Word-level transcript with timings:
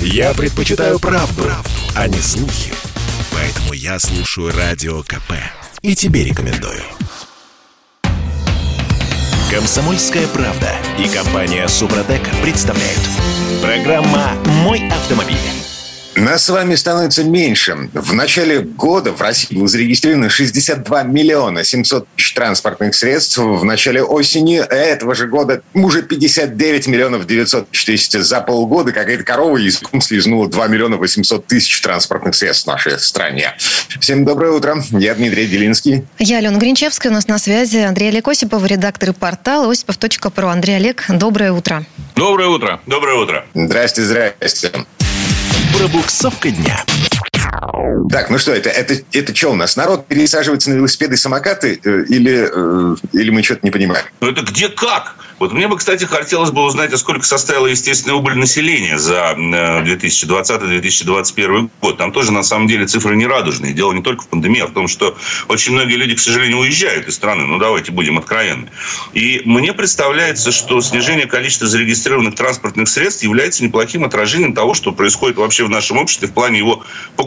Я 0.00 0.34
предпочитаю 0.34 0.98
правду, 0.98 1.42
правду, 1.42 1.70
а 1.94 2.08
не 2.08 2.18
слухи. 2.18 2.72
Поэтому 3.32 3.72
я 3.72 3.98
слушаю 3.98 4.52
Радио 4.56 5.02
КП. 5.02 5.32
И 5.82 5.94
тебе 5.94 6.24
рекомендую. 6.24 6.82
Комсомольская 9.50 10.26
правда 10.28 10.72
и 10.98 11.08
компания 11.08 11.68
Супротек 11.68 12.22
представляют. 12.42 13.00
Программа 13.62 14.32
«Мой 14.64 14.88
автомобиль». 14.88 15.55
Нас 16.16 16.46
с 16.46 16.48
вами 16.48 16.74
становится 16.76 17.24
меньше. 17.24 17.90
В 17.92 18.14
начале 18.14 18.60
года 18.60 19.12
в 19.12 19.20
России 19.20 19.54
было 19.54 19.68
зарегистрировано 19.68 20.30
62 20.30 21.02
миллиона 21.02 21.62
700 21.62 22.08
тысяч 22.16 22.32
транспортных 22.32 22.94
средств. 22.94 23.36
В 23.36 23.64
начале 23.64 24.02
осени 24.02 24.56
этого 24.56 25.14
же 25.14 25.26
года 25.26 25.60
уже 25.74 26.02
59 26.02 26.86
миллионов 26.86 27.26
900 27.26 27.70
тысяч. 27.70 28.10
За 28.12 28.40
полгода 28.40 28.92
какая-то 28.92 29.24
корова 29.24 29.58
языком 29.58 30.00
слизнула 30.00 30.48
2 30.48 30.66
миллиона 30.68 30.96
800 30.96 31.46
тысяч 31.46 31.82
транспортных 31.82 32.34
средств 32.34 32.64
в 32.64 32.68
нашей 32.68 32.98
стране. 32.98 33.54
Всем 34.00 34.24
доброе 34.24 34.52
утро. 34.52 34.82
Я 34.92 35.14
Дмитрий 35.14 35.46
Делинский. 35.46 36.04
Я 36.18 36.38
Алена 36.38 36.56
Гринчевская. 36.56 37.12
У 37.12 37.14
нас 37.14 37.28
на 37.28 37.38
связи 37.38 37.78
Андрей 37.78 38.08
Олег 38.08 38.26
Осипов, 38.26 38.64
редактор 38.64 39.12
портала 39.12 39.70
осипов.про. 39.70 40.48
Андрей 40.48 40.76
Олег, 40.76 41.04
доброе 41.10 41.52
утро. 41.52 41.84
Доброе 42.14 42.48
утро. 42.48 42.80
Доброе 42.86 43.16
утро. 43.16 43.44
Здрасте, 43.54 44.02
здрасте. 44.02 44.86
Пробуксовка 45.76 46.50
дня. 46.50 46.84
Так, 48.10 48.30
ну 48.30 48.38
что, 48.38 48.52
это, 48.52 48.70
это, 48.70 48.94
это 49.12 49.34
что 49.34 49.50
у 49.50 49.54
нас? 49.54 49.76
Народ 49.76 50.06
пересаживается 50.06 50.70
на 50.70 50.74
велосипеды 50.74 51.14
и 51.14 51.18
самокаты? 51.18 51.80
Э, 51.84 52.04
или, 52.08 52.48
э, 52.50 52.96
или 53.12 53.30
мы 53.30 53.42
что-то 53.42 53.60
не 53.62 53.70
понимаем? 53.70 54.04
Ну, 54.20 54.28
это 54.28 54.42
где 54.42 54.68
как? 54.68 55.16
Вот 55.38 55.52
мне 55.52 55.68
бы, 55.68 55.76
кстати, 55.76 56.04
хотелось 56.04 56.50
бы 56.50 56.62
узнать, 56.62 56.94
а 56.94 56.98
сколько 56.98 57.26
составила 57.26 57.66
естественная 57.66 58.16
убыль 58.16 58.36
населения 58.36 58.96
за 58.96 59.34
2020-2021 59.36 61.68
год. 61.82 61.98
Там 61.98 62.12
тоже, 62.12 62.32
на 62.32 62.42
самом 62.42 62.68
деле, 62.68 62.86
цифры 62.86 63.16
не 63.16 63.26
радужные. 63.26 63.74
Дело 63.74 63.92
не 63.92 64.02
только 64.02 64.22
в 64.22 64.28
пандемии, 64.28 64.62
а 64.62 64.66
в 64.66 64.72
том, 64.72 64.88
что 64.88 65.14
очень 65.48 65.72
многие 65.72 65.96
люди, 65.96 66.14
к 66.14 66.20
сожалению, 66.20 66.56
уезжают 66.58 67.06
из 67.06 67.16
страны. 67.16 67.44
Ну, 67.44 67.58
давайте 67.58 67.92
будем 67.92 68.16
откровенны. 68.16 68.70
И 69.12 69.42
мне 69.44 69.74
представляется, 69.74 70.52
что 70.52 70.80
снижение 70.80 71.26
количества 71.26 71.68
зарегистрированных 71.68 72.34
транспортных 72.34 72.88
средств 72.88 73.22
является 73.22 73.62
неплохим 73.62 74.04
отражением 74.04 74.54
того, 74.54 74.72
что 74.72 74.92
происходит 74.92 75.36
вообще 75.36 75.64
в 75.64 75.70
нашем 75.70 75.98
обществе 75.98 76.28
в 76.28 76.32
плане 76.32 76.56
его 76.58 76.82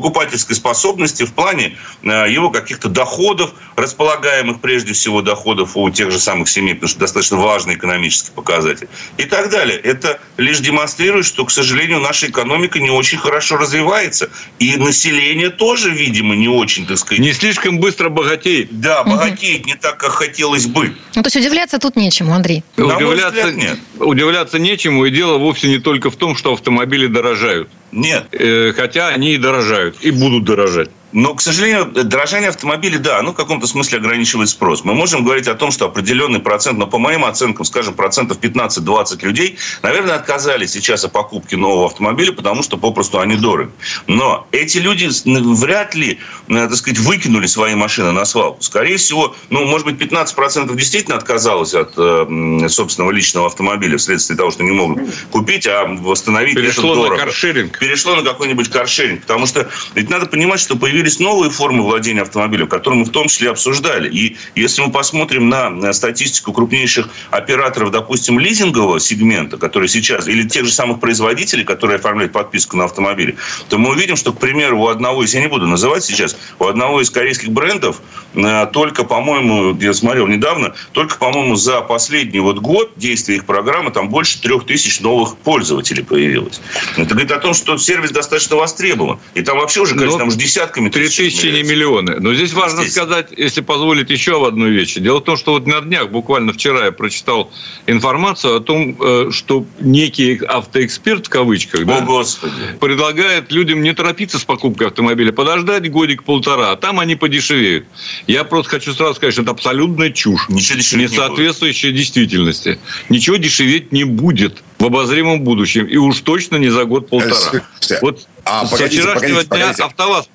покупательской 0.09 0.55
способности, 0.55 1.23
в 1.23 1.33
плане 1.33 1.77
э, 2.01 2.07
его 2.29 2.49
каких-то 2.49 2.89
доходов, 2.89 3.53
располагаемых 3.75 4.59
прежде 4.59 4.93
всего 4.93 5.21
доходов 5.21 5.77
у 5.77 5.89
тех 5.91 6.11
же 6.11 6.19
самых 6.19 6.49
семей, 6.49 6.73
потому 6.73 6.89
что 6.89 6.99
достаточно 6.99 7.37
важный 7.37 7.75
экономический 7.75 8.31
показатель 8.31 8.87
и 9.17 9.23
так 9.23 9.51
далее. 9.51 9.77
Это 9.77 10.19
лишь 10.37 10.59
демонстрирует, 10.59 11.25
что, 11.25 11.45
к 11.45 11.51
сожалению, 11.51 11.99
наша 11.99 12.27
экономика 12.27 12.79
не 12.79 12.89
очень 12.89 13.19
хорошо 13.19 13.57
развивается. 13.57 14.29
И 14.57 14.75
население 14.77 15.49
тоже, 15.49 15.91
видимо, 15.91 16.35
не 16.35 16.47
очень, 16.47 16.87
так 16.87 16.97
сказать... 16.97 17.19
Не 17.19 17.33
слишком 17.33 17.79
быстро 17.79 18.09
богатеет. 18.09 18.79
Да, 18.79 19.03
богатеет 19.03 19.61
угу. 19.61 19.69
не 19.69 19.75
так, 19.75 19.97
как 19.97 20.11
хотелось 20.11 20.65
бы. 20.65 20.95
Ну, 21.15 21.21
то 21.21 21.27
есть 21.27 21.35
удивляться 21.35 21.77
тут 21.77 21.95
нечему, 21.95 22.33
Андрей. 22.33 22.63
На 22.77 22.97
удивляться, 22.97 23.47
взгляд, 23.47 23.55
нет. 23.55 23.79
удивляться 23.99 24.57
нечему, 24.57 25.05
и 25.05 25.11
дело 25.11 25.37
вовсе 25.37 25.67
не 25.67 25.77
только 25.77 26.09
в 26.09 26.15
том, 26.15 26.35
что 26.35 26.53
автомобили 26.53 27.07
дорожают. 27.07 27.69
Нет. 27.91 28.27
Э, 28.31 28.73
хотя 28.73 29.09
они 29.09 29.33
и 29.33 29.37
дорожают, 29.37 29.97
и 30.01 30.11
будут 30.11 30.45
дорожать. 30.45 30.89
Но, 31.11 31.33
к 31.33 31.41
сожалению, 31.41 31.85
дорожание 31.85 32.49
автомобилей, 32.49 32.97
да, 32.99 33.19
оно 33.19 33.31
в 33.31 33.35
каком-то 33.35 33.67
смысле 33.67 33.97
ограничивает 33.97 34.49
спрос. 34.49 34.83
Мы 34.83 34.93
можем 34.93 35.23
говорить 35.23 35.47
о 35.47 35.55
том, 35.55 35.71
что 35.71 35.85
определенный 35.85 36.39
процент, 36.39 36.77
но 36.77 36.87
по 36.87 36.99
моим 36.99 37.25
оценкам, 37.25 37.65
скажем, 37.65 37.95
процентов 37.95 38.39
15-20 38.39 39.25
людей, 39.25 39.57
наверное, 39.81 40.15
отказались 40.15 40.71
сейчас 40.71 41.03
от 41.03 41.11
покупки 41.11 41.55
нового 41.55 41.87
автомобиля, 41.87 42.31
потому 42.31 42.63
что 42.63 42.77
попросту 42.77 43.19
они 43.19 43.35
дороги. 43.35 43.71
Но 44.07 44.47
эти 44.51 44.77
люди 44.77 45.09
вряд 45.25 45.95
ли, 45.95 46.19
так 46.47 46.75
сказать, 46.75 46.99
выкинули 46.99 47.47
свои 47.47 47.75
машины 47.75 48.11
на 48.11 48.25
свалку. 48.25 48.61
Скорее 48.61 48.97
всего, 48.97 49.35
ну, 49.49 49.65
может 49.65 49.87
быть, 49.87 49.99
15% 49.99 50.75
действительно 50.75 51.17
отказалось 51.17 51.73
от 51.73 51.93
э, 51.97 52.67
собственного 52.69 53.11
личного 53.11 53.47
автомобиля 53.47 53.97
вследствие 53.97 54.37
того, 54.37 54.51
что 54.51 54.63
не 54.63 54.71
могут 54.71 54.99
купить, 55.31 55.65
а 55.67 55.85
восстановить 55.85 56.55
Перешло 56.55 56.93
это 56.93 57.01
дорого. 57.01 57.17
на 57.17 57.23
каршеринг. 57.25 57.79
Перешло 57.79 58.15
на 58.15 58.23
какой-нибудь 58.23 58.69
каршеринг. 58.69 59.21
Потому 59.21 59.45
что 59.45 59.69
ведь 59.95 60.09
надо 60.09 60.27
понимать, 60.27 60.59
что 60.59 60.75
появились 60.75 60.98
появились 60.99 61.19
новые 61.19 61.49
формы 61.49 61.83
владения 61.83 62.23
автомобилем, 62.23 62.67
которые 62.67 62.99
мы 62.99 63.05
в 63.05 63.11
том 63.11 63.29
числе 63.29 63.51
обсуждали. 63.51 64.09
И 64.09 64.35
если 64.55 64.81
мы 64.81 64.91
посмотрим 64.91 65.47
на 65.47 65.93
статистику 65.93 66.51
крупнейших 66.51 67.07
операторов, 67.31 67.91
допустим, 67.91 68.37
лизингового 68.37 68.99
сегмента, 68.99 69.55
которые 69.55 69.87
сейчас, 69.87 70.27
или 70.27 70.43
тех 70.43 70.65
же 70.65 70.73
самых 70.73 70.99
производителей, 70.99 71.63
которые 71.63 71.99
оформляют 71.99 72.33
подписку 72.33 72.75
на 72.75 72.83
автомобиле, 72.83 73.37
то 73.69 73.77
мы 73.77 73.91
увидим, 73.91 74.17
что, 74.17 74.33
к 74.33 74.39
примеру, 74.39 74.81
у 74.81 74.87
одного 74.89 75.23
из, 75.23 75.33
я 75.33 75.39
не 75.39 75.47
буду 75.47 75.67
называть 75.67 76.03
сейчас, 76.03 76.35
у 76.59 76.65
одного 76.65 76.99
из 76.99 77.09
корейских 77.09 77.49
брендов 77.51 78.01
э, 78.33 78.67
только, 78.73 79.05
по-моему, 79.05 79.77
я 79.79 79.93
смотрел 79.93 80.27
недавно, 80.27 80.75
только, 80.91 81.17
по-моему, 81.17 81.55
за 81.55 81.79
последний 81.79 82.41
вот 82.41 82.59
год 82.59 82.91
действия 82.97 83.37
их 83.37 83.45
программы 83.45 83.91
там 83.91 84.09
больше 84.09 84.41
трех 84.41 84.65
тысяч 84.65 84.99
новых 84.99 85.37
пользователей 85.37 86.03
появилось. 86.03 86.59
Это 86.97 87.11
говорит 87.11 87.31
о 87.31 87.39
том, 87.39 87.53
что 87.53 87.77
сервис 87.77 88.11
достаточно 88.11 88.57
востребован. 88.57 89.19
И 89.33 89.41
там 89.41 89.59
вообще 89.59 89.79
уже, 89.79 89.95
конечно, 89.95 90.19
там 90.19 90.27
уже 90.27 90.37
десятками 90.37 90.88
Три 90.89 91.09
тысячи 91.09 91.47
не 91.47 91.63
миллионы. 91.63 92.17
Но 92.19 92.33
здесь 92.33 92.53
важно 92.53 92.81
здесь. 92.81 92.93
сказать, 92.93 93.27
если 93.35 93.61
позволить, 93.61 94.09
еще 94.09 94.39
в 94.39 94.45
одну 94.45 94.67
вещь. 94.67 94.95
Дело 94.95 95.19
в 95.19 95.23
том, 95.23 95.37
что 95.37 95.53
вот 95.53 95.67
на 95.67 95.81
днях, 95.81 96.09
буквально 96.09 96.53
вчера, 96.53 96.85
я 96.85 96.91
прочитал 96.91 97.51
информацию 97.87 98.57
о 98.57 98.59
том, 98.59 98.97
э, 98.99 99.29
что 99.31 99.65
некий 99.79 100.37
автоэксперт, 100.37 101.27
в 101.27 101.29
кавычках, 101.29 101.81
о, 101.81 101.85
да, 101.85 102.01
Господи. 102.01 102.53
предлагает 102.79 103.51
людям 103.51 103.81
не 103.81 103.93
торопиться 103.93 104.39
с 104.39 104.43
покупкой 104.43 104.87
автомобиля, 104.87 105.31
подождать 105.31 105.89
годик-полтора, 105.91 106.71
а 106.71 106.75
там 106.75 106.99
они 106.99 107.15
подешевеют. 107.15 107.85
Я 108.27 108.43
просто 108.43 108.71
хочу 108.71 108.93
сразу 108.93 109.15
сказать, 109.15 109.33
что 109.33 109.43
это 109.43 109.51
абсолютная 109.51 110.11
чушь. 110.11 110.49
Ничего 110.49 111.01
не 111.01 111.07
соответствующая 111.07 111.91
действительности. 111.91 112.79
Ничего 113.09 113.37
дешеветь 113.37 113.91
не 113.91 114.03
будет 114.03 114.63
в 114.79 114.85
обозримом 114.85 115.41
будущем. 115.41 115.85
И 115.85 115.97
уж 115.97 116.21
точно 116.21 116.55
не 116.55 116.69
за 116.69 116.85
год-полтора. 116.85 117.61
Вот 118.01 118.27
а, 118.45 118.65
с 118.65 118.71
погодите, 118.71 119.01
вчерашнего 119.01 119.43
погодите, 119.43 119.55
дня 119.55 119.59
погодите. 119.59 119.83
АвтоВАЗ 119.83 120.29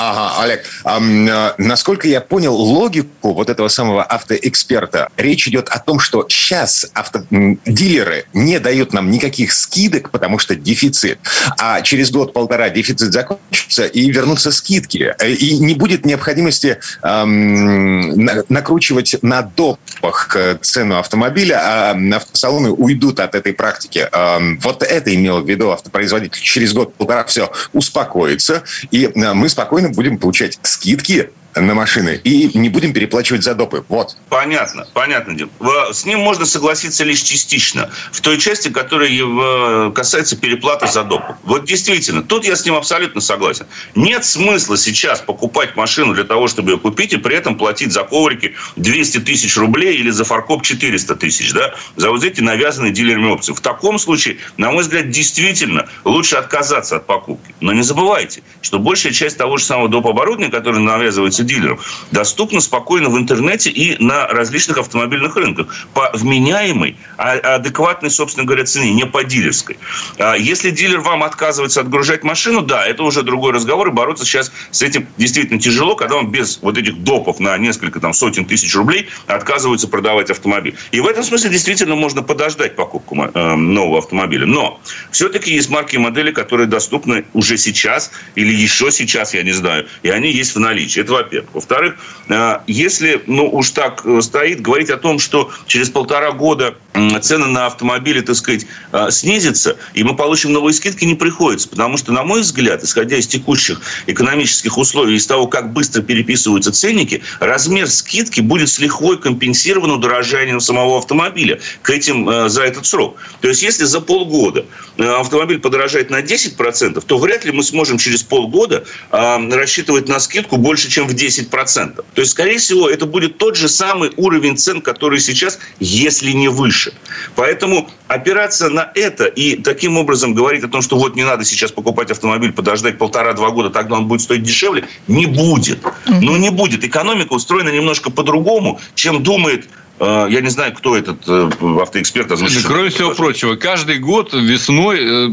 Ага, 0.00 0.42
Олег, 0.44 0.64
а, 0.84 1.54
насколько 1.58 2.06
я 2.06 2.20
понял 2.20 2.54
логику 2.54 3.34
вот 3.34 3.50
этого 3.50 3.66
самого 3.66 4.04
автоэксперта, 4.04 5.08
речь 5.16 5.48
идет 5.48 5.68
о 5.70 5.80
том, 5.80 5.98
что 5.98 6.24
сейчас 6.28 6.88
авто, 6.94 7.24
дилеры 7.30 8.26
не 8.32 8.60
дают 8.60 8.92
нам 8.92 9.10
никаких 9.10 9.52
скидок, 9.52 10.10
потому 10.10 10.38
что 10.38 10.54
дефицит, 10.54 11.18
а 11.58 11.80
через 11.82 12.12
год-полтора 12.12 12.70
дефицит 12.70 13.12
закончится 13.12 13.86
и 13.86 14.08
вернутся 14.12 14.52
скидки, 14.52 15.16
и 15.26 15.58
не 15.58 15.74
будет 15.74 16.06
необходимости 16.06 16.78
эм, 17.02 18.24
накручивать 18.48 19.16
на 19.22 19.42
допах 19.42 20.36
цену 20.62 20.98
автомобиля, 20.98 21.60
а 21.60 22.16
автосалоны 22.16 22.70
уйдут 22.70 23.18
от 23.18 23.34
этой 23.34 23.52
практики. 23.52 23.87
Эм, 23.96 24.58
вот 24.60 24.82
это 24.82 25.14
имел 25.14 25.42
в 25.42 25.48
виду 25.48 25.70
автопроизводитель. 25.70 26.40
Через 26.40 26.72
год-полтора 26.72 27.24
все 27.24 27.50
успокоится, 27.72 28.62
и 28.90 29.10
мы 29.14 29.48
спокойно 29.48 29.90
будем 29.90 30.18
получать 30.18 30.58
скидки 30.62 31.30
на 31.60 31.74
машины 31.74 32.20
и 32.24 32.50
не 32.58 32.68
будем 32.68 32.92
переплачивать 32.92 33.42
за 33.42 33.54
допы. 33.54 33.84
Вот. 33.88 34.16
Понятно, 34.28 34.86
понятно, 34.92 35.34
Дим. 35.34 35.50
С 35.92 36.04
ним 36.04 36.20
можно 36.20 36.44
согласиться 36.44 37.04
лишь 37.04 37.20
частично. 37.20 37.90
В 38.12 38.20
той 38.20 38.38
части, 38.38 38.68
которая 38.68 39.90
касается 39.92 40.36
переплаты 40.36 40.86
за 40.88 41.04
допы. 41.04 41.36
Вот 41.44 41.64
действительно, 41.64 42.22
тут 42.22 42.44
я 42.44 42.56
с 42.56 42.64
ним 42.64 42.74
абсолютно 42.74 43.20
согласен. 43.20 43.66
Нет 43.94 44.24
смысла 44.24 44.76
сейчас 44.76 45.20
покупать 45.20 45.76
машину 45.76 46.14
для 46.14 46.24
того, 46.24 46.48
чтобы 46.48 46.72
ее 46.72 46.78
купить, 46.78 47.12
и 47.12 47.16
при 47.16 47.36
этом 47.36 47.56
платить 47.56 47.92
за 47.92 48.02
коврики 48.02 48.54
200 48.76 49.20
тысяч 49.20 49.56
рублей 49.56 49.96
или 49.96 50.10
за 50.10 50.24
фаркоп 50.24 50.62
400 50.62 51.16
тысяч, 51.16 51.52
да, 51.52 51.74
за 51.96 52.10
вот 52.10 52.24
эти 52.24 52.40
навязанные 52.40 52.92
дилерами 52.92 53.30
опции. 53.30 53.52
В 53.52 53.60
таком 53.60 53.98
случае, 53.98 54.38
на 54.56 54.70
мой 54.70 54.82
взгляд, 54.82 55.10
действительно 55.10 55.88
лучше 56.04 56.36
отказаться 56.36 56.96
от 56.96 57.06
покупки. 57.06 57.54
Но 57.60 57.72
не 57.72 57.82
забывайте, 57.82 58.42
что 58.62 58.78
большая 58.78 59.12
часть 59.12 59.38
того 59.38 59.56
же 59.56 59.64
самого 59.64 59.88
доп. 59.88 60.06
оборудования, 60.06 60.50
которое 60.50 60.80
навязывается 60.80 61.42
дилеров, 61.48 62.06
доступна 62.12 62.60
спокойно 62.60 63.08
в 63.08 63.18
интернете 63.18 63.70
и 63.70 64.00
на 64.02 64.28
различных 64.28 64.78
автомобильных 64.78 65.34
рынках 65.34 65.66
по 65.94 66.10
вменяемой, 66.14 66.96
а 67.16 67.56
адекватной, 67.56 68.10
собственно 68.10 68.46
говоря, 68.46 68.64
цене, 68.64 68.92
не 68.92 69.06
по 69.06 69.24
дилерской. 69.24 69.78
А 70.18 70.34
если 70.36 70.70
дилер 70.70 71.00
вам 71.00 71.24
отказывается 71.24 71.80
отгружать 71.80 72.22
машину, 72.22 72.62
да, 72.62 72.86
это 72.86 73.02
уже 73.02 73.22
другой 73.22 73.52
разговор, 73.52 73.88
и 73.88 73.90
бороться 73.90 74.24
сейчас 74.24 74.52
с 74.70 74.82
этим 74.82 75.06
действительно 75.16 75.60
тяжело, 75.60 75.96
когда 75.96 76.16
он 76.16 76.30
без 76.30 76.58
вот 76.62 76.78
этих 76.78 77.02
допов 77.02 77.40
на 77.40 77.56
несколько 77.58 77.98
там 78.00 78.12
сотен 78.12 78.44
тысяч 78.44 78.74
рублей 78.76 79.08
отказывается 79.26 79.88
продавать 79.88 80.30
автомобиль. 80.30 80.76
И 80.92 81.00
в 81.00 81.06
этом 81.06 81.24
смысле 81.24 81.50
действительно 81.50 81.94
можно 81.94 82.22
подождать 82.22 82.76
покупку 82.76 83.16
э, 83.16 83.54
нового 83.54 83.98
автомобиля. 83.98 84.46
Но 84.46 84.80
все-таки 85.10 85.52
есть 85.54 85.70
марки 85.70 85.94
и 85.96 85.98
модели, 85.98 86.30
которые 86.30 86.66
доступны 86.66 87.24
уже 87.32 87.56
сейчас 87.56 88.10
или 88.34 88.54
еще 88.54 88.90
сейчас, 88.90 89.34
я 89.34 89.42
не 89.42 89.52
знаю, 89.52 89.86
и 90.02 90.10
они 90.10 90.30
есть 90.30 90.54
в 90.54 90.60
наличии. 90.60 91.00
Это 91.00 91.12
во-первых 91.12 91.27
во-первых. 91.28 91.54
Во-вторых, 91.54 91.96
э, 92.28 92.58
если, 92.66 93.22
ну, 93.26 93.48
уж 93.48 93.70
так 93.70 94.02
э, 94.04 94.20
стоит, 94.22 94.60
говорить 94.60 94.90
о 94.90 94.96
том, 94.96 95.18
что 95.18 95.50
через 95.66 95.90
полтора 95.90 96.32
года 96.32 96.74
цены 97.20 97.46
на 97.46 97.66
автомобили, 97.66 98.20
так 98.20 98.36
сказать, 98.36 98.66
а, 98.92 99.10
снизятся, 99.10 99.76
и 99.94 100.02
мы 100.04 100.16
получим 100.16 100.52
новые 100.52 100.74
скидки, 100.74 101.04
не 101.04 101.14
приходится. 101.14 101.68
Потому 101.68 101.96
что, 101.96 102.12
на 102.12 102.24
мой 102.24 102.40
взгляд, 102.40 102.82
исходя 102.82 103.16
из 103.16 103.26
текущих 103.26 103.80
экономических 104.06 104.76
условий, 104.78 105.16
из 105.16 105.26
того, 105.26 105.46
как 105.46 105.72
быстро 105.72 106.02
переписываются 106.02 106.72
ценники, 106.72 107.22
размер 107.40 107.88
скидки 107.88 108.40
будет 108.40 108.68
с 108.68 108.78
лихвой 108.78 109.18
компенсирован 109.18 109.90
удорожанием 109.90 110.60
самого 110.60 110.98
автомобиля 110.98 111.60
к 111.82 111.90
этим, 111.90 112.28
э, 112.28 112.48
за 112.48 112.62
этот 112.62 112.86
срок. 112.86 113.16
То 113.40 113.48
есть, 113.48 113.62
если 113.62 113.84
за 113.84 114.00
полгода 114.00 114.66
э, 114.96 115.04
автомобиль 115.04 115.58
подорожает 115.58 116.10
на 116.10 116.20
10%, 116.20 117.02
то 117.04 117.18
вряд 117.18 117.44
ли 117.44 117.52
мы 117.52 117.62
сможем 117.62 117.98
через 117.98 118.22
полгода 118.22 118.84
а, 119.10 119.38
рассчитывать 119.50 120.08
на 120.08 120.20
скидку 120.20 120.56
больше, 120.56 120.90
чем 120.90 121.06
в 121.06 121.14
10%. 121.14 121.96
То 122.14 122.20
есть, 122.20 122.32
скорее 122.32 122.58
всего, 122.58 122.88
это 122.88 123.06
будет 123.06 123.38
тот 123.38 123.56
же 123.56 123.68
самый 123.68 124.10
уровень 124.16 124.56
цен, 124.56 124.80
который 124.80 125.20
сейчас, 125.20 125.58
если 125.80 126.32
не 126.32 126.48
выше. 126.48 126.87
Поэтому 127.34 127.90
опираться 128.06 128.68
на 128.68 128.90
это 128.94 129.26
и 129.26 129.56
таким 129.56 129.98
образом 129.98 130.34
говорить 130.34 130.64
о 130.64 130.68
том, 130.68 130.82
что 130.82 130.96
вот 130.96 131.16
не 131.16 131.24
надо 131.24 131.44
сейчас 131.44 131.72
покупать 131.72 132.10
автомобиль, 132.10 132.52
подождать 132.52 132.98
полтора-два 132.98 133.50
года, 133.50 133.70
тогда 133.70 133.96
он 133.96 134.06
будет 134.06 134.20
стоить 134.20 134.42
дешевле, 134.42 134.86
не 135.06 135.26
будет. 135.26 135.80
Ну, 136.06 136.36
не 136.36 136.50
будет. 136.50 136.84
Экономика 136.84 137.32
устроена 137.32 137.70
немножко 137.70 138.10
по-другому, 138.10 138.80
чем 138.94 139.22
думает 139.22 139.68
э, 140.00 140.26
я 140.30 140.40
не 140.40 140.48
знаю, 140.48 140.72
кто 140.74 140.96
этот 140.96 141.22
э, 141.26 141.50
автоэксперт 141.82 142.30
озвучил. 142.32 142.62
Кроме 142.66 142.90
всего 142.90 143.10
прочего, 143.10 143.56
каждый 143.56 143.98
год 143.98 144.32
весной 144.32 144.98
э, 145.00 145.28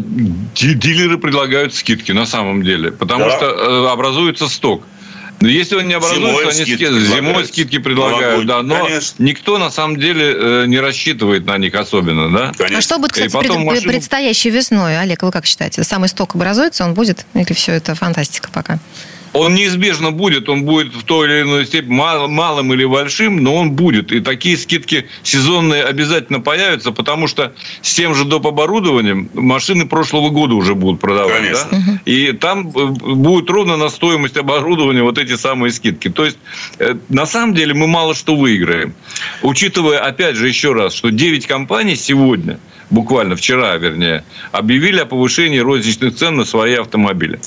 дилеры 0.55 1.17
предлагают 1.17 1.73
скидки 1.73 2.11
на 2.11 2.25
самом 2.25 2.63
деле, 2.63 2.91
потому 2.91 3.25
да. 3.25 3.37
что 3.37 3.91
образуется 3.91 4.47
сток. 4.47 4.83
Но 5.45 5.51
если 5.51 5.75
он 5.75 5.87
не 5.87 5.93
образуется, 5.93 6.27
зимой 6.27 6.43
они 6.45 6.63
скидки, 6.63 6.85
зимой 6.85 7.45
скидки 7.45 7.77
предлагают, 7.77 8.47
да, 8.47 8.63
но 8.63 8.83
Конечно. 8.83 9.23
никто 9.23 9.59
на 9.59 9.69
самом 9.69 9.99
деле 9.99 10.33
э, 10.35 10.65
не 10.65 10.79
рассчитывает 10.79 11.45
на 11.45 11.55
них 11.59 11.75
особенно, 11.75 12.31
да. 12.31 12.51
Конечно. 12.57 12.79
А 12.79 12.81
что 12.81 12.97
будет, 12.97 13.11
кстати, 13.11 13.31
пред, 13.31 13.55
машину... 13.55 13.91
предстоящей 13.91 14.49
весной, 14.49 14.99
Олег, 14.99 15.21
вы 15.21 15.31
как 15.31 15.45
считаете? 15.45 15.83
Самый 15.83 16.09
сток 16.09 16.33
образуется, 16.33 16.83
он 16.83 16.95
будет, 16.95 17.27
или 17.35 17.53
все 17.53 17.73
это 17.73 17.93
фантастика 17.93 18.49
пока? 18.51 18.79
Он 19.35 19.53
неизбежно 19.53 20.11
будет, 20.11 20.47
он 20.47 20.63
будет 20.63 20.93
в 20.93 21.03
той 21.03 21.27
или 21.27 21.41
иной 21.41 21.65
степени 21.65 21.93
мал, 21.93 22.29
малым 22.29 22.73
или 22.73 22.85
большим, 22.85 23.43
но 23.43 23.55
он 23.55 23.71
будет. 23.71 24.11
И 24.11 24.21
такие 24.21 24.57
скидки 24.57 25.07
сезонные 25.23 25.83
обязательно 25.83 26.39
появятся, 26.39 26.91
потому 26.91 27.27
что 27.27 27.53
с 27.81 27.93
тем 27.93 28.15
же 28.15 28.23
доп. 28.23 28.47
оборудованием 28.47 29.29
машины 29.33 29.85
прошлого 29.87 30.29
года 30.29 30.55
уже 30.55 30.73
будут 30.73 31.01
продавать. 31.01 31.35
Конечно. 31.35 31.69
Да? 31.71 31.99
И 32.05 32.31
там 32.31 32.69
э, 32.69 32.85
будет 32.85 33.49
ровно 33.49 33.75
на 33.75 33.89
стоимость 33.89 34.37
оборудования 34.37 35.03
вот 35.03 35.17
эти 35.17 35.35
самые 35.35 35.71
скидки. 35.71 36.09
То 36.09 36.25
есть, 36.25 36.37
э, 36.79 36.95
на 37.09 37.25
самом 37.25 37.53
деле, 37.53 37.73
мы 37.73 37.87
мало 37.87 38.15
что 38.15 38.35
выиграем. 38.35 38.93
Учитывая, 39.41 39.99
опять 39.99 40.35
же, 40.35 40.47
еще 40.47 40.71
раз, 40.71 40.93
что 40.93 41.09
9 41.09 41.45
компаний 41.45 41.95
сегодня– 41.95 42.57
буквально 42.89 43.35
вчера, 43.35 43.75
вернее, 43.77 44.23
объявили 44.51 44.99
о 44.99 45.05
повышении 45.05 45.59
розничных 45.59 46.15
цен 46.15 46.35
на 46.35 46.45
свои 46.45 46.75
автомобили. 46.75 47.39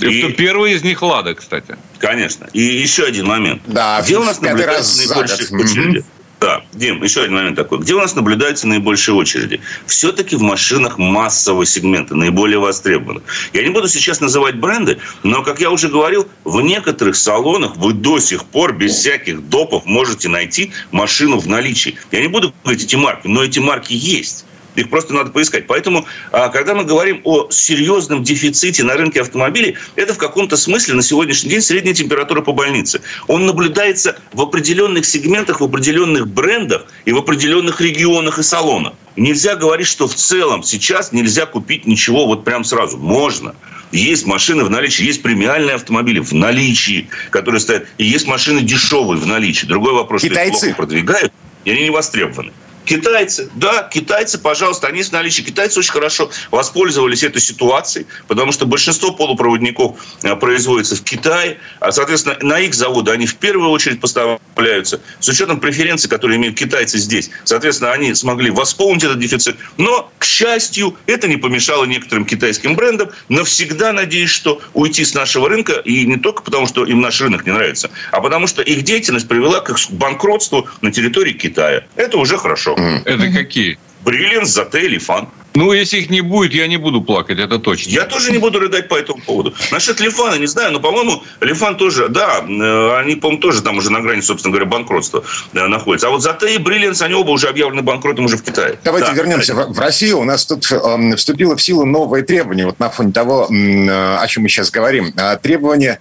И... 0.00 0.32
Первый 0.32 0.72
из 0.72 0.82
них 0.82 1.02
«Лада», 1.02 1.34
кстати. 1.34 1.76
Конечно. 1.98 2.48
И 2.52 2.60
еще 2.60 3.04
один 3.04 3.26
момент. 3.26 3.62
Да, 3.66 4.00
Где 4.02 4.18
у 4.18 4.24
нас 4.24 4.40
наблюдается 4.40 4.98
наибольшие 4.98 5.58
очереди? 5.58 6.04
Да, 6.40 6.62
Дим, 6.72 7.02
еще 7.02 7.22
один 7.22 7.34
момент 7.34 7.56
такой. 7.56 7.80
Где 7.80 7.94
у 7.94 7.98
нас 7.98 8.14
наблюдаются 8.14 8.68
наибольшие 8.68 9.14
очереди? 9.16 9.60
Все-таки 9.86 10.36
в 10.36 10.40
машинах 10.40 10.96
массового 10.96 11.66
сегмента, 11.66 12.14
наиболее 12.14 12.60
востребованных. 12.60 13.24
Я 13.52 13.64
не 13.64 13.70
буду 13.70 13.88
сейчас 13.88 14.20
называть 14.20 14.54
бренды, 14.54 14.98
но, 15.24 15.42
как 15.42 15.60
я 15.60 15.70
уже 15.70 15.88
говорил, 15.88 16.28
в 16.44 16.60
некоторых 16.60 17.16
салонах 17.16 17.76
вы 17.76 17.92
до 17.92 18.20
сих 18.20 18.44
пор 18.44 18.72
без 18.72 18.94
всяких 18.94 19.48
допов 19.48 19.84
можете 19.84 20.28
найти 20.28 20.70
машину 20.92 21.38
в 21.38 21.48
наличии. 21.48 21.96
Я 22.12 22.20
не 22.20 22.28
буду 22.28 22.54
говорить 22.62 22.84
эти 22.84 22.94
марки, 22.94 23.26
но 23.26 23.42
эти 23.42 23.58
марки 23.58 23.94
есть. 23.94 24.44
Их 24.78 24.90
просто 24.90 25.12
надо 25.12 25.30
поискать. 25.30 25.66
Поэтому, 25.66 26.06
а, 26.30 26.48
когда 26.48 26.74
мы 26.74 26.84
говорим 26.84 27.20
о 27.24 27.50
серьезном 27.50 28.22
дефиците 28.22 28.84
на 28.84 28.94
рынке 28.94 29.20
автомобилей, 29.20 29.76
это 29.96 30.14
в 30.14 30.18
каком-то 30.18 30.56
смысле 30.56 30.94
на 30.94 31.02
сегодняшний 31.02 31.50
день 31.50 31.62
средняя 31.62 31.94
температура 31.94 32.42
по 32.42 32.52
больнице. 32.52 33.00
Он 33.26 33.46
наблюдается 33.46 34.18
в 34.32 34.40
определенных 34.40 35.04
сегментах, 35.04 35.60
в 35.60 35.64
определенных 35.64 36.28
брендах 36.28 36.86
и 37.04 37.12
в 37.12 37.18
определенных 37.18 37.80
регионах 37.80 38.38
и 38.38 38.42
салонах. 38.42 38.94
Нельзя 39.16 39.56
говорить, 39.56 39.88
что 39.88 40.06
в 40.06 40.14
целом 40.14 40.62
сейчас 40.62 41.10
нельзя 41.12 41.44
купить 41.46 41.86
ничего 41.86 42.26
вот 42.26 42.44
прям 42.44 42.62
сразу. 42.62 42.98
Можно. 42.98 43.54
Есть 43.90 44.26
машины 44.26 44.64
в 44.64 44.70
наличии, 44.70 45.04
есть 45.04 45.22
премиальные 45.22 45.76
автомобили 45.76 46.20
в 46.20 46.32
наличии, 46.32 47.08
которые 47.30 47.60
стоят, 47.60 47.86
и 47.96 48.04
есть 48.04 48.26
машины 48.26 48.60
дешевые 48.60 49.18
в 49.18 49.26
наличии. 49.26 49.66
Другой 49.66 49.94
вопрос, 49.94 50.22
Китайцы. 50.22 50.56
что 50.56 50.66
их 50.66 50.76
плохо 50.76 50.76
продвигают, 50.76 51.32
и 51.64 51.70
они 51.70 51.84
не 51.84 51.90
востребованы. 51.90 52.52
Китайцы, 52.88 53.50
да, 53.54 53.82
китайцы, 53.82 54.38
пожалуйста, 54.38 54.86
они 54.86 55.02
с 55.02 55.12
наличием. 55.12 55.46
Китайцы 55.46 55.78
очень 55.78 55.92
хорошо 55.92 56.30
воспользовались 56.50 57.22
этой 57.22 57.42
ситуацией, 57.42 58.06
потому 58.28 58.50
что 58.50 58.64
большинство 58.64 59.12
полупроводников 59.12 59.98
э, 60.22 60.34
производится 60.36 60.96
в 60.96 61.02
Китае, 61.02 61.58
а, 61.80 61.92
соответственно, 61.92 62.38
на 62.40 62.60
их 62.60 62.72
заводы 62.72 63.10
они 63.10 63.26
в 63.26 63.34
первую 63.36 63.68
очередь 63.68 64.00
поставляются. 64.00 65.02
С 65.20 65.28
учетом 65.28 65.60
преференций, 65.60 66.08
которые 66.08 66.38
имеют 66.38 66.56
китайцы 66.56 66.96
здесь, 66.96 67.28
соответственно, 67.44 67.92
они 67.92 68.14
смогли 68.14 68.50
восполнить 68.50 69.04
этот 69.04 69.18
дефицит. 69.18 69.56
Но, 69.76 70.10
к 70.18 70.24
счастью, 70.24 70.96
это 71.04 71.28
не 71.28 71.36
помешало 71.36 71.84
некоторым 71.84 72.24
китайским 72.24 72.74
брендам 72.74 73.10
навсегда, 73.28 73.92
надеюсь, 73.92 74.30
что 74.30 74.62
уйти 74.72 75.04
с 75.04 75.12
нашего 75.12 75.50
рынка, 75.50 75.74
и 75.74 76.06
не 76.06 76.16
только 76.16 76.42
потому, 76.42 76.66
что 76.66 76.86
им 76.86 77.02
наш 77.02 77.20
рынок 77.20 77.44
не 77.44 77.52
нравится, 77.52 77.90
а 78.12 78.22
потому 78.22 78.46
что 78.46 78.62
их 78.62 78.80
деятельность 78.80 79.28
привела 79.28 79.60
к 79.60 79.76
банкротству 79.90 80.66
на 80.80 80.90
территории 80.90 81.34
Китая. 81.34 81.84
Это 81.94 82.16
уже 82.16 82.38
хорошо. 82.38 82.77
Это 83.04 83.30
какие? 83.32 83.78
Бриллианс, 84.04 84.50
Зате 84.50 84.80
или 84.86 84.98
Фан. 84.98 85.28
Ну, 85.58 85.72
если 85.72 85.98
их 85.98 86.08
не 86.08 86.20
будет, 86.20 86.54
я 86.54 86.68
не 86.68 86.76
буду 86.76 87.02
плакать, 87.02 87.40
это 87.40 87.58
точно. 87.58 87.90
Я 87.90 88.04
тоже 88.04 88.30
не 88.30 88.38
буду 88.38 88.60
рыдать 88.60 88.88
по 88.88 88.94
этому 88.94 89.20
поводу. 89.20 89.54
Насчет 89.72 89.98
Лифана, 89.98 90.36
не 90.36 90.46
знаю, 90.46 90.72
но, 90.72 90.78
по-моему, 90.78 91.24
Лифан 91.40 91.76
тоже, 91.76 92.08
да, 92.08 92.44
э, 92.48 92.96
они, 93.00 93.16
по-моему, 93.16 93.40
тоже 93.40 93.60
там 93.62 93.76
уже 93.76 93.90
на 93.90 94.00
грани, 94.00 94.20
собственно 94.20 94.52
говоря, 94.52 94.70
банкротства 94.70 95.24
э, 95.52 95.66
находятся. 95.66 96.06
А 96.06 96.10
вот 96.10 96.22
Зате 96.22 96.54
и 96.54 96.58
Бриллианс, 96.58 97.02
они 97.02 97.14
оба 97.14 97.30
уже 97.30 97.48
объявлены 97.48 97.82
банкротом 97.82 98.26
уже 98.26 98.36
в 98.36 98.44
Китае. 98.44 98.78
Давайте 98.84 99.08
да, 99.08 99.14
вернемся 99.14 99.54
в, 99.54 99.76
Россию. 99.80 100.20
У 100.20 100.24
нас 100.24 100.46
тут 100.46 100.70
э, 100.70 101.16
вступило 101.16 101.56
в 101.56 101.62
силу 101.62 101.84
новые 101.84 102.22
требования, 102.22 102.66
вот 102.66 102.78
на 102.78 102.90
фоне 102.90 103.10
того, 103.10 103.48
э, 103.50 104.16
о 104.16 104.26
чем 104.28 104.44
мы 104.44 104.48
сейчас 104.48 104.70
говорим. 104.70 105.12
А, 105.16 105.36
требования... 105.36 105.98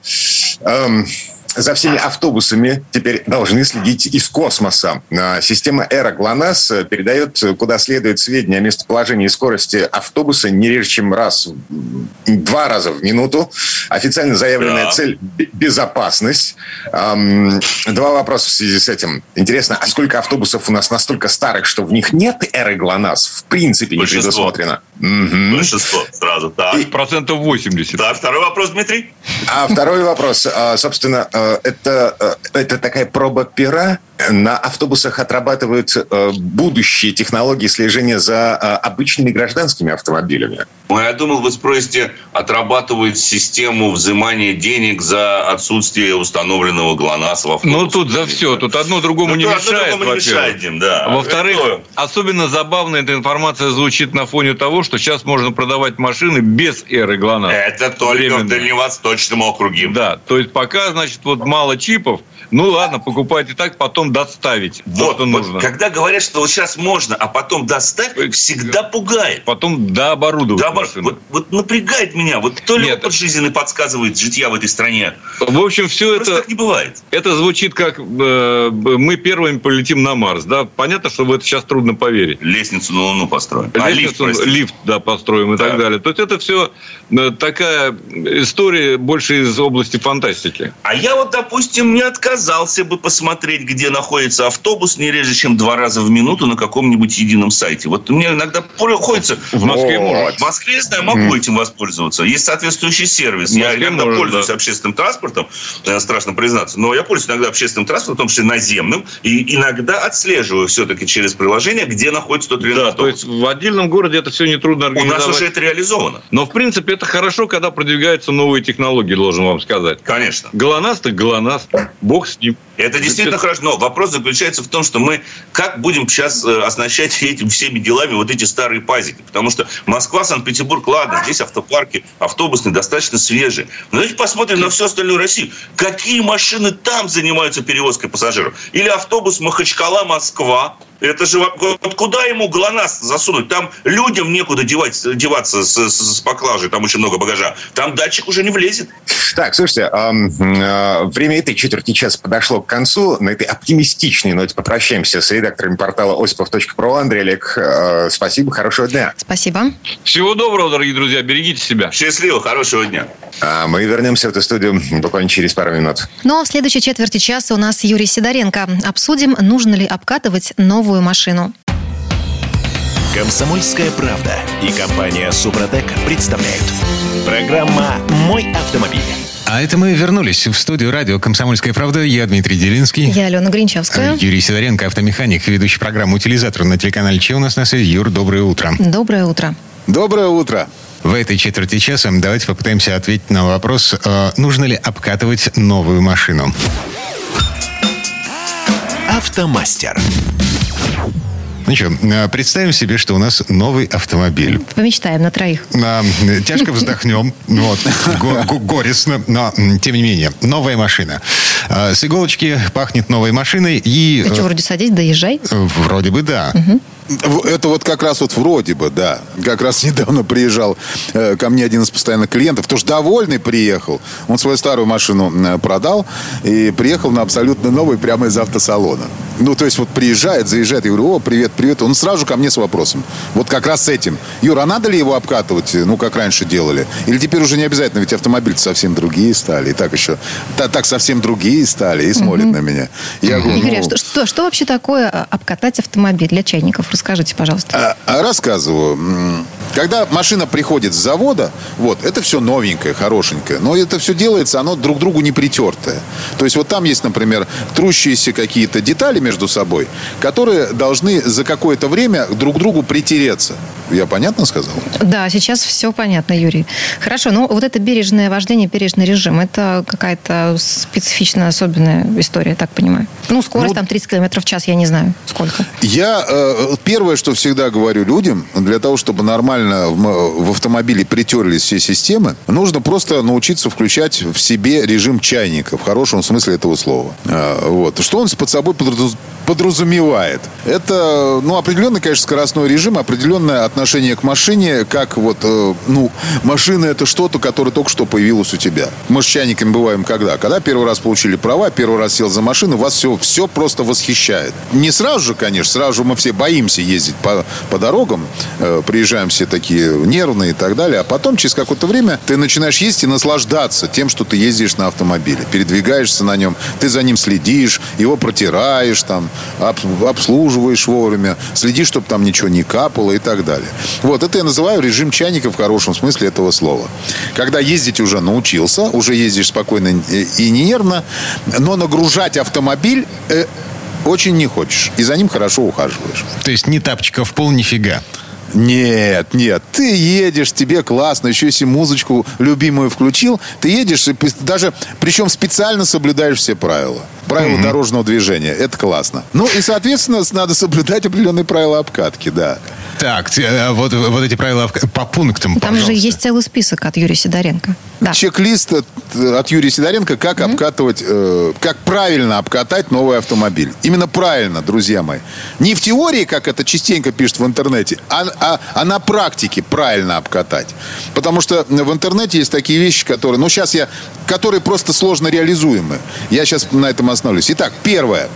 Э, 1.58 1.62
за 1.62 1.74
всеми 1.74 1.98
автобусами 1.98 2.84
теперь 2.92 3.24
должны 3.26 3.64
следить 3.66 4.08
из 4.08 4.30
космоса. 4.30 5.02
А, 5.12 5.42
система 5.42 5.86
Эра 5.90 6.12
ГЛОНАСС 6.12 6.72
передает 6.90 7.44
куда 7.58 7.78
следует 7.78 8.20
сведения 8.20 8.58
о 8.58 8.62
местоположении 8.62 9.26
и 9.26 9.30
скорости 9.30 9.78
автобуса 9.92 10.50
не 10.50 10.70
реже, 10.70 10.90
чем 10.90 11.14
раз, 11.14 11.50
два 12.26 12.68
раза 12.68 12.92
в 12.92 13.04
минуту. 13.04 13.52
Официально 13.90 14.36
заявленная 14.36 14.86
да. 14.86 14.92
цель– 14.92 15.18
безопасность. 15.54 16.56
Два 16.92 18.12
вопроса 18.12 18.50
в 18.50 18.52
связи 18.52 18.80
с 18.80 18.90
этим. 18.90 19.24
Интересно, 19.36 19.78
а 19.80 19.88
сколько 19.88 20.20
автобусов 20.20 20.70
у 20.70 20.72
нас 20.72 20.92
настолько 20.92 21.28
старых, 21.28 21.66
что 21.66 21.84
в 21.84 21.92
них 21.92 22.14
нет 22.14 22.44
Эры 22.54 22.76
ГЛОНАСС? 22.76 23.28
В 23.28 23.44
принципе, 23.46 23.98
не 23.98 24.06
предусмотрено. 24.06 24.82
Угу. 25.00 25.56
Большинство 25.56 26.06
сразу, 26.12 26.50
так. 26.50 26.76
И... 26.76 26.86
Процентов 26.86 27.40
80. 27.40 27.98
Да, 27.98 28.14
второй 28.14 28.42
вопрос, 28.42 28.70
Дмитрий. 28.72 29.14
А 29.48 29.68
второй 29.68 30.04
вопрос. 30.04 30.48
А, 30.52 30.78
собственно, 30.78 31.28
а, 31.34 31.47
это, 31.64 32.16
а, 32.20 32.38
это 32.54 32.78
такая 32.78 33.06
проба 33.06 33.46
пера 33.46 34.00
на 34.30 34.58
автобусах 34.58 35.20
отрабатывают 35.20 35.96
э, 35.96 36.32
будущие 36.38 37.12
технологии 37.12 37.68
слежения 37.68 38.20
за 38.20 38.60
э, 38.62 38.66
обычными 38.88 39.32
гражданскими 39.32 39.92
автомобилями. 39.92 40.66
Ну, 40.90 41.00
я 41.00 41.14
думал, 41.14 41.42
вы 41.42 41.52
спросите, 41.52 42.14
отрабатывают 42.32 43.18
систему 43.18 43.92
взимания 43.92 44.54
денег 44.54 45.02
за 45.02 45.50
отсутствие 45.50 46.16
установленного 46.16 46.96
ГЛОНАСС 46.96 47.46
в 47.46 47.52
автобусе. 47.52 47.78
Ну, 47.78 47.88
тут 47.90 48.10
за 48.10 48.26
все. 48.26 48.56
Тут 48.56 48.76
одно 48.76 49.02
другому 49.02 49.32
ну, 49.32 49.36
не 49.36 49.46
мешает, 49.46 49.68
одно 49.68 49.98
другому 49.98 50.12
не 50.12 50.16
мешает, 50.16 50.60
Дим, 50.60 50.80
да. 50.80 51.10
Во-вторых, 51.10 51.58
это... 51.58 51.82
особенно 51.96 52.48
забавно 52.48 52.98
эта 52.98 53.14
информация 53.14 53.70
звучит 53.70 54.14
на 54.14 54.26
фоне 54.26 54.54
того, 54.54 54.84
что 54.84 54.98
сейчас 54.98 55.26
можно 55.26 55.52
продавать 55.52 56.00
машины 56.00 56.40
без 56.40 56.86
эры 56.90 57.18
ГЛОНАСС. 57.18 57.54
Это 57.54 57.90
только 57.92 58.18
Временно. 58.18 58.44
в 58.46 58.48
Дальневосточном 58.48 59.42
округе. 59.42 59.90
Да, 59.90 60.18
то 60.26 60.38
есть 60.38 60.54
пока, 60.54 60.92
значит, 60.92 61.20
вот 61.24 61.37
мало 61.46 61.78
чипов, 61.78 62.22
ну 62.52 62.70
ладно, 62.70 63.00
покупайте 63.00 63.54
так, 63.54 63.78
потом 63.78 64.14
доставить. 64.14 64.82
Вот, 64.86 65.16
что 65.16 65.26
нужно. 65.26 65.54
Вот, 65.54 65.62
когда 65.62 65.90
говорят, 65.90 66.24
что 66.24 66.40
вот 66.40 66.50
сейчас 66.50 66.78
можно, 66.78 67.16
а 67.16 67.28
потом 67.28 67.66
доставь, 67.66 68.18
э, 68.18 68.30
всегда 68.30 68.84
пугает. 68.84 69.44
Потом 69.44 69.94
дооборудовать. 69.94 70.62
Да, 70.62 70.72
вот, 70.72 71.20
вот 71.30 71.52
напрягает 71.52 72.16
меня. 72.16 72.40
Вот 72.40 72.62
то 72.66 72.78
ли 72.78 72.86
Нет. 72.86 73.00
опыт 73.00 73.14
жизненный 73.14 73.52
подсказывает 73.52 74.18
житья 74.18 74.50
в 74.50 74.54
этой 74.54 74.70
стране. 74.70 75.14
В 75.40 75.60
общем, 75.60 75.88
все 75.88 76.16
Просто 76.16 76.32
это... 76.32 76.42
так 76.42 76.50
не 76.50 76.56
бывает. 76.56 77.04
Это 77.12 77.36
звучит 77.36 77.74
как 77.74 78.00
э, 78.00 78.70
мы 78.72 79.18
первыми 79.18 79.58
полетим 79.58 80.04
на 80.04 80.16
Марс. 80.16 80.46
Да? 80.46 80.66
Понятно, 80.66 81.10
что 81.10 81.26
в 81.26 81.34
это 81.34 81.44
сейчас 81.44 81.64
трудно 81.66 81.96
поверить. 81.96 82.42
Лестницу 82.42 82.94
на 82.94 83.02
Луну 83.02 83.28
построим. 83.28 83.72
А 83.76 83.90
Лестницу, 83.90 84.28
лифт, 84.28 84.46
лифт, 84.46 84.76
да, 84.86 85.00
построим 85.00 85.54
и 85.54 85.58
да. 85.58 85.70
так 85.70 85.80
далее. 85.80 86.00
То 86.00 86.10
есть 86.10 86.20
это 86.20 86.40
все 86.40 86.72
э, 87.12 87.32
такая 87.32 87.96
история 88.14 88.98
больше 88.98 89.42
из 89.42 89.60
области 89.60 89.98
фантастики. 89.98 90.74
А 90.84 90.94
я 90.94 91.16
вот, 91.18 91.32
допустим, 91.32 91.94
не 91.94 92.02
отказался 92.02 92.84
бы 92.84 92.98
посмотреть, 92.98 93.62
где 93.62 93.90
находится 93.90 94.48
автобус 94.48 94.98
не 94.98 95.12
реже, 95.12 95.34
чем 95.34 95.58
два 95.58 95.76
раза 95.76 96.02
в 96.02 96.10
минуту 96.10 96.48
на 96.48 96.56
каком-нибудь 96.56 97.18
едином 97.18 97.52
сайте. 97.52 97.90
Вот 97.90 98.10
мне 98.10 98.28
иногда 98.28 98.62
приходится... 98.62 99.38
В 99.52 99.64
Москве 99.64 100.00
можно. 100.00 100.38
В 100.38 100.42
Москве, 100.42 100.76
я 100.76 100.82
знаю, 100.82 101.04
могу 101.04 101.36
этим 101.36 101.56
воспользоваться. 101.56 102.24
Есть 102.24 102.46
соответствующий 102.46 103.06
сервис. 103.06 103.52
Я 103.52 103.76
иногда 103.76 104.06
можно, 104.06 104.20
пользуюсь 104.20 104.48
да. 104.48 104.54
общественным 104.54 104.94
транспортом, 104.94 105.48
страшно 106.00 106.34
признаться, 106.34 106.80
но 106.80 106.94
я 106.94 107.04
пользуюсь 107.04 107.30
иногда 107.30 107.50
общественным 107.50 107.86
транспортом, 107.86 108.16
в 108.16 108.18
том 108.18 108.28
числе 108.28 108.44
наземным, 108.44 109.06
и 109.24 109.56
иногда 109.56 110.06
отслеживаю 110.06 110.68
все-таки 110.68 111.06
через 111.08 111.34
приложение, 111.34 111.86
где 111.86 112.12
находится 112.12 112.50
тот 112.50 112.64
или 112.64 112.74
иной 112.74 112.86
Да, 112.86 112.92
то 112.92 113.08
есть 113.08 113.24
в 113.24 113.46
отдельном 113.48 113.90
городе 113.90 114.20
это 114.20 114.30
все 114.30 114.46
нетрудно 114.46 114.88
организовать. 114.88 115.24
У 115.24 115.28
нас 115.28 115.36
уже 115.36 115.48
это 115.48 115.60
реализовано. 115.60 116.22
Но, 116.32 116.46
в 116.46 116.50
принципе, 116.50 116.94
это 116.94 117.06
хорошо, 117.06 117.48
когда 117.48 117.72
продвигаются 117.72 118.32
новые 118.32 118.64
технологии, 118.64 119.16
должен 119.16 119.46
вам 119.46 119.60
сказать. 119.60 120.00
Конечно. 120.04 120.50
ГЛОНАСС 120.54 121.00
так 121.08 121.16
ГЛОНАСС. 121.16 121.68
Бог 122.02 122.28
с 122.28 122.40
ним. 122.40 122.58
Это 122.76 123.00
действительно 123.00 123.38
хорошо. 123.38 123.62
Но 123.64 123.78
вопрос 123.78 124.12
заключается 124.12 124.62
в 124.62 124.68
том, 124.68 124.84
что 124.84 125.00
мы 125.00 125.22
как 125.52 125.82
будем 125.82 126.08
сейчас 126.08 126.46
э, 126.46 126.62
оснащать 126.62 127.24
этим 127.24 127.50
всеми 127.50 127.80
делами 127.80 128.14
вот 128.14 128.30
эти 128.30 128.44
старые 128.44 128.82
пазики. 128.82 129.22
Потому 129.26 129.50
что 129.50 129.68
Москва, 129.86 130.24
Санкт-Петербург, 130.24 130.88
ладно, 130.88 131.22
здесь 131.24 131.42
автопарки 131.42 132.06
автобусные 132.20 132.74
достаточно 132.74 133.18
свежие. 133.18 133.68
Но 133.92 134.00
давайте 134.00 134.16
посмотрим 134.16 134.60
на 134.60 134.70
всю 134.70 134.86
остальную 134.86 135.18
Россию. 135.18 135.52
Какие 135.76 136.22
машины 136.22 136.72
там 136.72 137.10
занимаются 137.10 137.64
перевозкой 137.64 138.10
пассажиров? 138.10 138.54
Или 138.74 138.90
автобус 138.90 139.40
Махачкала-Москва, 139.40 140.78
это 141.00 141.26
же 141.26 141.40
вот 141.40 141.96
куда 141.96 142.24
ему 142.26 142.48
ГЛОНАСС 142.48 143.02
засунуть? 143.02 143.48
Там 143.48 143.72
людям 143.84 144.32
некуда 144.34 144.64
девать, 144.64 145.00
деваться 145.16 145.64
с, 145.64 145.90
с, 145.90 146.18
с 146.18 146.22
поклажей, 146.22 146.70
там 146.70 146.84
очень 146.84 147.00
много 147.00 147.18
багажа. 147.18 147.56
Там 147.74 147.96
датчик 147.96 148.28
уже 148.28 148.44
не 148.44 148.50
влезет. 148.50 148.90
Так, 149.38 149.54
слушайте, 149.54 149.82
э, 149.82 150.12
э, 150.40 151.04
время 151.14 151.38
этой 151.38 151.54
четверти 151.54 151.92
часа 151.92 152.18
подошло 152.18 152.60
к 152.60 152.66
концу. 152.66 153.18
На 153.20 153.30
этой 153.30 153.46
оптимистичной 153.46 154.34
ноте 154.34 154.56
попрощаемся 154.56 155.22
с 155.22 155.30
редакторами 155.30 155.76
портала 155.76 156.20
осипов.про. 156.20 156.96
Андрей 156.96 157.22
Олег, 157.22 157.54
э, 157.56 158.10
спасибо, 158.10 158.52
хорошего 158.52 158.88
дня. 158.88 159.14
Спасибо. 159.16 159.74
Всего 160.04 160.34
доброго, 160.34 160.72
дорогие 160.72 160.96
друзья, 160.96 161.22
берегите 161.22 161.62
себя. 161.62 161.92
Счастливо, 161.92 162.42
хорошего 162.42 162.84
дня. 162.88 163.06
А 163.40 163.68
мы 163.68 163.84
вернемся 163.84 164.28
в 164.28 164.32
эту 164.32 164.42
студию 164.42 164.82
буквально 165.04 165.30
через 165.30 165.54
пару 165.54 165.72
минут. 165.72 166.08
Ну 166.24 166.42
а 166.42 166.44
в 166.44 166.48
следующей 166.48 166.82
четверти 166.82 167.20
часа 167.20 167.54
у 167.54 167.58
нас 167.58 167.84
Юрий 167.84 168.08
Сидоренко. 168.08 168.68
Обсудим, 168.86 169.38
нужно 169.40 169.76
ли 169.76 169.86
обкатывать 169.86 170.54
новую 170.58 171.04
машину. 171.04 171.54
Комсомольская 173.14 173.92
правда 173.92 174.34
и 174.64 174.72
компания 174.72 175.32
Супротек 175.32 175.86
представляют. 176.08 176.64
Программа 177.24 177.98
«Мой 178.10 178.52
автомобиль». 178.54 179.27
А 179.50 179.62
это 179.62 179.78
мы 179.78 179.94
вернулись 179.94 180.46
в 180.46 180.54
студию 180.56 180.92
радио 180.92 181.20
«Комсомольская 181.20 181.74
правда». 181.74 182.04
Я 182.04 182.26
Дмитрий 182.26 182.58
Делинский. 182.58 183.10
Я 183.10 183.28
Алена 183.28 183.50
Гринчевская. 183.50 184.18
Юрий 184.18 184.42
Сидоренко, 184.42 184.88
автомеханик, 184.88 185.48
ведущий 185.48 185.80
программу 185.80 186.18
«Утилизатор» 186.18 186.66
на 186.66 186.78
телеканале 186.78 187.18
Че 187.18 187.36
у 187.36 187.40
нас 187.40 187.56
на 187.56 187.64
связи. 187.64 187.86
Юр, 187.86 188.10
доброе 188.10 188.44
утро. 188.44 188.74
Доброе 188.78 189.24
утро. 189.24 189.56
Доброе 189.88 190.28
утро. 190.28 190.68
В 191.02 191.14
этой 191.14 191.38
четверти 191.38 191.80
часа 191.80 192.10
давайте 192.12 192.46
попытаемся 192.46 192.98
ответить 192.98 193.30
на 193.30 193.46
вопрос, 193.46 193.96
э, 194.04 194.32
нужно 194.36 194.66
ли 194.66 194.76
обкатывать 194.76 195.56
новую 195.56 196.02
машину. 196.02 196.54
Автомастер. 199.08 199.98
Ну 201.68 201.76
что, 201.76 201.92
э, 202.02 202.28
представим 202.30 202.72
себе, 202.72 202.98
что 202.98 203.14
у 203.14 203.18
нас 203.18 203.44
новый 203.50 203.86
автомобиль. 203.88 204.60
Помечтаем 204.74 205.22
на 205.22 205.32
троих. 205.32 205.66
Тяжко 206.46 206.72
вздохнем, 206.72 207.34
вот, 207.48 207.80
го- 208.20 208.60
горестно, 208.60 209.22
но 209.28 209.54
тем 209.82 209.96
не 209.96 210.02
менее, 210.02 210.32
новая 210.42 210.78
машина. 210.78 211.22
А, 211.70 211.94
с 211.94 212.04
иголочки 212.06 212.58
пахнет 212.74 213.10
новой 213.10 213.34
машиной 213.34 213.82
и... 213.84 214.24
Ты 214.26 214.34
что, 214.34 214.44
вроде 214.44 214.64
садись, 214.64 214.92
доезжай? 214.92 215.42
Вроде 215.52 216.10
бы 216.10 216.22
да. 216.22 216.52
Угу. 216.54 216.82
Это 217.46 217.68
вот 217.68 217.84
как 217.84 218.04
раз 218.04 218.22
вот 218.22 218.36
вроде 218.36 218.74
бы, 218.74 218.90
да. 218.90 219.22
Как 219.44 219.62
раз 219.62 219.84
недавно 219.88 220.24
приезжал 220.24 220.78
э, 221.14 221.36
ко 221.36 221.50
мне 221.50 221.66
один 221.66 221.82
из 221.82 221.90
постоянных 221.90 222.30
клиентов, 222.30 222.68
тоже 222.68 222.86
довольный 222.86 223.40
приехал. 223.40 224.02
Он 224.28 224.38
свою 224.38 224.58
старую 224.58 224.86
машину 224.86 225.60
продал 225.60 226.06
и 226.44 226.72
приехал 226.72 227.12
на 227.12 227.22
абсолютно 227.22 227.72
новый 227.72 227.98
прямо 227.98 228.28
из 228.28 228.38
автосалона. 228.38 229.06
Ну, 229.40 229.56
то 229.56 229.66
есть 229.66 229.78
вот 229.78 229.88
приезжает, 229.90 230.48
заезжает, 230.48 230.86
я 230.86 230.92
говорю, 230.92 231.16
о, 231.16 231.20
привет, 231.20 231.52
привет. 231.52 231.82
Он 231.82 231.94
сразу 231.94 232.26
ко 232.26 232.38
мне 232.38 232.50
с 232.50 232.58
вопросом. 232.58 233.04
Вот 233.36 233.48
как 233.48 233.68
раз 233.68 233.84
с 233.84 233.90
этим. 233.90 234.18
Юра, 234.42 234.62
а 234.62 234.66
надо 234.66 234.90
ли 234.90 234.98
его 234.98 235.14
обкатывать, 235.14 235.74
ну, 235.74 235.98
как 235.98 236.16
раньше 236.16 236.46
делали? 236.46 236.88
Или 237.06 237.18
теперь 237.18 237.42
уже 237.42 237.58
не 237.58 237.64
обязательно, 237.64 238.00
ведь 238.00 238.14
автомобили 238.14 238.56
совсем 238.56 238.96
другие 238.96 239.34
стали. 239.34 239.70
И 239.70 239.74
так 239.74 239.94
еще, 239.94 240.18
так, 240.58 240.72
так 240.72 240.86
совсем 240.86 241.22
другие 241.22 241.66
стали 241.66 242.06
и 242.06 242.14
смотрят 242.14 242.46
угу. 242.46 242.56
на 242.56 242.62
меня. 242.62 242.90
Я 243.22 243.40
говорю, 243.40 243.58
Игорь, 243.60 243.78
ну, 243.78 243.84
что, 243.84 243.98
что, 243.98 244.26
что 244.26 244.44
вообще 244.44 244.66
такое 244.66 245.10
а, 245.10 245.28
обкатать 245.30 245.80
автомобиль 245.80 246.28
для 246.28 246.44
чайников? 246.44 246.88
Расскажите, 246.98 247.36
пожалуйста. 247.36 247.96
А, 248.08 248.24
рассказываю. 248.24 249.46
Когда 249.76 250.08
машина 250.08 250.48
приходит 250.48 250.96
с 250.96 250.98
завода, 250.98 251.52
вот, 251.78 252.04
это 252.04 252.24
все 252.24 252.40
новенькое, 252.40 252.96
хорошенькое. 252.96 253.60
Но 253.60 253.78
это 253.78 254.00
все 254.00 254.16
делается, 254.16 254.60
оно 254.60 254.76
друг 254.76 254.98
другу 254.98 255.22
не 255.22 255.32
притертое. 255.32 256.00
То 256.40 256.46
есть 256.46 256.58
вот 256.58 256.68
там 256.68 256.86
есть, 256.86 257.04
например, 257.04 257.46
трущиеся 257.76 258.34
какие-то 258.34 258.82
детали 258.82 259.20
между 259.20 259.48
собой, 259.48 259.88
которые 260.20 260.74
должны 260.74 261.22
за 261.22 261.44
какое-то 261.44 261.88
время 261.88 262.26
друг 262.26 262.58
другу 262.58 262.82
притереться. 262.82 263.54
Я 263.92 264.06
понятно 264.06 264.46
сказал? 264.46 264.74
Да, 265.00 265.30
сейчас 265.30 265.62
все 265.64 265.92
понятно, 265.92 266.34
Юрий. 266.34 266.66
Хорошо, 267.00 267.32
ну 267.32 267.48
вот 267.48 267.64
это 267.64 267.80
бережное 267.80 268.30
вождение, 268.30 268.68
бережный 268.68 269.06
режим, 269.06 269.40
это 269.40 269.84
какая-то 269.88 270.56
специфичная, 270.60 271.48
особенная 271.48 272.06
история, 272.20 272.56
так 272.56 272.70
понимаю. 272.70 273.08
Ну, 273.30 273.42
скорость 273.42 273.70
ну, 273.70 273.76
там 273.76 273.88
30 273.88 274.08
км 274.08 274.42
в 274.42 274.46
час, 274.46 274.68
я 274.68 274.76
не 274.76 274.86
знаю, 274.86 275.14
сколько. 275.26 275.66
Я 275.82 276.26
э, 276.28 276.76
первое, 276.84 277.16
что 277.16 277.34
всегда 277.34 277.70
говорю 277.70 278.06
людям, 278.06 278.46
для 278.56 278.80
того, 278.80 278.98
чтобы 278.98 279.24
нормально 279.24 279.88
в, 279.90 280.46
в 280.46 280.52
автомобиле 280.52 281.06
притерлись 281.06 281.64
все 281.64 281.80
системы, 281.80 282.36
нужно 282.48 282.82
просто 282.82 283.22
научиться 283.22 283.70
включать 283.70 284.22
в 284.22 284.40
себе 284.40 284.86
режим 284.86 285.20
чайника, 285.20 285.78
в 285.78 285.84
хорошем 285.84 286.24
смысле 286.24 286.56
этого 286.56 286.76
слова. 286.76 287.14
А, 287.26 287.70
вот. 287.70 288.00
Что 288.00 288.20
он 288.20 288.28
под 288.30 288.50
собой 288.50 288.74
подразумевает? 288.74 289.18
Это, 290.66 291.40
ну, 291.42 291.58
определенный, 291.58 292.02
конечно, 292.02 292.24
скоростной 292.24 292.68
режим, 292.68 292.98
определенное 292.98 293.64
отношение 293.64 294.16
к 294.16 294.24
машине, 294.24 294.84
как 294.84 295.16
вот, 295.16 295.38
э, 295.44 295.74
ну, 295.88 296.12
машина 296.44 296.86
это 296.86 297.06
что-то, 297.06 297.40
которое 297.40 297.72
только 297.72 297.90
что 297.90 298.06
появилось 298.06 298.54
у 298.54 298.58
тебя. 298.58 298.90
Мы 299.08 299.24
с 299.24 299.26
чайниками 299.26 299.72
бываем 299.72 300.04
когда? 300.04 300.38
Когда 300.38 300.60
первый 300.60 300.86
раз 300.86 301.00
получили 301.00 301.38
права, 301.38 301.72
первый 301.72 301.98
раз 301.98 302.14
сел 302.16 302.30
за 302.30 302.42
машину, 302.42 302.76
вас 302.76 302.94
все, 302.94 303.16
все 303.18 303.48
просто 303.48 303.84
восхищает. 303.84 304.54
Не 304.74 304.92
сразу 304.92 305.22
же, 305.22 305.34
конечно, 305.34 305.72
сразу 305.72 305.94
же 305.94 306.04
мы 306.04 306.18
все 306.18 306.34
боимся 306.34 306.82
ездить 306.82 307.16
по, 307.16 307.46
по 307.70 307.80
дорогам, 307.80 308.28
э, 308.60 308.82
приезжаем 308.86 309.30
все 309.30 309.46
такие 309.46 309.92
нервные 309.94 310.52
и 310.52 310.54
так 310.54 310.76
далее, 310.76 311.00
а 311.00 311.04
потом 311.06 311.38
через 311.38 311.56
какое-то 311.56 311.88
время 311.88 312.20
ты 312.26 312.36
начинаешь 312.36 312.80
ездить 312.80 313.06
и 313.06 313.08
наслаждаться 313.08 313.88
тем, 313.88 314.10
что 314.10 314.26
ты 314.26 314.36
ездишь 314.36 314.76
на 314.76 314.88
автомобиле, 314.88 315.40
передвигаешься 315.50 316.26
на 316.26 316.36
нем, 316.36 316.58
ты 316.82 316.90
за 316.90 317.02
ним 317.02 317.16
следишь, 317.16 317.80
его 317.98 318.18
протираешь, 318.18 319.02
там, 319.04 319.30
обслуживаешь 319.60 320.88
вовремя, 320.88 321.38
следишь, 321.54 321.88
чтобы 321.88 322.08
там 322.08 322.24
ничего 322.24 322.48
не 322.48 322.64
капало 322.64 323.12
и 323.12 323.20
так 323.20 323.46
далее. 323.46 323.70
Вот, 324.04 324.24
это 324.24 324.38
я 324.38 324.44
называю 324.44 324.82
режим 324.82 325.12
чайника 325.12 325.52
в 325.52 325.56
хорошем 325.56 325.94
смысле 325.94 326.28
этого 326.28 326.52
слова. 326.52 326.88
Когда 327.36 327.60
ездить 327.60 328.00
уже 328.00 328.22
научился, 328.22 328.84
уже 328.84 329.16
ездишь 329.16 329.48
спокойно 329.48 330.02
и 330.10 330.50
не 330.50 330.66
нервно, 330.66 331.04
но 331.60 331.76
нагружать 331.76 332.38
автомобиль 332.38 333.08
э, 333.30 333.46
очень 334.06 334.36
не 334.36 334.48
хочешь. 334.48 334.92
И 334.98 335.04
за 335.04 335.16
ним 335.18 335.30
хорошо 335.30 335.64
ухаживаешь. 335.64 336.26
То 336.44 336.52
есть 336.52 336.68
ни 336.68 336.80
тапчиков 336.80 337.30
в 337.30 337.34
пол, 337.34 337.52
нифига. 337.52 338.02
Нет, 338.54 339.34
нет, 339.34 339.62
ты 339.74 339.96
едешь, 339.96 340.54
тебе 340.54 340.82
классно, 340.82 341.28
еще 341.28 341.48
если 341.48 341.66
музычку 341.66 342.26
любимую 342.40 342.90
включил, 342.90 343.42
ты 343.60 343.70
едешь, 343.70 344.08
и 344.08 344.16
даже, 344.40 344.74
причем 345.02 345.28
специально 345.28 345.84
соблюдаешь 345.84 346.40
все 346.40 346.56
правила. 346.56 347.02
Правила 347.28 347.58
mm-hmm. 347.58 347.64
дорожного 347.64 348.04
движения, 348.04 348.52
это 348.52 348.78
классно. 348.78 349.24
Ну 349.34 349.48
и, 349.48 349.62
соответственно, 349.62 350.22
надо 350.32 350.56
соблюдать 350.56 351.06
определенные 351.06 351.46
правила 351.46 351.80
обкатки, 351.80 352.30
да. 352.30 352.58
Так, 353.00 353.38
э, 353.38 353.72
вот, 353.72 353.94
вот 353.94 354.24
эти 354.24 354.36
правила 354.36 354.68
по 354.94 355.06
пунктам, 355.06 355.54
Там 355.60 355.72
пожалуйста. 355.72 355.94
же 355.94 356.00
есть 356.00 356.22
целый 356.22 356.42
список 356.42 356.86
от 356.86 356.98
Юрия 356.98 357.16
Сидоренко. 357.16 357.76
Да. 358.00 358.14
Чек-лист 358.14 358.74
от, 358.74 358.86
от 359.16 359.48
Юрия 359.50 359.70
Сидоренко, 359.70 360.18
как 360.18 360.40
mm-hmm. 360.40 360.52
обкатывать, 360.52 361.04
э, 361.06 361.54
как 361.60 361.78
правильно 361.78 362.38
обкатать 362.38 362.92
новый 362.92 363.18
автомобиль. 363.18 363.74
Именно 363.84 364.08
правильно, 364.08 364.62
друзья 364.62 365.04
мои. 365.04 365.20
Не 365.60 365.76
в 365.76 365.82
теории, 365.82 366.26
как 366.26 366.48
это 366.48 366.64
частенько 366.64 367.12
пишут 367.12 367.40
в 367.40 367.46
интернете, 367.46 367.98
а, 368.10 368.26
а, 368.40 368.60
а 368.74 368.86
на 368.86 369.00
практике 369.00 369.62
правильно 369.64 370.18
обкатать. 370.18 370.68
Потому 371.14 371.42
что 371.42 371.66
в 371.68 371.92
интернете 371.94 372.40
есть 372.40 372.52
такие 372.52 372.80
вещи, 372.80 373.06
которые, 373.06 373.40
ну 373.40 373.50
сейчас 373.50 373.74
я, 373.74 373.88
которые 374.26 374.62
просто 374.62 374.94
сложно 374.94 375.28
реализуемы. 375.28 376.00
Я 376.30 376.46
сейчас 376.46 376.72
на 376.72 376.88
этом 376.88 377.10
остановлюсь. 377.18 377.50
Итак, 377.52 377.74
первое. 377.84 378.30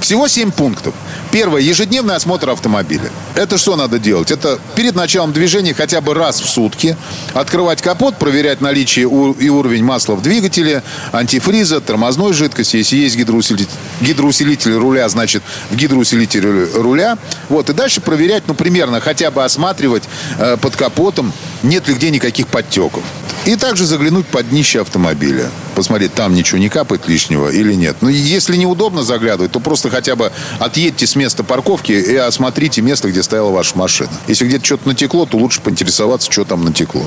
Всего 0.00 0.28
7 0.28 0.52
пунктов. 0.52 0.94
Первое. 1.38 1.60
Ежедневный 1.60 2.16
осмотр 2.16 2.50
автомобиля. 2.50 3.12
Это 3.36 3.58
что 3.58 3.76
надо 3.76 4.00
делать? 4.00 4.32
Это 4.32 4.58
перед 4.74 4.96
началом 4.96 5.32
движения 5.32 5.72
хотя 5.72 6.00
бы 6.00 6.12
раз 6.12 6.40
в 6.40 6.48
сутки 6.48 6.96
открывать 7.32 7.80
капот, 7.80 8.16
проверять 8.16 8.60
наличие 8.60 9.04
и 9.04 9.48
уровень 9.48 9.84
масла 9.84 10.16
в 10.16 10.22
двигателе, 10.22 10.82
антифриза, 11.12 11.80
тормозной 11.80 12.32
жидкости. 12.32 12.78
Если 12.78 12.96
есть 12.96 13.16
гидроусилитель, 13.16 13.68
гидроусилитель 14.00 14.74
руля, 14.74 15.08
значит, 15.08 15.44
в 15.70 15.76
гидроусилителе 15.76 16.70
руля. 16.74 17.16
Вот. 17.48 17.70
И 17.70 17.72
дальше 17.72 18.00
проверять, 18.00 18.42
ну, 18.48 18.54
примерно, 18.54 19.00
хотя 19.00 19.30
бы 19.30 19.44
осматривать 19.44 20.02
э, 20.40 20.56
под 20.60 20.74
капотом, 20.74 21.32
нет 21.62 21.86
ли 21.86 21.94
где 21.94 22.10
никаких 22.10 22.48
подтеков. 22.48 23.04
И 23.44 23.54
также 23.54 23.86
заглянуть 23.86 24.26
под 24.26 24.50
днище 24.50 24.80
автомобиля. 24.80 25.48
Посмотреть, 25.76 26.12
там 26.14 26.34
ничего 26.34 26.58
не 26.58 26.68
капает 26.68 27.06
лишнего 27.06 27.48
или 27.48 27.74
нет. 27.74 27.98
Ну, 28.00 28.08
если 28.08 28.56
неудобно 28.56 29.04
заглядывать, 29.04 29.52
то 29.52 29.60
просто 29.60 29.88
хотя 29.88 30.16
бы 30.16 30.32
отъедьте 30.58 31.06
с 31.06 31.14
места 31.14 31.27
парковки 31.36 31.92
и 31.92 32.16
осмотрите 32.16 32.82
место, 32.82 33.10
где 33.10 33.22
стояла 33.22 33.50
ваша 33.50 33.76
машина. 33.76 34.10
Если 34.26 34.46
где-то 34.46 34.64
что-то 34.64 34.88
натекло, 34.88 35.26
то 35.26 35.36
лучше 35.36 35.60
поинтересоваться, 35.60 36.30
что 36.30 36.44
там 36.44 36.64
натекло. 36.64 37.04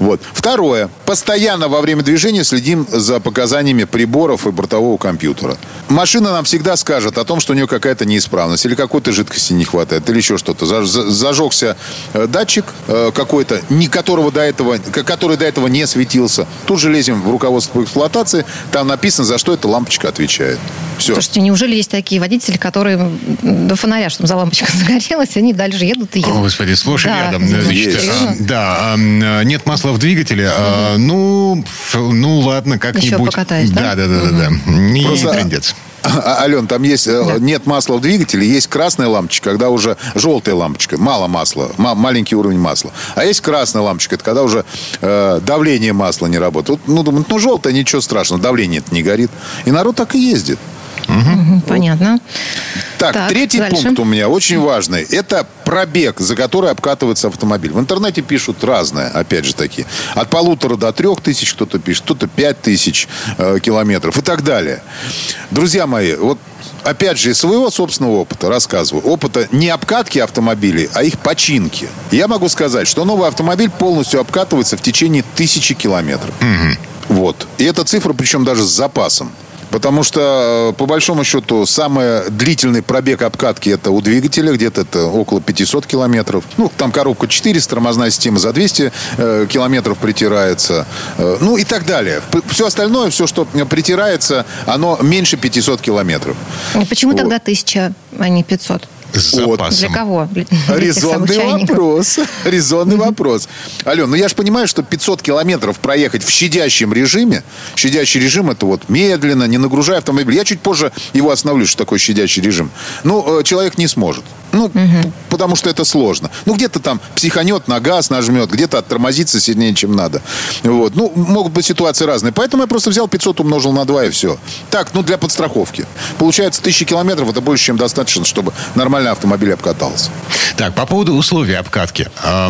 Вот. 0.00 0.20
Второе. 0.32 0.90
Постоянно 1.04 1.68
во 1.68 1.80
время 1.80 2.02
движения 2.02 2.42
следим 2.42 2.86
за 2.90 3.20
показаниями 3.20 3.84
приборов 3.84 4.46
и 4.46 4.50
бортового 4.50 4.96
компьютера. 4.96 5.56
Машина 5.88 6.32
нам 6.32 6.44
всегда 6.44 6.76
скажет 6.76 7.16
о 7.16 7.24
том, 7.24 7.38
что 7.38 7.52
у 7.52 7.56
нее 7.56 7.68
какая-то 7.68 8.04
неисправность, 8.04 8.66
или 8.66 8.74
какой-то 8.74 9.12
жидкости 9.12 9.52
не 9.52 9.64
хватает, 9.64 10.08
или 10.10 10.16
еще 10.16 10.36
что-то. 10.36 10.66
Зажегся 10.84 11.76
э, 12.12 12.26
датчик 12.26 12.64
э, 12.88 13.12
какой-то, 13.14 13.60
которого 13.90 14.32
до 14.32 14.40
этого, 14.40 14.78
который 14.78 15.36
до 15.36 15.44
этого 15.44 15.68
не 15.68 15.86
светился. 15.86 16.46
Тут 16.66 16.80
же 16.80 16.90
лезем 16.90 17.22
в 17.22 17.30
руководство 17.30 17.78
по 17.80 17.84
эксплуатации, 17.84 18.44
там 18.72 18.88
написано, 18.88 19.24
за 19.24 19.38
что 19.38 19.54
эта 19.54 19.68
лампочка 19.68 20.08
отвечает. 20.08 20.58
Все. 20.98 21.12
Слушайте, 21.12 21.40
неужели 21.40 21.76
есть 21.76 21.90
такие 21.90 22.20
водители, 22.20 22.56
которые 22.56 23.10
до 23.42 23.76
фонаря, 23.76 24.10
чтобы 24.10 24.26
за 24.26 24.36
лампочка 24.36 24.66
загорелась, 24.76 25.36
они 25.36 25.52
дальше 25.52 25.84
едут 25.84 26.16
и 26.16 26.20
едут? 26.20 26.34
О, 26.34 26.40
Господи, 26.40 26.74
слушай, 26.74 27.06
да, 27.06 27.26
рядом. 27.26 27.46
Значит, 27.46 28.00
а, 28.08 28.34
да, 28.40 28.94
а, 28.94 29.42
нет 29.42 29.66
масла 29.66 29.92
в 29.92 29.98
двигателе. 29.98 30.46
Угу. 30.46 30.54
А, 30.56 30.96
ну, 30.98 31.64
ну 31.94 32.38
ладно, 32.40 32.78
как-нибудь. 32.78 33.04
Еще 33.04 33.18
покатаюсь, 33.18 33.70
да? 33.70 33.94
Да, 33.94 34.06
да, 34.06 34.06
да, 34.06 34.30
да. 34.30 34.48
да. 34.48 34.72
Не 34.72 35.04
Просто... 35.04 35.30
трендец. 35.30 35.74
Ален, 36.04 36.66
там 36.66 36.82
есть 36.82 37.06
э, 37.06 37.24
да. 37.24 37.38
нет 37.38 37.66
масла 37.66 37.96
в 37.96 38.00
двигателе, 38.00 38.46
есть 38.46 38.66
красная 38.66 39.08
лампочка, 39.08 39.50
когда 39.50 39.70
уже 39.70 39.96
желтая 40.14 40.54
лампочка, 40.54 41.00
мало 41.00 41.28
масла, 41.28 41.70
маленький 41.78 42.36
уровень 42.36 42.58
масла. 42.58 42.92
А 43.14 43.24
есть 43.24 43.40
красная 43.40 43.82
лампочка, 43.82 44.16
это 44.16 44.24
когда 44.24 44.42
уже 44.42 44.64
э, 45.00 45.40
давление 45.42 45.92
масла 45.92 46.26
не 46.26 46.38
работает. 46.38 46.80
Ну, 46.86 47.02
думают, 47.02 47.28
ну, 47.30 47.38
желтая, 47.38 47.72
ничего 47.72 48.00
страшного, 48.00 48.42
давление 48.42 48.80
это 48.80 48.94
не 48.94 49.02
горит. 49.02 49.30
И 49.64 49.70
народ 49.70 49.96
так 49.96 50.14
и 50.14 50.18
ездит. 50.18 50.58
Угу. 51.08 51.62
Понятно. 51.66 52.18
Так, 52.98 53.14
так 53.14 53.28
третий 53.28 53.58
дальше. 53.58 53.82
пункт 53.82 53.98
у 53.98 54.04
меня 54.04 54.28
очень 54.28 54.58
важный. 54.58 55.02
Это 55.02 55.46
пробег, 55.64 56.20
за 56.20 56.36
который 56.36 56.70
обкатывается 56.70 57.28
автомобиль. 57.28 57.72
В 57.72 57.80
интернете 57.80 58.22
пишут 58.22 58.62
разное, 58.64 59.08
опять 59.08 59.44
же 59.44 59.54
таки. 59.54 59.86
От 60.14 60.30
полутора 60.30 60.76
до 60.76 60.92
трех 60.92 61.20
тысяч 61.20 61.54
кто-то 61.54 61.78
пишет, 61.78 62.04
кто-то 62.04 62.28
пять 62.28 62.60
тысяч 62.60 63.08
э, 63.38 63.58
километров 63.62 64.16
и 64.18 64.22
так 64.22 64.42
далее. 64.42 64.82
Друзья 65.50 65.86
мои, 65.86 66.14
вот 66.14 66.38
опять 66.84 67.18
же, 67.18 67.30
из 67.30 67.38
своего 67.38 67.70
собственного 67.70 68.16
опыта 68.16 68.48
рассказываю. 68.48 69.04
Опыта 69.04 69.48
не 69.50 69.68
обкатки 69.68 70.18
автомобилей, 70.18 70.88
а 70.94 71.02
их 71.02 71.18
починки. 71.18 71.88
Я 72.10 72.28
могу 72.28 72.48
сказать, 72.48 72.86
что 72.86 73.04
новый 73.04 73.28
автомобиль 73.28 73.70
полностью 73.70 74.20
обкатывается 74.20 74.76
в 74.76 74.82
течение 74.82 75.24
тысячи 75.34 75.74
километров. 75.74 76.34
Угу. 76.40 77.16
Вот. 77.16 77.46
И 77.58 77.64
эта 77.64 77.84
цифра, 77.84 78.12
причем 78.12 78.44
даже 78.44 78.62
с 78.62 78.70
запасом. 78.70 79.32
Потому 79.74 80.04
что, 80.04 80.70
э, 80.70 80.78
по 80.78 80.86
большому 80.86 81.24
счету, 81.24 81.66
самый 81.66 82.30
длительный 82.30 82.80
пробег 82.80 83.22
обкатки 83.22 83.70
это 83.70 83.90
у 83.90 84.00
двигателя, 84.00 84.52
где-то 84.52 84.82
это 84.82 85.06
около 85.06 85.40
500 85.40 85.84
километров. 85.84 86.44
Ну, 86.58 86.70
там 86.76 86.92
коробка 86.92 87.26
400, 87.26 87.70
тормозная 87.70 88.10
система 88.10 88.38
за 88.38 88.52
200 88.52 88.92
э, 89.16 89.46
километров 89.50 89.98
притирается. 89.98 90.86
Э, 91.18 91.38
ну, 91.40 91.56
и 91.56 91.64
так 91.64 91.86
далее. 91.86 92.22
Все 92.50 92.68
остальное, 92.68 93.10
все, 93.10 93.26
что 93.26 93.46
притирается, 93.68 94.46
оно 94.64 94.96
меньше 95.02 95.36
500 95.36 95.80
километров. 95.80 96.36
Почему 96.88 97.10
вот. 97.10 97.18
тогда 97.18 97.36
1000, 97.38 97.94
а 98.16 98.28
не 98.28 98.44
500? 98.44 98.88
С 99.20 99.30
запасом. 99.30 99.88
Для 99.88 99.88
кого? 99.88 100.28
Для 100.30 100.44
Резонный 100.76 101.38
вопрос. 101.38 102.18
Резонный 102.44 102.96
вопрос. 102.96 103.48
Ален, 103.86 104.10
ну 104.10 104.16
я 104.16 104.28
же 104.28 104.34
понимаю, 104.34 104.68
что 104.68 104.82
500 104.82 105.22
километров 105.22 105.78
проехать 105.78 106.24
в 106.24 106.30
щадящем 106.30 106.92
режиме, 106.92 107.42
щадящий 107.74 108.20
режим 108.20 108.50
это 108.50 108.66
вот 108.66 108.88
медленно, 108.88 109.44
не 109.44 109.58
нагружая 109.58 109.98
автомобиль. 109.98 110.34
Я 110.34 110.44
чуть 110.44 110.60
позже 110.60 110.92
его 111.12 111.30
остановлю, 111.30 111.66
что 111.66 111.78
такое 111.78 111.98
щадящий 111.98 112.42
режим. 112.42 112.70
Ну, 113.04 113.40
э, 113.40 113.42
человек 113.42 113.78
не 113.78 113.88
сможет. 113.88 114.24
Ну, 114.54 114.66
угу. 114.66 115.12
потому 115.30 115.56
что 115.56 115.68
это 115.68 115.84
сложно. 115.84 116.30
Ну, 116.46 116.54
где-то 116.54 116.78
там 116.78 117.00
психанет, 117.14 117.66
на 117.68 117.80
газ 117.80 118.08
нажмет, 118.08 118.50
где-то 118.50 118.78
оттормозится 118.78 119.40
сильнее, 119.40 119.74
чем 119.74 119.94
надо. 119.96 120.22
Вот. 120.62 120.94
Ну, 120.94 121.12
могут 121.14 121.52
быть 121.52 121.66
ситуации 121.66 122.04
разные. 122.04 122.32
Поэтому 122.32 122.62
я 122.62 122.66
просто 122.68 122.90
взял 122.90 123.08
500, 123.08 123.40
умножил 123.40 123.72
на 123.72 123.84
2 123.84 124.06
и 124.06 124.10
все. 124.10 124.38
Так, 124.70 124.94
ну, 124.94 125.02
для 125.02 125.18
подстраховки. 125.18 125.86
Получается, 126.18 126.60
1000 126.60 126.84
километров 126.84 127.28
это 127.28 127.40
больше, 127.40 127.64
чем 127.64 127.76
достаточно, 127.76 128.24
чтобы 128.24 128.52
нормально 128.76 129.10
автомобиль 129.10 129.52
обкатался. 129.52 130.10
Так, 130.56 130.74
по 130.74 130.86
поводу 130.86 131.14
условий 131.14 131.54
обкатки. 131.54 132.08
Э, 132.22 132.48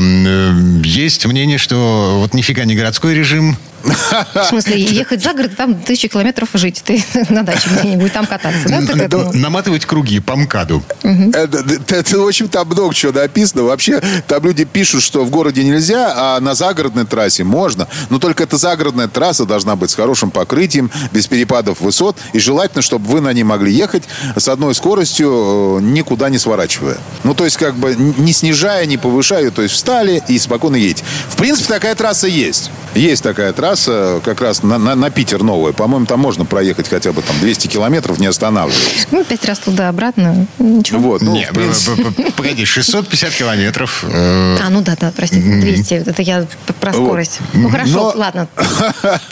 есть 0.85 1.25
мнение, 1.25 1.57
что 1.57 2.19
вот 2.21 2.35
нифига 2.35 2.64
не 2.64 2.75
городской 2.75 3.14
режим, 3.14 3.57
в 3.85 4.44
смысле, 4.49 4.81
ехать 4.81 5.23
за 5.23 5.33
город, 5.33 5.53
там 5.57 5.75
тысячи 5.81 6.09
километров 6.09 6.49
жить. 6.55 6.83
Ты 6.85 7.05
на 7.29 7.42
даче 7.42 7.68
где-нибудь 7.81 8.12
там 8.12 8.27
кататься, 8.27 8.68
да? 8.68 9.31
Наматывать 9.33 9.85
круги 9.85 10.20
по 10.20 10.37
МКАДу. 10.37 10.83
Это, 11.03 12.18
в 12.18 12.27
общем, 12.27 12.49
там 12.49 12.66
много 12.68 12.94
чего 12.94 13.12
написано. 13.12 13.64
Вообще, 13.64 14.01
там 14.27 14.42
люди 14.44 14.64
пишут, 14.64 15.03
что 15.03 15.25
в 15.25 15.31
городе 15.31 15.64
нельзя, 15.64 16.12
а 16.16 16.40
на 16.40 16.55
загородной 16.55 17.05
трассе 17.05 17.44
можно. 17.44 17.88
Но 18.11 18.18
только 18.18 18.44
эта 18.44 18.57
загородная 18.57 19.09
трасса 19.09 19.44
должна 19.44 19.77
быть 19.77 19.90
с 19.90 19.94
хорошим 19.94 20.31
покрытием, 20.31 20.90
без 21.12 21.27
перепадов 21.27 21.81
высот. 21.81 22.16
И 22.33 22.38
желательно, 22.38 22.83
чтобы 22.83 23.07
вы 23.09 23.20
на 23.20 23.33
ней 23.33 23.44
могли 23.44 23.73
ехать 23.73 24.05
с 24.37 24.49
одной 24.49 24.75
скоростью, 24.75 25.79
э, 25.79 25.83
никуда 25.83 26.29
не 26.29 26.38
сворачивая. 26.38 26.99
Ну, 27.23 27.35
то 27.35 27.44
есть, 27.44 27.57
как 27.57 27.75
бы 27.75 27.94
не 27.94 28.33
снижая, 28.33 28.87
не 28.87 28.97
повышая. 28.97 29.51
То 29.51 29.62
есть, 29.62 29.75
встали 29.75 30.23
и 30.29 30.38
спокойно 30.38 30.77
едете. 30.77 31.05
В 31.29 31.37
принципе, 31.37 31.68
такая 31.68 31.94
трасса 31.94 32.27
есть. 32.27 32.70
Есть 32.94 33.23
такая 33.23 33.53
трасса 33.53 33.73
трасса 33.74 34.20
как 34.24 34.40
раз 34.40 34.62
на, 34.62 34.78
на, 34.78 34.94
на 34.94 35.10
Питер 35.10 35.42
новая. 35.42 35.72
По-моему, 35.72 36.06
там 36.06 36.20
можно 36.20 36.44
проехать 36.44 36.88
хотя 36.88 37.12
бы 37.12 37.22
там 37.22 37.37
200 37.40 37.66
километров, 37.66 38.18
не 38.18 38.26
останавливаясь. 38.26 39.06
Ну, 39.10 39.24
пять 39.24 39.44
раз 39.44 39.58
туда-обратно. 39.58 40.46
Ничего. 40.58 41.00
Вот, 41.00 41.22
ну, 41.22 41.32
не, 41.32 41.48
погоди, 42.37 42.64
650 42.64 43.30
километров. 43.32 44.04
Э, 44.08 44.58
а, 44.62 44.70
ну 44.70 44.80
да, 44.82 44.96
да, 44.98 45.12
простите, 45.14 45.42
200. 45.42 45.94
Это 45.94 46.22
я 46.22 46.46
про 46.80 46.92
скорость. 46.92 47.38
Ну, 47.52 47.68
хорошо, 47.68 48.12
ладно. 48.14 48.48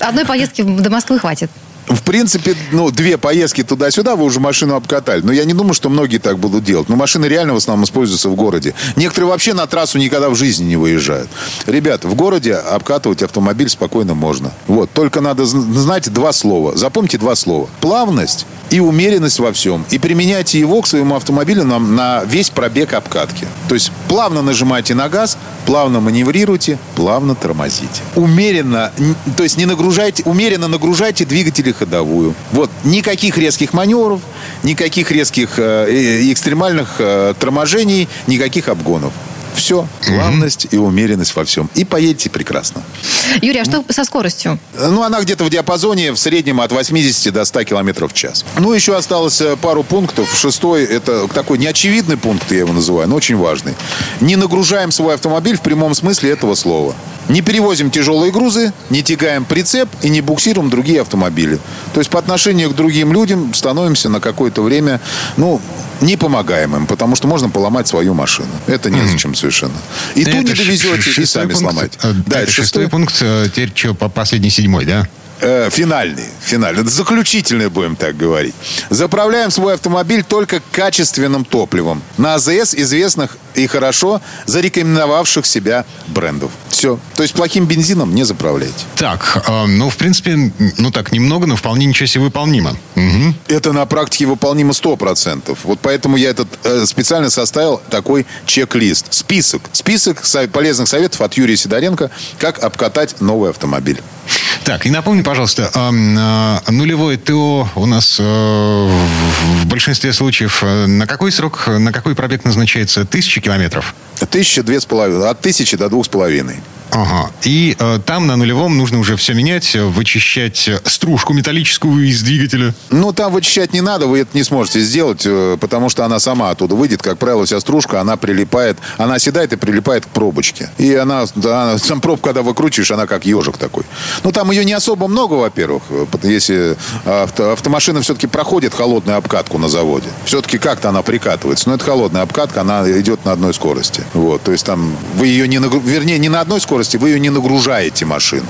Одной 0.00 0.24
поездки 0.24 0.62
до 0.62 0.90
Москвы 0.90 1.18
хватит 1.18 1.50
в 1.88 2.02
принципе, 2.02 2.54
ну, 2.70 2.90
две 2.90 3.18
поездки 3.18 3.62
туда-сюда, 3.62 4.16
вы 4.16 4.24
уже 4.24 4.40
машину 4.40 4.74
обкатали. 4.74 5.22
Но 5.22 5.32
я 5.32 5.44
не 5.44 5.54
думаю, 5.54 5.74
что 5.74 5.88
многие 5.88 6.18
так 6.18 6.38
будут 6.38 6.64
делать. 6.64 6.88
Но 6.88 6.96
машины 6.96 7.26
реально 7.26 7.54
в 7.54 7.56
основном 7.56 7.84
используются 7.84 8.28
в 8.28 8.34
городе. 8.34 8.74
Некоторые 8.96 9.30
вообще 9.30 9.52
на 9.54 9.66
трассу 9.66 9.98
никогда 9.98 10.30
в 10.30 10.34
жизни 10.34 10.64
не 10.64 10.76
выезжают. 10.76 11.28
Ребята, 11.66 12.08
в 12.08 12.14
городе 12.14 12.54
обкатывать 12.54 13.22
автомобиль 13.22 13.68
спокойно 13.68 14.14
можно. 14.14 14.52
Вот, 14.66 14.90
только 14.92 15.20
надо 15.20 15.44
знать 15.44 16.12
два 16.12 16.32
слова. 16.32 16.76
Запомните 16.76 17.18
два 17.18 17.34
слова. 17.34 17.68
Плавность 17.80 18.46
и 18.70 18.80
умеренность 18.80 19.38
во 19.38 19.52
всем. 19.52 19.84
И 19.90 19.98
применяйте 19.98 20.58
его 20.58 20.80
к 20.82 20.86
своему 20.86 21.16
автомобилю 21.16 21.64
на, 21.64 21.78
на 21.78 22.24
весь 22.24 22.50
пробег 22.50 22.94
обкатки. 22.94 23.46
То 23.68 23.74
есть 23.74 23.92
плавно 24.12 24.42
нажимайте 24.42 24.94
на 24.94 25.08
газ, 25.08 25.38
плавно 25.64 26.00
маневрируйте, 26.00 26.78
плавно 26.96 27.34
тормозите. 27.34 28.02
Умеренно, 28.14 28.92
то 29.38 29.42
есть 29.42 29.56
не 29.56 29.64
нагружайте, 29.64 30.22
умеренно 30.26 30.68
нагружайте 30.68 31.24
двигатели 31.24 31.72
ходовую. 31.72 32.34
Вот, 32.52 32.70
никаких 32.84 33.38
резких 33.38 33.72
маневров, 33.72 34.20
никаких 34.64 35.10
резких 35.10 35.54
э, 35.56 36.30
экстремальных 36.30 36.96
э, 36.98 37.32
торможений, 37.40 38.06
никаких 38.26 38.68
обгонов. 38.68 39.14
Все. 39.54 39.86
Плавность 40.06 40.66
и 40.70 40.76
умеренность 40.76 41.34
во 41.36 41.44
всем. 41.44 41.70
И 41.74 41.84
поедете 41.84 42.30
прекрасно. 42.30 42.82
Юрий, 43.40 43.60
а 43.60 43.64
что 43.64 43.84
со 43.88 44.04
скоростью? 44.04 44.58
Ну, 44.78 45.02
она 45.02 45.20
где-то 45.20 45.44
в 45.44 45.50
диапазоне 45.50 46.12
в 46.12 46.16
среднем 46.16 46.60
от 46.60 46.72
80 46.72 47.32
до 47.32 47.44
100 47.44 47.64
километров 47.64 48.12
в 48.12 48.14
час. 48.14 48.44
Ну, 48.58 48.72
еще 48.72 48.96
осталось 48.96 49.40
э, 49.40 49.56
пару 49.56 49.82
пунктов. 49.82 50.28
Шестой, 50.36 50.84
это 50.84 51.28
такой 51.28 51.58
неочевидный 51.58 52.16
пункт, 52.16 52.50
я 52.50 52.58
его 52.58 52.72
называю, 52.72 53.08
но 53.08 53.16
очень 53.16 53.36
важный. 53.36 53.74
Не 54.20 54.36
нагружаем 54.36 54.90
свой 54.90 55.14
автомобиль 55.14 55.56
в 55.56 55.62
прямом 55.62 55.94
смысле 55.94 56.30
этого 56.30 56.54
слова. 56.54 56.94
Не 57.28 57.40
перевозим 57.40 57.90
тяжелые 57.90 58.32
грузы, 58.32 58.72
не 58.90 59.02
тягаем 59.02 59.44
прицеп 59.44 59.88
и 60.02 60.08
не 60.08 60.20
буксируем 60.20 60.70
другие 60.70 61.00
автомобили. 61.00 61.58
То 61.94 62.00
есть 62.00 62.10
по 62.10 62.18
отношению 62.18 62.70
к 62.70 62.74
другим 62.74 63.12
людям 63.12 63.54
становимся 63.54 64.08
на 64.08 64.20
какое-то 64.20 64.62
время, 64.62 65.00
ну, 65.36 65.60
не 66.00 66.16
помогаем 66.16 66.74
им, 66.76 66.86
потому 66.86 67.16
что 67.16 67.28
можно 67.28 67.48
поломать 67.48 67.86
свою 67.86 68.12
машину. 68.14 68.48
Это 68.66 68.90
незачем 68.90 69.32
mm. 69.32 69.36
совершенно. 69.36 69.74
И 70.14 70.22
это 70.22 70.32
ту 70.32 70.38
не 70.38 70.44
довезете, 70.44 71.22
и 71.22 71.24
сами 71.24 71.52
пункт, 71.52 71.60
сломаете. 71.60 71.98
Э, 72.02 72.12
да, 72.26 72.40
это 72.40 72.50
шестой, 72.50 72.64
шестой 72.64 72.88
пункт. 72.88 73.16
Э, 73.20 73.46
теперь 73.48 73.72
что, 73.74 73.94
по 73.94 74.08
последний 74.08 74.50
седьмой, 74.50 74.84
да? 74.84 75.06
Э, 75.42 75.68
финальный, 75.70 76.24
финальный, 76.40 76.84
заключительный, 76.84 77.68
будем 77.68 77.96
так 77.96 78.16
говорить. 78.16 78.54
Заправляем 78.90 79.50
свой 79.50 79.74
автомобиль 79.74 80.24
только 80.24 80.62
качественным 80.70 81.44
топливом 81.44 82.02
на 82.16 82.34
АЗС 82.34 82.74
известных 82.74 83.36
и 83.54 83.66
хорошо 83.66 84.22
зарекомендовавших 84.46 85.44
себя 85.44 85.84
брендов. 86.06 86.50
Все. 86.70 86.98
То 87.16 87.22
есть 87.22 87.34
плохим 87.34 87.66
бензином 87.66 88.14
не 88.14 88.24
заправляйте. 88.24 88.74
Так, 88.96 89.44
э, 89.46 89.66
ну, 89.66 89.90
в 89.90 89.96
принципе, 89.96 90.52
ну 90.78 90.90
так, 90.90 91.12
немного, 91.12 91.46
но 91.46 91.56
вполне 91.56 91.86
ничего 91.86 92.06
себе 92.06 92.24
выполнимо. 92.24 92.76
Угу. 92.96 93.34
Это 93.48 93.72
на 93.72 93.84
практике 93.86 94.26
выполнимо 94.26 94.72
100%. 94.72 95.58
Вот 95.64 95.80
поэтому 95.82 96.16
я 96.16 96.30
этот 96.30 96.48
э, 96.64 96.86
специально 96.86 97.30
составил 97.30 97.82
такой 97.90 98.26
чек-лист. 98.46 99.06
Список. 99.10 99.62
Список 99.72 100.24
со- 100.24 100.48
полезных 100.48 100.88
советов 100.88 101.20
от 101.20 101.34
Юрия 101.34 101.56
Сидоренко, 101.56 102.10
как 102.38 102.62
обкатать 102.62 103.20
новый 103.20 103.50
автомобиль. 103.50 104.00
Так, 104.64 104.86
и 104.86 104.90
напомни, 104.90 105.22
пожалуйста, 105.22 105.70
э, 105.74 106.70
нулевое 106.70 107.18
ТО 107.18 107.68
у 107.74 107.86
нас 107.86 108.18
э, 108.20 108.22
в 108.22 109.62
в 109.62 109.66
большинстве 109.66 110.12
случаев 110.12 110.62
э, 110.62 110.86
на 110.86 111.06
какой 111.06 111.32
срок, 111.32 111.66
на 111.66 111.92
какой 111.92 112.14
пробег 112.14 112.44
назначается? 112.44 113.04
Тысячи 113.04 113.40
километров? 113.40 113.94
Тысяча, 114.30 114.62
две 114.62 114.80
с 114.80 114.84
половиной. 114.84 115.28
От 115.28 115.40
тысячи 115.40 115.76
до 115.76 115.88
двух 115.88 116.06
с 116.06 116.08
половиной. 116.08 116.56
Ага. 116.94 117.30
И 117.42 117.74
э, 117.78 118.00
там 118.04 118.26
на 118.26 118.36
нулевом 118.36 118.76
нужно 118.76 118.98
уже 118.98 119.16
все 119.16 119.32
менять, 119.32 119.74
э, 119.74 119.82
вычищать 119.82 120.68
э, 120.68 120.78
стружку 120.84 121.32
металлическую 121.32 122.06
из 122.06 122.20
двигателя. 122.22 122.74
Ну, 122.90 123.14
там 123.14 123.32
вычищать 123.32 123.72
не 123.72 123.80
надо, 123.80 124.06
вы 124.06 124.18
это 124.20 124.30
не 124.34 124.42
сможете 124.44 124.80
сделать, 124.80 125.22
э, 125.24 125.56
потому 125.58 125.88
что 125.88 126.04
она 126.04 126.18
сама 126.18 126.50
оттуда 126.50 126.74
выйдет. 126.74 127.02
Как 127.02 127.16
правило, 127.16 127.46
вся 127.46 127.60
стружка, 127.60 128.02
она 128.02 128.18
прилипает, 128.18 128.76
она 128.98 129.14
оседает 129.14 129.54
и 129.54 129.56
прилипает 129.56 130.04
к 130.04 130.08
пробочке. 130.10 130.68
И 130.76 130.94
она, 130.94 131.24
она- 131.42 131.78
сам 131.78 132.02
пробку, 132.02 132.26
когда 132.26 132.42
выкручиваешь, 132.42 132.90
она 132.90 133.06
как 133.06 133.24
ежик 133.24 133.56
такой. 133.56 133.84
Ну, 134.22 134.30
там 134.30 134.50
ее 134.50 134.62
не 134.62 134.74
особо 134.74 135.08
много, 135.08 135.32
во-первых, 135.34 135.84
если 136.22 136.76
авто- 137.06 137.52
автомашина 137.52 138.02
все-таки 138.02 138.26
проходит 138.26 138.74
холодную 138.74 139.16
обкатку 139.16 139.56
на 139.56 139.70
заводе. 139.70 140.08
Все-таки 140.26 140.58
как-то 140.58 140.90
она 140.90 141.00
прикатывается. 141.00 141.70
Но 141.70 141.76
это 141.76 141.84
холодная 141.86 142.20
обкатка, 142.20 142.60
она 142.60 142.82
идет 143.00 143.24
на 143.24 143.32
одной 143.32 143.54
скорости. 143.54 144.04
Вот, 144.12 144.42
то 144.42 144.52
есть 144.52 144.66
там 144.66 144.94
вы 145.14 145.28
ее 145.28 145.48
не, 145.48 145.56
вернее, 145.56 146.18
не 146.18 146.28
на 146.28 146.42
одной 146.42 146.60
скорости, 146.60 146.81
вы 146.90 147.10
ее 147.10 147.20
не 147.20 147.30
нагружаете 147.30 148.04
машину. 148.04 148.46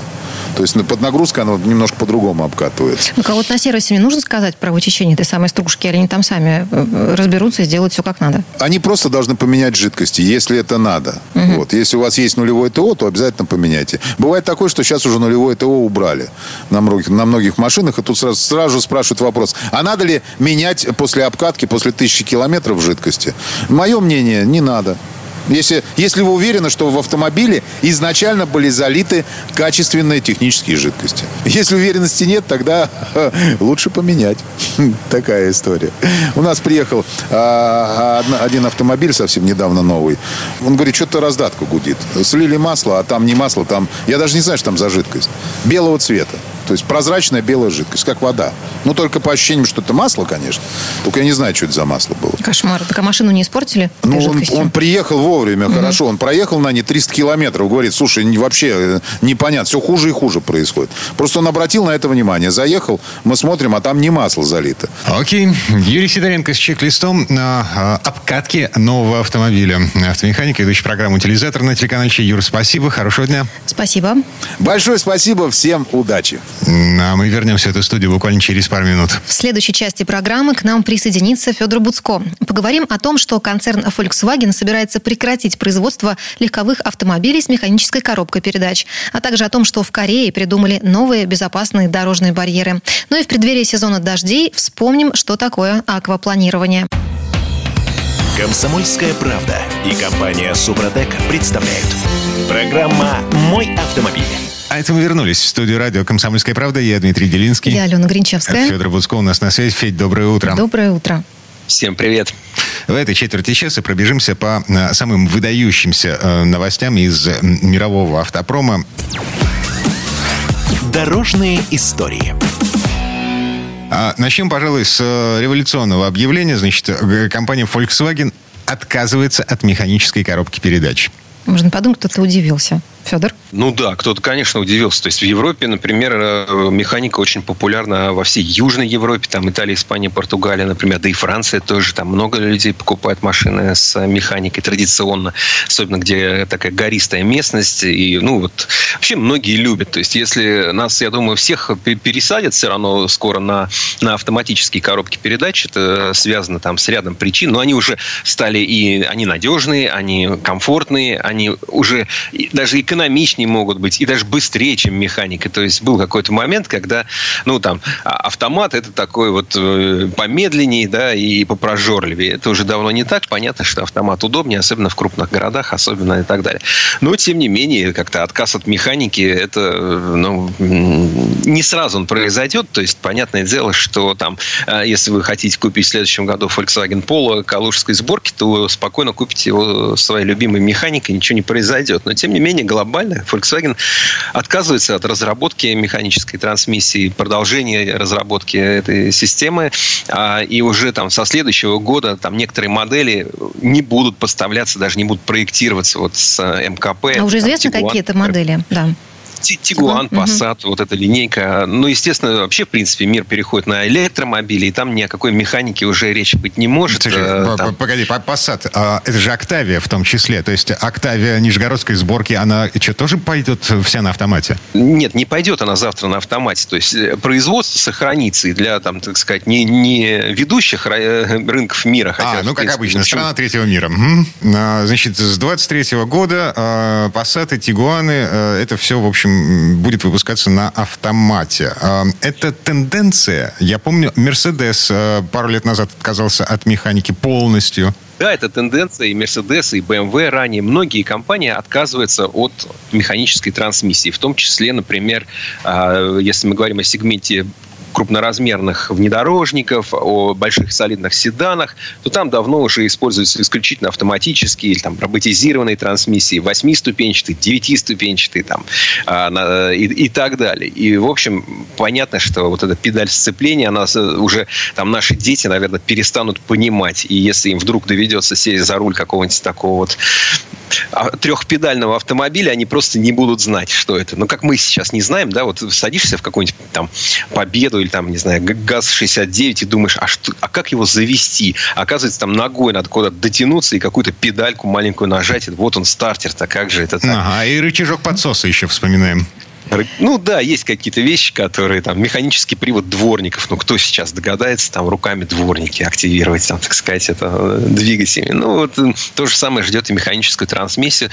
То 0.55 0.61
есть 0.61 0.75
под 0.85 1.01
нагрузкой 1.01 1.43
она 1.43 1.57
немножко 1.57 1.97
по-другому 1.97 2.43
обкатывается. 2.43 3.11
Ну, 3.15 3.23
кого-то 3.23 3.53
на 3.53 3.57
сервисе 3.57 3.95
не 3.95 3.99
нужно 3.99 4.21
сказать 4.21 4.55
про 4.55 4.71
вычищение 4.71 5.15
этой 5.15 5.25
самой 5.25 5.49
стружки, 5.49 5.87
или 5.87 5.95
они 5.97 6.07
там 6.07 6.21
сами 6.21 6.67
э, 6.69 7.15
разберутся 7.15 7.63
и 7.63 7.65
сделают 7.65 7.93
все 7.93 8.03
как 8.03 8.19
надо? 8.19 8.43
Они 8.59 8.79
просто 8.79 9.09
должны 9.09 9.35
поменять 9.35 9.75
жидкости, 9.75 10.21
если 10.21 10.57
это 10.57 10.77
надо. 10.77 11.19
Вот. 11.33 11.73
Если 11.73 11.97
у 11.97 12.01
вас 12.01 12.17
есть 12.17 12.37
нулевое 12.37 12.69
ТО, 12.69 12.93
то 12.95 13.07
обязательно 13.07 13.45
поменяйте. 13.45 13.99
Бывает 14.17 14.45
такое, 14.45 14.69
что 14.69 14.83
сейчас 14.83 15.05
уже 15.05 15.19
нулевое 15.19 15.55
ТО 15.55 15.67
убрали 15.67 16.29
на 16.69 16.81
многих, 16.81 17.09
на 17.09 17.25
многих 17.25 17.57
машинах, 17.57 17.99
и 17.99 18.03
тут 18.03 18.17
сразу, 18.17 18.35
сразу 18.35 18.81
спрашивают 18.81 19.21
вопрос, 19.21 19.55
а 19.71 19.81
надо 19.83 20.05
ли 20.05 20.21
менять 20.39 20.87
после 20.97 21.25
обкатки, 21.25 21.65
после 21.65 21.91
тысячи 21.91 22.23
километров 22.23 22.81
жидкости? 22.81 23.33
Мое 23.69 23.99
мнение, 23.99 24.45
не 24.45 24.61
надо. 24.61 24.97
Если, 25.47 25.83
если 25.97 26.21
вы 26.21 26.31
уверены, 26.31 26.69
что 26.69 26.89
в 26.89 26.97
автомобиле 26.97 27.63
изначально 27.81 28.45
были 28.45 28.69
залиты 28.69 29.25
качественные 29.55 30.21
технические 30.21 30.77
жидкости. 30.77 31.25
Если 31.45 31.75
уверенности 31.75 32.23
нет, 32.23 32.45
тогда 32.47 32.89
лучше 33.59 33.89
поменять. 33.89 34.37
Такая 35.09 35.51
история. 35.51 35.91
У 36.35 36.41
нас 36.41 36.59
приехал 36.59 37.05
а, 37.29 38.21
одна- 38.23 38.39
один 38.39 38.65
автомобиль 38.65 39.13
совсем 39.13 39.45
недавно 39.45 39.81
новый. 39.81 40.17
Он 40.65 40.75
говорит, 40.75 40.95
что-то 40.95 41.19
раздатка 41.19 41.65
гудит. 41.65 41.97
Слили 42.23 42.57
масло, 42.57 42.99
а 42.99 43.03
там 43.03 43.25
не 43.25 43.35
масло, 43.35 43.65
там... 43.65 43.87
Я 44.07 44.17
даже 44.17 44.35
не 44.35 44.41
знаю, 44.41 44.57
что 44.57 44.65
там 44.65 44.77
за 44.77 44.89
жидкость. 44.89 45.29
Белого 45.65 45.99
цвета. 45.99 46.37
То 46.67 46.73
есть 46.73 46.85
прозрачная 46.85 47.41
белая 47.41 47.69
жидкость, 47.69 48.05
как 48.05 48.21
вода. 48.21 48.53
Ну, 48.85 48.93
только 48.93 49.19
по 49.19 49.31
ощущениям, 49.31 49.65
что 49.65 49.81
это 49.81 49.93
масло, 49.93 50.25
конечно. 50.25 50.63
Только 51.03 51.19
я 51.19 51.25
не 51.25 51.31
знаю, 51.31 51.55
что 51.55 51.65
это 51.65 51.73
за 51.73 51.85
масло 51.85 52.15
было. 52.15 52.31
Кошмар. 52.41 52.83
Так 52.83 52.97
а 52.99 53.01
машину 53.01 53.31
не 53.31 53.41
испортили? 53.41 53.89
Ну, 54.03 54.19
он, 54.19 54.43
он 54.51 54.69
приехал 54.71 55.19
вовремя, 55.19 55.69
хорошо. 55.69 56.05
Он 56.05 56.17
проехал 56.17 56.59
на 56.59 56.71
ней 56.71 56.81
300 56.81 57.13
километров. 57.13 57.69
Говорит, 57.69 57.93
слушай, 57.93 58.23
вообще 58.37 58.71
э, 58.73 58.99
непонятно. 59.21 59.65
Все 59.65 59.79
хуже 59.79 60.09
и 60.09 60.11
хуже 60.11 60.41
происходит. 60.41 60.91
Просто 61.17 61.39
он 61.39 61.47
обратил 61.47 61.85
на 61.85 61.91
это 61.91 62.09
внимание. 62.09 62.51
Заехал, 62.51 62.99
мы 63.23 63.35
смотрим, 63.35 63.75
а 63.75 63.81
там 63.81 64.01
не 64.01 64.09
масло 64.09 64.43
залито. 64.43 64.89
Окей. 65.05 65.49
Юрий 65.69 66.07
Сидоренко 66.07 66.53
с 66.53 66.57
чек-листом 66.57 67.25
на 67.29 67.99
э, 68.03 68.07
обкатке 68.07 68.69
нового 68.75 69.21
автомобиля. 69.21 69.79
Автомеханик, 70.09 70.59
ведущий 70.59 70.83
программу 70.83 71.15
«Утилизатор» 71.17 71.61
на 71.63 71.75
телеканале 71.75 72.09
Че. 72.09 72.23
Юр, 72.23 72.41
спасибо, 72.41 72.89
хорошего 72.89 73.27
дня. 73.27 73.45
Спасибо. 73.65 74.15
Большое 74.59 74.97
спасибо, 74.97 75.49
всем 75.49 75.87
удачи. 75.91 76.39
А 76.67 77.15
мы 77.15 77.29
вернемся 77.29 77.69
в 77.69 77.71
эту 77.71 77.83
студию 77.83 78.11
буквально 78.11 78.39
через 78.39 78.67
пару 78.73 78.87
минут. 78.87 79.11
В 79.27 79.31
следующей 79.31 79.71
части 79.71 80.01
программы 80.01 80.55
к 80.55 80.63
нам 80.63 80.81
присоединится 80.81 81.53
Федор 81.53 81.79
Буцко. 81.79 82.23
Поговорим 82.47 82.87
о 82.89 82.97
том, 82.97 83.19
что 83.19 83.39
концерн 83.39 83.81
Volkswagen 83.81 84.51
собирается 84.51 84.99
прекратить 84.99 85.59
производство 85.59 86.17
легковых 86.39 86.79
автомобилей 86.79 87.39
с 87.39 87.49
механической 87.49 88.01
коробкой 88.01 88.41
передач, 88.41 88.87
а 89.11 89.21
также 89.21 89.45
о 89.45 89.49
том, 89.49 89.63
что 89.63 89.83
в 89.83 89.91
Корее 89.91 90.31
придумали 90.31 90.79
новые 90.81 91.25
безопасные 91.25 91.87
дорожные 91.87 92.33
барьеры. 92.33 92.81
Ну 93.11 93.19
и 93.19 93.23
в 93.23 93.27
преддверии 93.27 93.63
сезона 93.63 93.99
дождей 93.99 94.51
вспомним, 94.55 95.13
что 95.13 95.37
такое 95.37 95.83
аквапланирование. 95.85 96.87
Комсомольская 98.35 99.13
правда 99.13 99.59
и 99.85 99.93
компания 99.93 100.55
Супротек 100.55 101.09
представляют. 101.29 101.87
Программа 102.49 103.19
«Мой 103.51 103.69
автомобиль». 103.75 104.42
А 104.73 104.79
это 104.79 104.91
мы 104.91 105.03
вернулись 105.03 105.37
в 105.37 105.47
студию 105.47 105.77
радио 105.77 106.03
«Комсомольская 106.03 106.55
правда». 106.55 106.79
Я 106.79 106.99
Дмитрий 106.99 107.29
Делинский. 107.29 107.71
Я 107.71 107.83
Алена 107.83 108.07
Гринчевская. 108.07 108.67
Федор 108.67 108.89
Буцко 108.89 109.13
у 109.13 109.21
нас 109.21 109.39
на 109.39 109.51
связи. 109.51 109.75
Федь, 109.75 109.95
доброе 109.95 110.29
утро. 110.29 110.55
Доброе 110.55 110.89
утро. 110.89 111.23
Всем 111.67 111.93
привет. 111.93 112.33
В 112.87 112.95
этой 112.95 113.13
четверти 113.13 113.53
часа 113.53 113.83
пробежимся 113.83 114.33
по 114.33 114.65
э, 114.67 114.93
самым 114.95 115.27
выдающимся 115.27 116.17
э, 116.19 116.43
новостям 116.45 116.97
из 116.97 117.27
э, 117.27 117.37
мирового 117.43 118.19
автопрома. 118.19 118.83
Дорожные 120.91 121.59
истории. 121.69 122.33
А 123.91 124.15
начнем, 124.17 124.49
пожалуй, 124.49 124.85
с 124.85 124.99
революционного 125.39 126.07
объявления. 126.07 126.57
Значит, 126.57 126.89
компания 127.29 127.67
Volkswagen 127.71 128.33
отказывается 128.65 129.43
от 129.43 129.61
механической 129.61 130.23
коробки 130.23 130.59
передач. 130.59 131.11
Можно 131.45 131.69
подумать, 131.69 131.99
кто-то 131.99 132.23
удивился. 132.23 132.81
Федор? 133.03 133.33
Ну 133.51 133.71
да, 133.71 133.95
кто-то, 133.95 134.21
конечно, 134.21 134.59
удивился. 134.59 135.03
То 135.03 135.07
есть 135.07 135.19
в 135.19 135.25
Европе, 135.25 135.67
например, 135.67 136.13
э, 136.15 136.69
механика 136.71 137.19
очень 137.19 137.41
популярна 137.41 138.11
во 138.13 138.23
всей 138.23 138.43
Южной 138.43 138.87
Европе, 138.87 139.27
там 139.29 139.47
Италия, 139.49 139.75
Испания, 139.75 140.09
Португалия, 140.09 140.65
например, 140.65 140.99
да 140.99 141.09
и 141.09 141.13
Франция 141.13 141.59
тоже. 141.59 141.93
Там 141.93 142.07
много 142.07 142.39
людей 142.39 142.73
покупают 142.73 143.21
машины 143.21 143.75
с 143.75 143.99
механикой 144.07 144.63
традиционно, 144.63 145.33
особенно 145.67 145.97
где 145.97 146.45
такая 146.47 146.71
гористая 146.71 147.23
местность. 147.23 147.83
И, 147.83 148.17
ну 148.19 148.39
вот, 148.39 148.67
вообще 148.95 149.15
многие 149.15 149.55
любят. 149.57 149.91
То 149.91 149.99
есть 149.99 150.15
если 150.15 150.71
нас, 150.71 151.01
я 151.01 151.11
думаю, 151.11 151.35
всех 151.35 151.69
пе- 151.83 151.95
пересадят 151.95 152.53
все 152.53 152.69
равно 152.69 153.07
скоро 153.07 153.39
на, 153.39 153.69
на 154.01 154.15
автоматические 154.15 154.81
коробки 154.81 155.19
передач, 155.21 155.65
это 155.65 156.13
связано 156.13 156.59
там 156.59 156.77
с 156.77 156.87
рядом 156.87 157.15
причин, 157.15 157.51
но 157.51 157.59
они 157.59 157.75
уже 157.75 157.97
стали 158.23 158.59
и 158.59 159.03
они 159.03 159.25
надежные, 159.25 159.91
они 159.91 160.29
комфортные, 160.41 161.19
они 161.19 161.51
уже 161.67 162.07
и 162.31 162.49
даже 162.51 162.79
экономичнее 162.93 163.47
могут 163.47 163.79
быть 163.79 163.99
и 163.99 164.05
даже 164.05 164.25
быстрее, 164.25 164.75
чем 164.75 164.93
механика. 164.95 165.49
То 165.49 165.61
есть 165.61 165.81
был 165.81 165.97
какой-то 165.97 166.31
момент, 166.31 166.67
когда, 166.67 167.05
ну 167.45 167.59
там, 167.59 167.81
а- 168.03 168.17
автомат 168.27 168.73
это 168.73 168.91
такой 168.91 169.31
вот 169.31 169.55
э, 169.55 170.09
помедленнее, 170.15 170.87
да, 170.87 171.13
и 171.13 171.43
попрожорливее. 171.43 172.33
Это 172.33 172.49
уже 172.49 172.63
давно 172.63 172.91
не 172.91 173.03
так. 173.03 173.27
Понятно, 173.27 173.65
что 173.65 173.83
автомат 173.83 174.23
удобнее, 174.23 174.59
особенно 174.59 174.89
в 174.89 174.95
крупных 174.95 175.31
городах, 175.31 175.73
особенно 175.73 176.19
и 176.19 176.23
так 176.23 176.43
далее. 176.43 176.61
Но, 177.01 177.15
тем 177.15 177.39
не 177.39 177.47
менее, 177.47 177.93
как-то 177.93 178.23
отказ 178.23 178.55
от 178.55 178.67
механики, 178.67 179.21
это, 179.21 179.71
э, 179.73 180.15
ну, 180.15 180.51
не 180.59 181.63
сразу 181.63 181.97
он 181.97 182.07
произойдет. 182.07 182.69
То 182.71 182.81
есть, 182.81 182.97
понятное 182.97 183.43
дело, 183.43 183.73
что 183.73 184.13
там, 184.13 184.37
э, 184.67 184.83
если 184.85 185.11
вы 185.11 185.23
хотите 185.23 185.57
купить 185.57 185.85
в 185.85 185.89
следующем 185.89 186.25
году 186.25 186.47
Volkswagen 186.47 187.03
Polo 187.05 187.43
калужской 187.43 187.95
сборки, 187.95 188.31
то 188.37 188.67
спокойно 188.67 189.13
купите 189.13 189.49
его 189.49 189.95
своей 189.95 190.25
любимой 190.25 190.61
механикой, 190.61 191.15
ничего 191.15 191.35
не 191.35 191.41
произойдет. 191.41 192.03
Но, 192.05 192.13
тем 192.13 192.33
не 192.33 192.39
менее, 192.39 192.65
глобально 192.83 193.23
Volkswagen 193.31 193.75
отказывается 194.33 194.95
от 194.95 195.05
разработки 195.05 195.67
механической 195.67 196.37
трансмиссии, 196.37 197.09
продолжения 197.09 197.95
разработки 197.95 198.57
этой 198.57 199.11
системы. 199.11 199.71
А, 200.09 200.41
И 200.41 200.61
уже 200.61 200.91
там 200.91 201.09
со 201.09 201.25
следующего 201.25 201.79
года 201.79 202.17
там 202.17 202.37
некоторые 202.37 202.69
модели 202.69 203.27
не 203.61 203.81
будут 203.81 204.17
поставляться, 204.17 204.79
даже 204.79 204.97
не 204.97 205.05
будут 205.05 205.23
проектироваться 205.23 205.99
вот 205.99 206.15
с 206.15 206.39
э, 206.39 206.69
МКП. 206.69 207.05
А 207.17 207.23
уже 207.23 207.39
там, 207.39 207.47
известно, 207.47 207.69
Tiguan, 207.69 207.87
какие 207.87 208.01
это 208.01 208.13
например. 208.13 208.59
модели? 208.59 208.65
Да. 208.69 208.89
Тигуан, 209.43 210.07
Passat, 210.07 210.59
вот 210.63 210.79
эта 210.79 210.95
линейка. 210.95 211.65
Ну, 211.67 211.87
естественно, 211.87 212.37
вообще, 212.37 212.65
в 212.65 212.69
принципе, 212.69 213.05
мир 213.05 213.23
переходит 213.23 213.67
на 213.67 213.87
электромобили, 213.87 214.67
и 214.67 214.71
там 214.71 214.95
ни 214.95 215.01
о 215.01 215.07
какой 215.07 215.31
механике 215.31 215.85
уже 215.85 216.13
речи 216.13 216.35
быть 216.35 216.57
не 216.57 216.67
может. 216.67 217.05
Э, 217.05 217.55
Погоди, 217.77 218.03
Passat, 218.03 218.69
а, 218.73 219.01
это 219.03 219.19
же 219.19 219.31
Октавия 219.31 219.79
в 219.79 219.87
том 219.87 220.03
числе. 220.03 220.41
То 220.43 220.51
есть 220.51 220.71
Октавия 220.71 221.39
нижегородской 221.39 221.95
сборки, 221.95 222.33
она 222.33 222.69
что, 222.79 222.93
тоже 222.93 223.17
пойдет 223.17 223.63
вся 223.83 224.01
на 224.01 224.09
автомате? 224.11 224.57
Нет, 224.73 225.13
не 225.15 225.25
пойдет 225.25 225.61
она 225.61 225.75
завтра 225.75 226.07
на 226.07 226.17
автомате. 226.17 226.65
То 226.69 226.75
есть 226.75 226.93
э, 226.93 227.17
производство 227.17 227.79
сохранится 227.79 228.47
и 228.47 228.53
для, 228.53 228.79
там, 228.79 228.99
так 228.99 229.17
сказать, 229.17 229.47
не, 229.47 229.65
не 229.65 230.17
ведущих 230.33 230.87
ра- 230.87 231.49
рынков 231.49 231.85
мира. 231.85 232.13
хотя, 232.13 232.39
А, 232.39 232.43
ну 232.43 232.49
как 232.49 232.57
принципе, 232.57 232.75
обычно, 232.75 232.99
ничего- 232.99 233.19
страна 233.19 233.33
третьего 233.33 233.63
мира. 233.65 233.91
А, 234.55 234.85
Значит, 234.85 235.17
с 235.17 235.37
23 235.37 236.03
года 236.05 236.53
а, 236.55 237.09
Passat, 237.09 237.57
Тигуаны, 237.57 238.27
а, 238.29 238.61
это 238.61 238.77
все, 238.77 238.99
в 238.99 239.05
общем, 239.05 239.32
будет 239.77 240.03
выпускаться 240.03 240.49
на 240.49 240.69
автомате. 240.69 241.73
А, 241.81 242.05
Это 242.21 242.51
тенденция. 242.51 243.53
Я 243.59 243.79
помню, 243.79 244.11
Mercedes 244.15 244.87
а, 244.91 245.21
пару 245.23 245.49
лет 245.49 245.65
назад 245.65 245.89
отказался 245.97 246.43
от 246.43 246.65
механики 246.65 247.11
полностью. 247.11 247.93
Да, 248.19 248.33
это 248.33 248.47
тенденция 248.47 249.07
и 249.07 249.13
Mercedes, 249.13 249.77
и 249.77 249.81
BMW 249.81 250.29
ранее. 250.29 250.61
Многие 250.61 251.03
компании 251.03 251.49
отказываются 251.49 252.27
от 252.27 252.53
механической 252.91 253.51
трансмиссии. 253.51 254.11
В 254.11 254.17
том 254.17 254.35
числе, 254.35 254.71
например, 254.71 255.25
а, 255.63 256.19
если 256.19 256.47
мы 256.47 256.55
говорим 256.55 256.79
о 256.79 256.83
сегменте 256.83 257.45
крупноразмерных 257.93 258.91
внедорожников, 258.91 259.93
о 259.93 260.33
больших 260.33 260.73
солидных 260.73 261.13
седанах, 261.13 261.75
то 262.03 262.09
там 262.09 262.29
давно 262.29 262.61
уже 262.61 262.85
используются 262.85 263.41
исключительно 263.41 263.89
автоматические 263.89 264.73
или 264.73 264.79
там 264.79 264.97
роботизированные 264.99 265.75
трансмиссии, 265.77 266.39
восьмиступенчатые, 266.39 267.37
девятиступенчатые 267.39 268.43
там, 268.43 268.65
а, 269.05 269.71
и, 269.71 269.85
и 269.85 270.09
так 270.09 270.37
далее. 270.37 270.69
И, 270.69 270.97
в 270.97 271.07
общем, 271.07 271.45
понятно, 271.77 272.19
что 272.19 272.49
вот 272.49 272.63
эта 272.63 272.75
педаль 272.75 273.09
сцепления, 273.09 273.69
она 273.69 273.85
уже 274.17 274.47
там 274.75 274.91
наши 274.91 275.15
дети, 275.15 275.47
наверное, 275.47 275.79
перестанут 275.79 276.39
понимать. 276.39 277.05
И 277.07 277.15
если 277.15 277.49
им 277.49 277.59
вдруг 277.59 277.85
доведется 277.85 278.35
сесть 278.35 278.65
за 278.65 278.75
руль 278.75 278.93
какого-нибудь 278.93 279.41
такого 279.41 279.79
вот 279.79 279.97
трехпедального 281.19 281.95
автомобиля, 281.95 282.51
они 282.51 282.65
просто 282.65 282.99
не 282.99 283.11
будут 283.11 283.41
знать, 283.41 283.69
что 283.69 283.97
это. 283.97 284.15
Ну, 284.15 284.27
как 284.27 284.43
мы 284.43 284.57
сейчас 284.57 284.93
не 284.93 285.01
знаем, 285.01 285.31
да, 285.31 285.43
вот 285.45 285.63
садишься 285.73 286.17
в 286.17 286.21
какую-нибудь 286.21 286.55
там 286.71 286.89
Победу 287.33 287.79
или 287.79 287.87
там, 287.87 288.09
не 288.11 288.17
знаю, 288.17 288.41
Г- 288.41 288.53
ГАЗ-69 288.53 289.63
и 289.63 289.65
думаешь, 289.65 289.97
а, 289.99 290.07
что, 290.07 290.33
а 290.39 290.47
как 290.47 290.71
его 290.71 290.85
завести? 290.85 291.55
Оказывается, 291.75 292.19
там 292.19 292.33
ногой 292.33 292.73
надо 292.73 292.89
куда-то 292.89 293.15
дотянуться 293.15 293.75
и 293.75 293.79
какую-то 293.79 294.11
педальку 294.11 294.67
маленькую 294.67 295.07
нажать. 295.09 295.47
Вот 295.49 295.77
он 295.77 295.85
стартер-то, 295.85 296.47
как 296.47 296.69
же 296.69 296.83
это 296.83 296.99
так? 296.99 297.09
Ага, 297.09 297.45
и 297.45 297.59
рычажок 297.59 298.01
подсоса 298.01 298.47
еще 298.47 298.67
вспоминаем. 298.67 299.25
Ну 299.99 300.17
да, 300.17 300.39
есть 300.39 300.63
какие-то 300.63 301.01
вещи, 301.01 301.33
которые 301.33 301.81
там 301.81 302.01
механический 302.01 302.55
привод 302.55 302.89
дворников. 302.89 303.49
Ну 303.49 303.57
кто 303.57 303.77
сейчас 303.77 304.11
догадается 304.11 304.71
там 304.71 304.87
руками 304.87 305.25
дворники 305.25 305.83
активировать, 305.83 306.47
там, 306.47 306.59
так 306.59 306.73
сказать, 306.73 307.09
это 307.09 307.29
э, 307.31 307.65
двигателями. 307.69 308.33
Ну 308.33 308.55
вот 308.55 308.77
э, 308.77 308.93
то 309.15 309.25
же 309.25 309.35
самое 309.35 309.65
ждет 309.65 309.89
и 309.89 309.93
механическую 309.93 310.47
трансмиссию. 310.47 311.09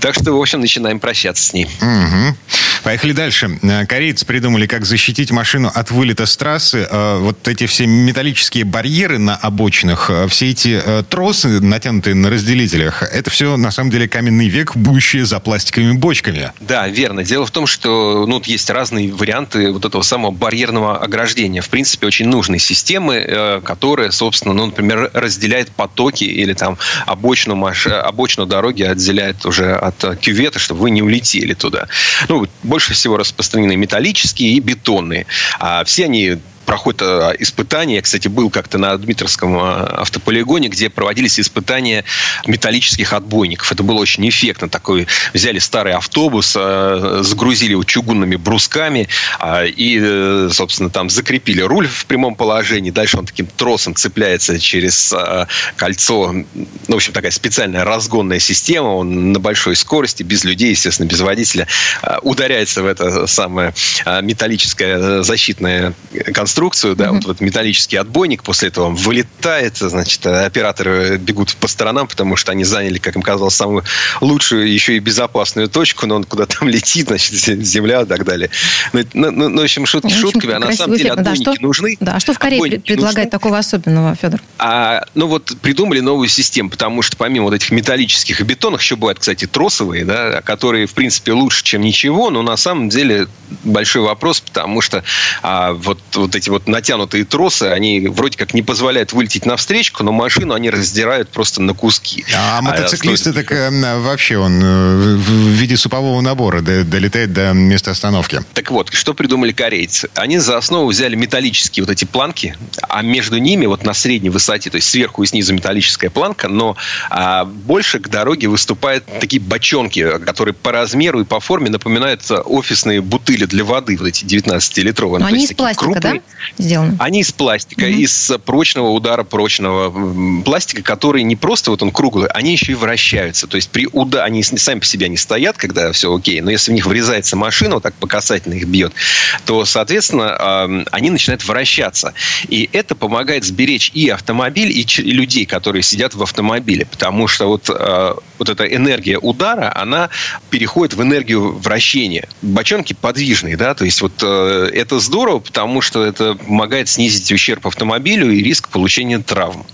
Так 0.00 0.14
что, 0.14 0.32
в 0.32 0.40
общем, 0.40 0.60
начинаем 0.60 1.00
прощаться 1.00 1.44
с 1.44 1.52
ней. 1.52 1.68
Мгм. 1.80 2.36
Поехали 2.82 3.12
дальше. 3.12 3.58
Э, 3.62 3.86
Корейцы 3.86 4.24
придумали, 4.26 4.66
как 4.66 4.84
защитить 4.84 5.30
машину 5.30 5.70
от 5.74 5.90
вылета 5.90 6.26
с 6.26 6.36
трассы. 6.36 6.88
Вот 6.92 7.46
эти 7.48 7.66
все 7.66 7.86
металлические 7.86 8.64
барьеры 8.64 9.18
на 9.18 9.36
обочинах, 9.36 10.10
все 10.28 10.50
эти 10.50 10.82
тросы, 11.08 11.60
натянутые 11.60 12.14
на 12.14 12.30
разделителях, 12.30 13.02
это 13.02 13.30
все 13.30 13.56
на 13.56 13.70
самом 13.70 13.90
деле 13.90 14.08
каменный 14.08 14.48
век, 14.48 14.76
будущее 14.76 15.24
за 15.24 15.40
пластиковыми 15.40 15.92
бочками. 15.92 16.52
Да, 16.60 16.88
верно. 16.88 17.24
Дело 17.24 17.46
в 17.46 17.50
том, 17.50 17.66
что 17.66 17.85
ну, 17.88 18.34
вот 18.34 18.46
есть 18.46 18.70
разные 18.70 19.12
варианты 19.12 19.72
вот 19.72 19.84
этого 19.84 20.02
самого 20.02 20.30
барьерного 20.30 20.98
ограждения. 20.98 21.60
В 21.60 21.68
принципе, 21.68 22.06
очень 22.06 22.28
нужные 22.28 22.58
системы, 22.58 23.16
э, 23.16 23.60
которые, 23.62 24.12
собственно, 24.12 24.54
ну, 24.54 24.66
например, 24.66 25.10
разделяют 25.14 25.70
потоки 25.70 26.24
или 26.24 26.52
там 26.52 26.78
обочину, 27.06 27.56
маш... 27.56 27.86
обочину 27.86 28.46
дороги 28.46 28.82
отделяет 28.82 29.44
уже 29.46 29.74
от 29.74 30.02
э, 30.04 30.16
кювета, 30.16 30.58
чтобы 30.58 30.82
вы 30.82 30.90
не 30.90 31.02
улетели 31.02 31.54
туда. 31.54 31.88
Ну, 32.28 32.46
больше 32.62 32.94
всего 32.94 33.16
распространены 33.16 33.76
металлические 33.76 34.52
и 34.52 34.60
бетонные. 34.60 35.26
А 35.58 35.84
все 35.84 36.04
они 36.04 36.38
проходят 36.66 37.00
э, 37.02 37.36
испытания. 37.38 37.96
Я, 37.96 38.02
кстати, 38.02 38.28
был 38.28 38.50
как-то 38.50 38.76
на 38.76 38.96
Дмитровском 38.98 39.56
э, 39.56 39.60
автополигоне, 39.60 40.68
где 40.68 40.90
проводились 40.90 41.40
испытания 41.40 42.04
металлических 42.46 43.12
отбойников. 43.12 43.72
Это 43.72 43.82
было 43.82 43.98
очень 43.98 44.28
эффектно. 44.28 44.68
Такой, 44.68 45.06
взяли 45.32 45.58
старый 45.58 45.94
автобус, 45.94 46.54
э, 46.58 47.20
загрузили 47.22 47.70
его 47.70 47.84
чугунными 47.84 48.36
брусками 48.36 49.08
а, 49.38 49.64
и, 49.64 50.48
собственно, 50.50 50.90
там 50.90 51.08
закрепили 51.08 51.62
руль 51.62 51.86
в 51.86 52.04
прямом 52.06 52.34
положении. 52.34 52.90
Дальше 52.90 53.18
он 53.18 53.26
таким 53.26 53.46
тросом 53.46 53.94
цепляется 53.94 54.58
через 54.58 55.14
кольцо. 55.76 56.32
Ну, 56.32 56.66
в 56.88 56.94
общем, 56.94 57.12
такая 57.12 57.30
специальная 57.30 57.84
разгонная 57.84 58.40
система. 58.40 58.88
Он 58.88 59.32
на 59.32 59.38
большой 59.38 59.76
скорости, 59.76 60.24
без 60.24 60.42
людей, 60.44 60.70
естественно, 60.70 61.06
без 61.06 61.20
водителя, 61.20 61.68
ударяется 62.22 62.82
в 62.82 62.86
это 62.86 63.26
самое 63.28 63.72
металлическое 64.22 65.22
защитное 65.22 65.94
конструкцию, 66.56 66.96
да, 66.96 67.12
вот 67.12 67.24
в 67.24 67.30
этот 67.30 67.42
металлический 67.42 67.96
отбойник, 67.96 68.42
после 68.42 68.68
этого 68.68 68.86
он 68.86 68.94
вылетает, 68.94 69.76
значит, 69.76 70.24
операторы 70.26 71.18
бегут 71.18 71.54
по 71.56 71.68
сторонам, 71.68 72.06
потому 72.08 72.36
что 72.36 72.50
они 72.52 72.64
заняли, 72.64 72.96
как 72.96 73.14
им 73.14 73.20
казалось, 73.20 73.54
самую 73.54 73.84
лучшую, 74.22 74.72
еще 74.72 74.96
и 74.96 74.98
безопасную 74.98 75.68
точку, 75.68 76.06
но 76.06 76.16
он 76.16 76.24
куда 76.24 76.46
там 76.46 76.68
летит, 76.70 77.08
значит, 77.08 77.34
земля 77.34 78.02
и 78.02 78.06
так 78.06 78.24
далее. 78.24 78.48
Ну, 78.94 79.04
ну, 79.12 79.30
ну, 79.32 79.48
ну, 79.50 79.60
в 79.60 79.64
общем, 79.64 79.84
шутки 79.84 80.06
в 80.06 80.16
общем, 80.16 80.20
шутками, 80.30 80.54
а 80.54 80.58
на 80.58 80.72
самом 80.72 80.96
деле 80.96 81.10
эффектно. 81.10 81.24
Да, 81.24 81.30
отбойники 81.32 81.56
что- 81.56 81.62
нужны. 81.66 81.96
Да, 82.00 82.12
а 82.14 82.20
что 82.20 82.32
в 82.32 82.38
Корее 82.38 82.56
Отбойники 82.56 82.76
пред- 82.80 82.86
предлагает 82.86 83.26
нужны. 83.26 83.30
такого 83.30 83.58
особенного, 83.58 84.14
Федор? 84.14 84.40
А, 84.58 85.04
ну 85.14 85.26
вот 85.26 85.54
придумали 85.60 86.00
новую 86.00 86.28
систему, 86.28 86.70
потому 86.70 87.02
что 87.02 87.18
помимо 87.18 87.44
вот 87.44 87.54
этих 87.54 87.70
металлических 87.70 88.40
и 88.40 88.44
бетонных, 88.44 88.80
еще 88.80 88.96
бывают, 88.96 89.18
кстати, 89.18 89.46
тросовые, 89.46 90.06
да, 90.06 90.40
которые, 90.40 90.86
в 90.86 90.94
принципе, 90.94 91.32
лучше, 91.32 91.62
чем 91.64 91.82
ничего, 91.82 92.30
но 92.30 92.40
на 92.40 92.56
самом 92.56 92.88
деле 92.88 93.28
большой 93.62 94.02
вопрос, 94.02 94.40
потому 94.40 94.80
что 94.80 95.04
а, 95.42 95.72
вот, 95.74 96.00
вот 96.14 96.34
эти 96.34 96.45
вот 96.50 96.66
натянутые 96.68 97.24
тросы, 97.24 97.64
они 97.64 98.08
вроде 98.08 98.36
как 98.38 98.54
не 98.54 98.62
позволяют 98.62 99.12
вылететь 99.12 99.46
навстречу, 99.46 99.92
но 100.02 100.12
машину 100.12 100.54
они 100.54 100.70
раздирают 100.70 101.28
просто 101.30 101.62
на 101.62 101.74
куски. 101.74 102.24
А 102.36 102.60
мотоциклист 102.62 103.22
стоит- 103.24 103.34
так 103.34 103.52
э, 103.52 103.98
вообще 104.00 104.38
он 104.38 104.60
э, 104.62 105.16
в 105.16 105.30
виде 105.50 105.76
супового 105.76 106.20
набора 106.20 106.60
до- 106.60 106.84
долетает 106.84 107.32
до 107.32 107.52
места 107.52 107.90
остановки. 107.92 108.40
Так 108.54 108.70
вот, 108.70 108.92
что 108.92 109.14
придумали 109.14 109.52
корейцы? 109.52 110.08
Они 110.14 110.38
за 110.38 110.56
основу 110.56 110.88
взяли 110.88 111.14
металлические 111.16 111.84
вот 111.84 111.92
эти 111.92 112.04
планки, 112.04 112.56
а 112.88 113.02
между 113.02 113.38
ними 113.38 113.66
вот 113.66 113.84
на 113.84 113.94
средней 113.94 114.30
высоте, 114.30 114.70
то 114.70 114.76
есть 114.76 114.88
сверху 114.88 115.22
и 115.22 115.26
снизу 115.26 115.54
металлическая 115.54 116.10
планка, 116.10 116.48
но 116.48 116.76
а, 117.10 117.44
больше 117.44 117.98
к 118.00 118.08
дороге 118.08 118.48
выступают 118.48 119.04
такие 119.20 119.40
бочонки, 119.40 120.18
которые 120.24 120.54
по 120.54 120.72
размеру 120.72 121.20
и 121.20 121.24
по 121.24 121.40
форме 121.40 121.70
напоминают 121.70 122.22
а, 122.30 122.40
офисные 122.42 123.00
бутыли 123.00 123.44
для 123.46 123.64
воды, 123.64 123.96
вот 123.98 124.08
эти 124.08 124.24
19-литровые. 124.24 125.18
Но 125.20 125.28
Ну, 125.28 125.34
они 125.34 125.44
из 125.44 125.52
пластика, 125.52 125.86
да, 125.86 126.00
крупные. 126.00 126.22
Сделаны? 126.58 126.96
Они 126.98 127.20
из 127.20 127.32
пластика, 127.32 127.86
Мгм. 127.86 127.98
из 127.98 128.32
прочного 128.44 128.88
удара 128.90 129.24
прочного 129.24 130.42
пластика, 130.42 130.82
который 130.82 131.22
не 131.22 131.36
просто 131.36 131.70
вот 131.70 131.82
он 131.82 131.90
круглый, 131.90 132.28
они 132.28 132.52
еще 132.52 132.72
и 132.72 132.74
вращаются. 132.74 133.46
То 133.46 133.56
есть 133.56 133.70
при 133.70 133.88
ударе, 133.90 134.24
они 134.24 134.42
сами 134.42 134.80
по 134.80 134.86
себе 134.86 135.08
не 135.08 135.16
стоят, 135.16 135.56
когда 135.56 135.92
все 135.92 136.14
окей, 136.14 136.40
но 136.40 136.50
если 136.50 136.70
в 136.70 136.74
них 136.74 136.86
врезается 136.86 137.36
машина, 137.36 137.74
вот 137.74 137.82
так 137.82 137.94
по 137.94 138.06
касательно 138.06 138.54
их 138.54 138.66
бьет, 138.66 138.92
то, 139.44 139.64
соответственно, 139.64 140.84
они 140.90 141.10
начинают 141.10 141.44
вращаться. 141.44 142.14
И 142.48 142.68
это 142.72 142.94
помогает 142.94 143.44
сберечь 143.44 143.90
и 143.94 144.08
автомобиль, 144.08 144.70
и 144.70 144.86
людей, 145.02 145.46
которые 145.46 145.82
сидят 145.82 146.14
в 146.14 146.22
автомобиле. 146.22 146.86
Потому 146.86 147.28
что 147.28 147.46
вот, 147.46 147.68
а, 147.70 148.16
вот 148.38 148.48
эта 148.48 148.64
энергия 148.64 149.18
удара, 149.18 149.72
она 149.74 150.10
переходит 150.50 150.94
в 150.94 151.02
энергию 151.02 151.52
вращения. 151.58 152.28
Бочонки 152.42 152.92
подвижные, 152.94 153.56
да, 153.56 153.74
то 153.74 153.84
есть 153.84 154.00
вот 154.00 154.12
э, 154.22 154.70
это 154.74 154.98
здорово, 154.98 155.40
потому 155.40 155.80
что 155.80 156.04
это 156.04 156.25
помогает 156.34 156.88
снизить 156.88 157.30
ущерб 157.32 157.66
автомобилю 157.66 158.30
и 158.30 158.42
риск 158.42 158.68
получения 158.68 159.18
травм. 159.18 159.64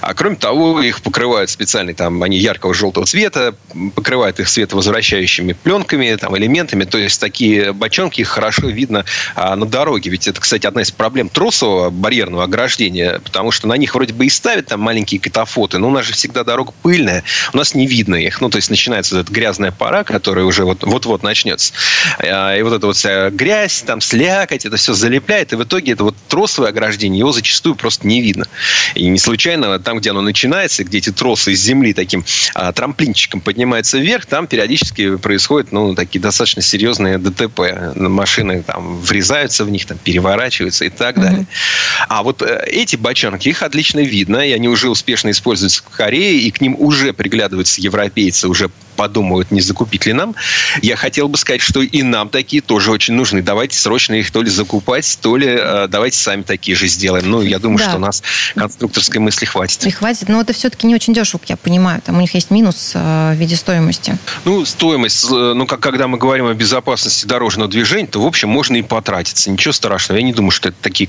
А 0.00 0.14
кроме 0.14 0.36
того, 0.36 0.80
их 0.80 1.02
покрывают 1.02 1.50
специальные, 1.50 1.94
там, 1.94 2.22
они 2.22 2.38
яркого 2.38 2.74
желтого 2.74 3.06
цвета, 3.06 3.54
покрывают 3.94 4.40
их 4.40 4.48
световозвращающими 4.48 5.52
пленками, 5.52 6.14
там, 6.16 6.36
элементами. 6.36 6.84
То 6.84 6.98
есть 6.98 7.20
такие 7.20 7.72
бочонки 7.72 8.20
их 8.20 8.28
хорошо 8.28 8.68
видно 8.68 9.04
а, 9.34 9.56
на 9.56 9.66
дороге. 9.66 10.10
Ведь 10.10 10.26
это, 10.28 10.40
кстати, 10.40 10.66
одна 10.66 10.82
из 10.82 10.90
проблем 10.90 11.28
тросового 11.28 11.90
барьерного 11.90 12.44
ограждения, 12.44 13.20
потому 13.20 13.50
что 13.50 13.68
на 13.68 13.74
них 13.74 13.94
вроде 13.94 14.12
бы 14.12 14.26
и 14.26 14.30
ставят 14.30 14.66
там 14.66 14.80
маленькие 14.80 15.20
катафоты, 15.20 15.78
но 15.78 15.88
у 15.88 15.90
нас 15.90 16.06
же 16.06 16.12
всегда 16.12 16.44
дорога 16.44 16.72
пыльная, 16.82 17.22
у 17.52 17.56
нас 17.56 17.74
не 17.74 17.86
видно 17.86 18.16
их. 18.16 18.40
Ну, 18.40 18.50
то 18.50 18.56
есть 18.56 18.70
начинается 18.70 19.16
вот 19.16 19.24
эта 19.24 19.32
грязная 19.32 19.72
пора, 19.72 20.04
которая 20.04 20.44
уже 20.44 20.64
вот- 20.64 20.82
вот-вот 20.82 21.22
начнется. 21.22 21.72
А, 22.18 22.56
И 22.56 22.62
вот 22.62 22.72
эта 22.72 22.86
вот 22.86 22.96
вся 22.96 23.30
грязь, 23.30 23.82
там 23.86 24.00
слякоть, 24.00 24.66
это 24.66 24.76
все 24.76 24.92
залепляет, 24.94 25.52
и 25.52 25.56
в 25.56 25.62
итоге 25.64 25.92
это 25.92 26.04
вот 26.04 26.16
тросовое 26.28 26.70
ограждение, 26.70 27.18
его 27.18 27.32
зачастую 27.32 27.74
просто 27.74 28.06
не 28.06 28.20
видно. 28.20 28.46
И 28.94 29.06
не 29.08 29.18
случайно 29.18 29.41
случайно, 29.42 29.80
там, 29.80 29.98
где 29.98 30.10
оно 30.10 30.20
начинается, 30.20 30.84
где 30.84 30.98
эти 30.98 31.10
тросы 31.10 31.52
из 31.52 31.60
земли 31.60 31.92
таким 31.92 32.24
а, 32.54 32.72
трамплинчиком 32.72 33.40
поднимаются 33.40 33.98
вверх, 33.98 34.24
там 34.26 34.46
периодически 34.46 35.16
происходят, 35.16 35.72
ну, 35.72 35.96
такие 35.96 36.20
достаточно 36.20 36.62
серьезные 36.62 37.18
ДТП. 37.18 37.60
Машины 37.96 38.62
там 38.62 39.00
врезаются 39.00 39.64
в 39.64 39.70
них, 39.70 39.84
там 39.84 39.98
переворачиваются 39.98 40.84
и 40.84 40.90
так 40.90 41.16
mm-hmm. 41.16 41.22
далее. 41.22 41.46
А 42.08 42.22
вот 42.22 42.40
э, 42.42 42.64
эти 42.68 42.94
бочонки, 42.94 43.48
их 43.48 43.64
отлично 43.64 43.98
видно, 43.98 44.36
и 44.46 44.52
они 44.52 44.68
уже 44.68 44.88
успешно 44.88 45.32
используются 45.32 45.82
в 45.82 45.88
Корее, 45.88 46.38
и 46.38 46.50
к 46.52 46.60
ним 46.60 46.76
уже 46.78 47.12
приглядываются 47.12 47.80
европейцы, 47.80 48.46
уже 48.48 48.70
подумают, 48.96 49.50
не 49.50 49.60
закупить 49.60 50.06
ли 50.06 50.12
нам. 50.12 50.34
Я 50.82 50.96
хотел 50.96 51.28
бы 51.28 51.36
сказать, 51.36 51.60
что 51.60 51.82
и 51.82 52.02
нам 52.02 52.28
такие 52.28 52.62
тоже 52.62 52.90
очень 52.90 53.14
нужны. 53.14 53.42
Давайте 53.42 53.78
срочно 53.78 54.14
их 54.14 54.30
то 54.30 54.42
ли 54.42 54.50
закупать, 54.50 55.18
то 55.20 55.36
ли 55.36 55.48
э, 55.48 55.88
давайте 55.88 56.18
сами 56.18 56.42
такие 56.42 56.76
же 56.76 56.86
сделаем. 56.86 57.28
Ну, 57.28 57.42
я 57.42 57.58
думаю, 57.58 57.78
да. 57.78 57.88
что 57.88 57.96
у 57.96 58.00
нас 58.00 58.22
конструкторской 58.54 59.20
мысли 59.32 59.46
хватит. 59.46 59.86
И 59.86 59.90
хватит, 59.90 60.28
но 60.28 60.40
это 60.40 60.52
все-таки 60.52 60.86
не 60.86 60.94
очень 60.94 61.14
дешево, 61.14 61.40
я 61.46 61.56
понимаю. 61.56 62.02
Там 62.02 62.18
у 62.18 62.20
них 62.20 62.34
есть 62.34 62.50
минус 62.50 62.92
э, 62.94 63.32
в 63.34 63.38
виде 63.38 63.56
стоимости. 63.56 64.18
Ну, 64.44 64.64
стоимость, 64.66 65.24
э, 65.24 65.52
ну, 65.54 65.66
как 65.66 65.80
когда 65.80 66.06
мы 66.06 66.18
говорим 66.18 66.46
о 66.46 66.54
безопасности 66.54 67.24
дорожного 67.26 67.70
движения, 67.70 68.06
то, 68.06 68.20
в 68.20 68.26
общем, 68.26 68.50
можно 68.50 68.76
и 68.76 68.82
потратиться. 68.82 69.50
Ничего 69.50 69.72
страшного. 69.72 70.18
Я 70.18 70.24
не 70.24 70.34
думаю, 70.34 70.50
что 70.50 70.68
это 70.68 70.76
такие 70.82 71.08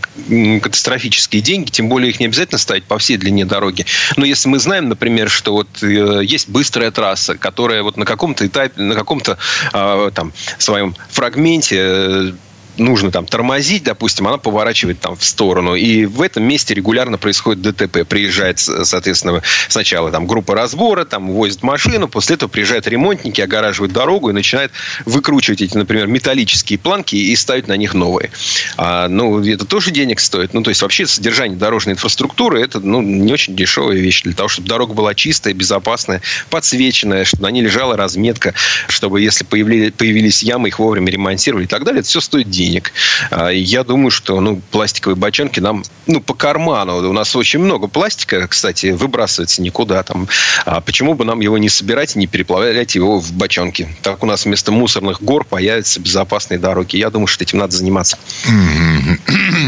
катастрофические 0.62 1.42
деньги, 1.42 1.70
тем 1.70 1.90
более 1.90 2.10
их 2.10 2.20
не 2.20 2.28
обязательно 2.28 2.58
ставить 2.58 2.86
по 2.86 2.98
всей 2.98 3.18
длине 3.18 3.46
дороги. 3.46 3.86
Но 4.16 4.26
если 4.26 4.48
мы 4.48 4.60
знаем, 4.60 4.88
например, 4.88 5.30
что 5.30 5.54
вот 5.54 5.84
есть 5.84 6.50
быстрая 6.50 6.92
трасса, 6.92 7.38
которая 7.38 7.84
вот 7.84 7.98
на 7.98 8.06
каком-то 8.06 8.48
этапе, 8.48 8.82
на 8.82 8.96
каком-то 8.96 9.38
э, 9.74 10.12
там 10.14 10.32
своем 10.58 10.96
фрагменте 11.10 11.78
э, 11.80 12.32
нужно 12.78 13.12
там 13.12 13.26
тормозить, 13.26 13.84
допустим, 13.84 14.28
она 14.28 14.38
поворачивает 14.38 15.00
там 15.00 15.16
в 15.16 15.24
сторону. 15.24 15.76
И 15.76 16.06
в 16.06 16.22
этом 16.22 16.44
месте 16.44 16.74
регулярно 16.74 17.18
происходит 17.18 17.62
ДТП. 17.62 18.06
Приезжает, 18.08 18.60
соответственно, 18.60 19.42
сначала 19.68 20.12
там 20.12 20.28
группа 20.28 20.56
разбора, 20.56 21.06
там 21.06 21.32
возят 21.32 21.64
машину, 21.64 22.08
после 22.08 22.36
этого 22.36 22.50
приезжают 22.50 22.88
ремонтники, 22.88 23.42
огораживают 23.42 23.94
дорогу 23.94 24.30
и 24.30 24.34
начинают 24.34 24.72
выкручивать 25.06 25.62
эти, 25.62 25.78
например, 25.78 26.08
металлические 26.08 26.80
планки 26.80 27.16
и 27.16 27.36
ставить 27.36 27.68
на 27.68 27.78
них 27.78 27.94
новые. 27.94 28.32
А, 28.78 29.08
ну, 29.08 29.44
это 29.44 29.66
тоже 29.66 29.92
денег 29.92 30.20
стоит. 30.20 30.54
Ну, 30.54 30.64
то 30.64 30.70
есть, 30.70 30.82
вообще 30.82 31.06
содержание 31.06 31.58
дорожной 31.58 31.94
инфраструктуры 31.94 32.62
это 32.62 32.80
ну, 32.80 33.02
не 33.02 33.32
очень 33.32 33.56
дешевая 33.56 33.98
вещь 33.98 34.24
для 34.24 34.34
того, 34.34 34.50
чтобы 34.50 34.68
дорога 34.68 34.94
была 34.94 35.14
чистая, 35.14 35.54
безопасная, 35.54 36.22
подсвеченная, 36.50 37.26
чтобы 37.26 37.44
на 37.44 37.52
ней 37.52 37.62
лежала 37.62 37.96
разметка, 37.98 38.54
чтобы 38.88 39.22
если 39.22 39.44
появились, 39.44 39.94
появились 39.94 40.44
ямы, 40.44 40.70
их 40.70 40.80
вовремя 40.80 41.12
ремонтировали 41.12 41.66
и 41.66 41.68
так 41.68 41.84
далее. 41.84 42.00
Это 42.00 42.10
все 42.10 42.22
стоит 42.22 42.50
денег 42.50 42.63
денег. 42.66 42.94
А, 43.32 43.50
я 43.50 43.84
думаю, 43.84 44.12
что 44.12 44.40
ну, 44.40 44.62
пластиковые 44.72 45.16
бочонки 45.16 45.60
нам 45.60 45.84
ну, 46.08 46.22
по 46.22 46.34
карману. 46.34 47.10
У 47.10 47.14
нас 47.14 47.36
очень 47.36 47.60
много 47.60 47.88
пластика, 47.88 48.48
кстати, 48.48 48.88
выбрасывается 48.88 49.62
никуда. 49.62 50.04
Там. 50.04 50.28
А 50.66 50.82
почему 50.82 51.14
бы 51.14 51.26
нам 51.26 51.40
его 51.40 51.58
не 51.58 51.70
собирать 51.70 52.16
и 52.16 52.20
не 52.20 52.28
переплавлять 52.28 52.96
его 52.96 53.20
в 53.20 53.34
бочонки? 53.34 53.88
Так 54.02 54.24
у 54.24 54.26
нас 54.26 54.46
вместо 54.46 54.72
мусорных 54.72 55.22
гор 55.22 55.46
появятся 55.46 56.00
безопасные 56.00 56.60
дороги. 56.60 56.98
Я 56.98 57.10
думаю, 57.10 57.28
что 57.28 57.44
этим 57.44 57.60
надо 57.60 57.76
заниматься. 57.76 58.18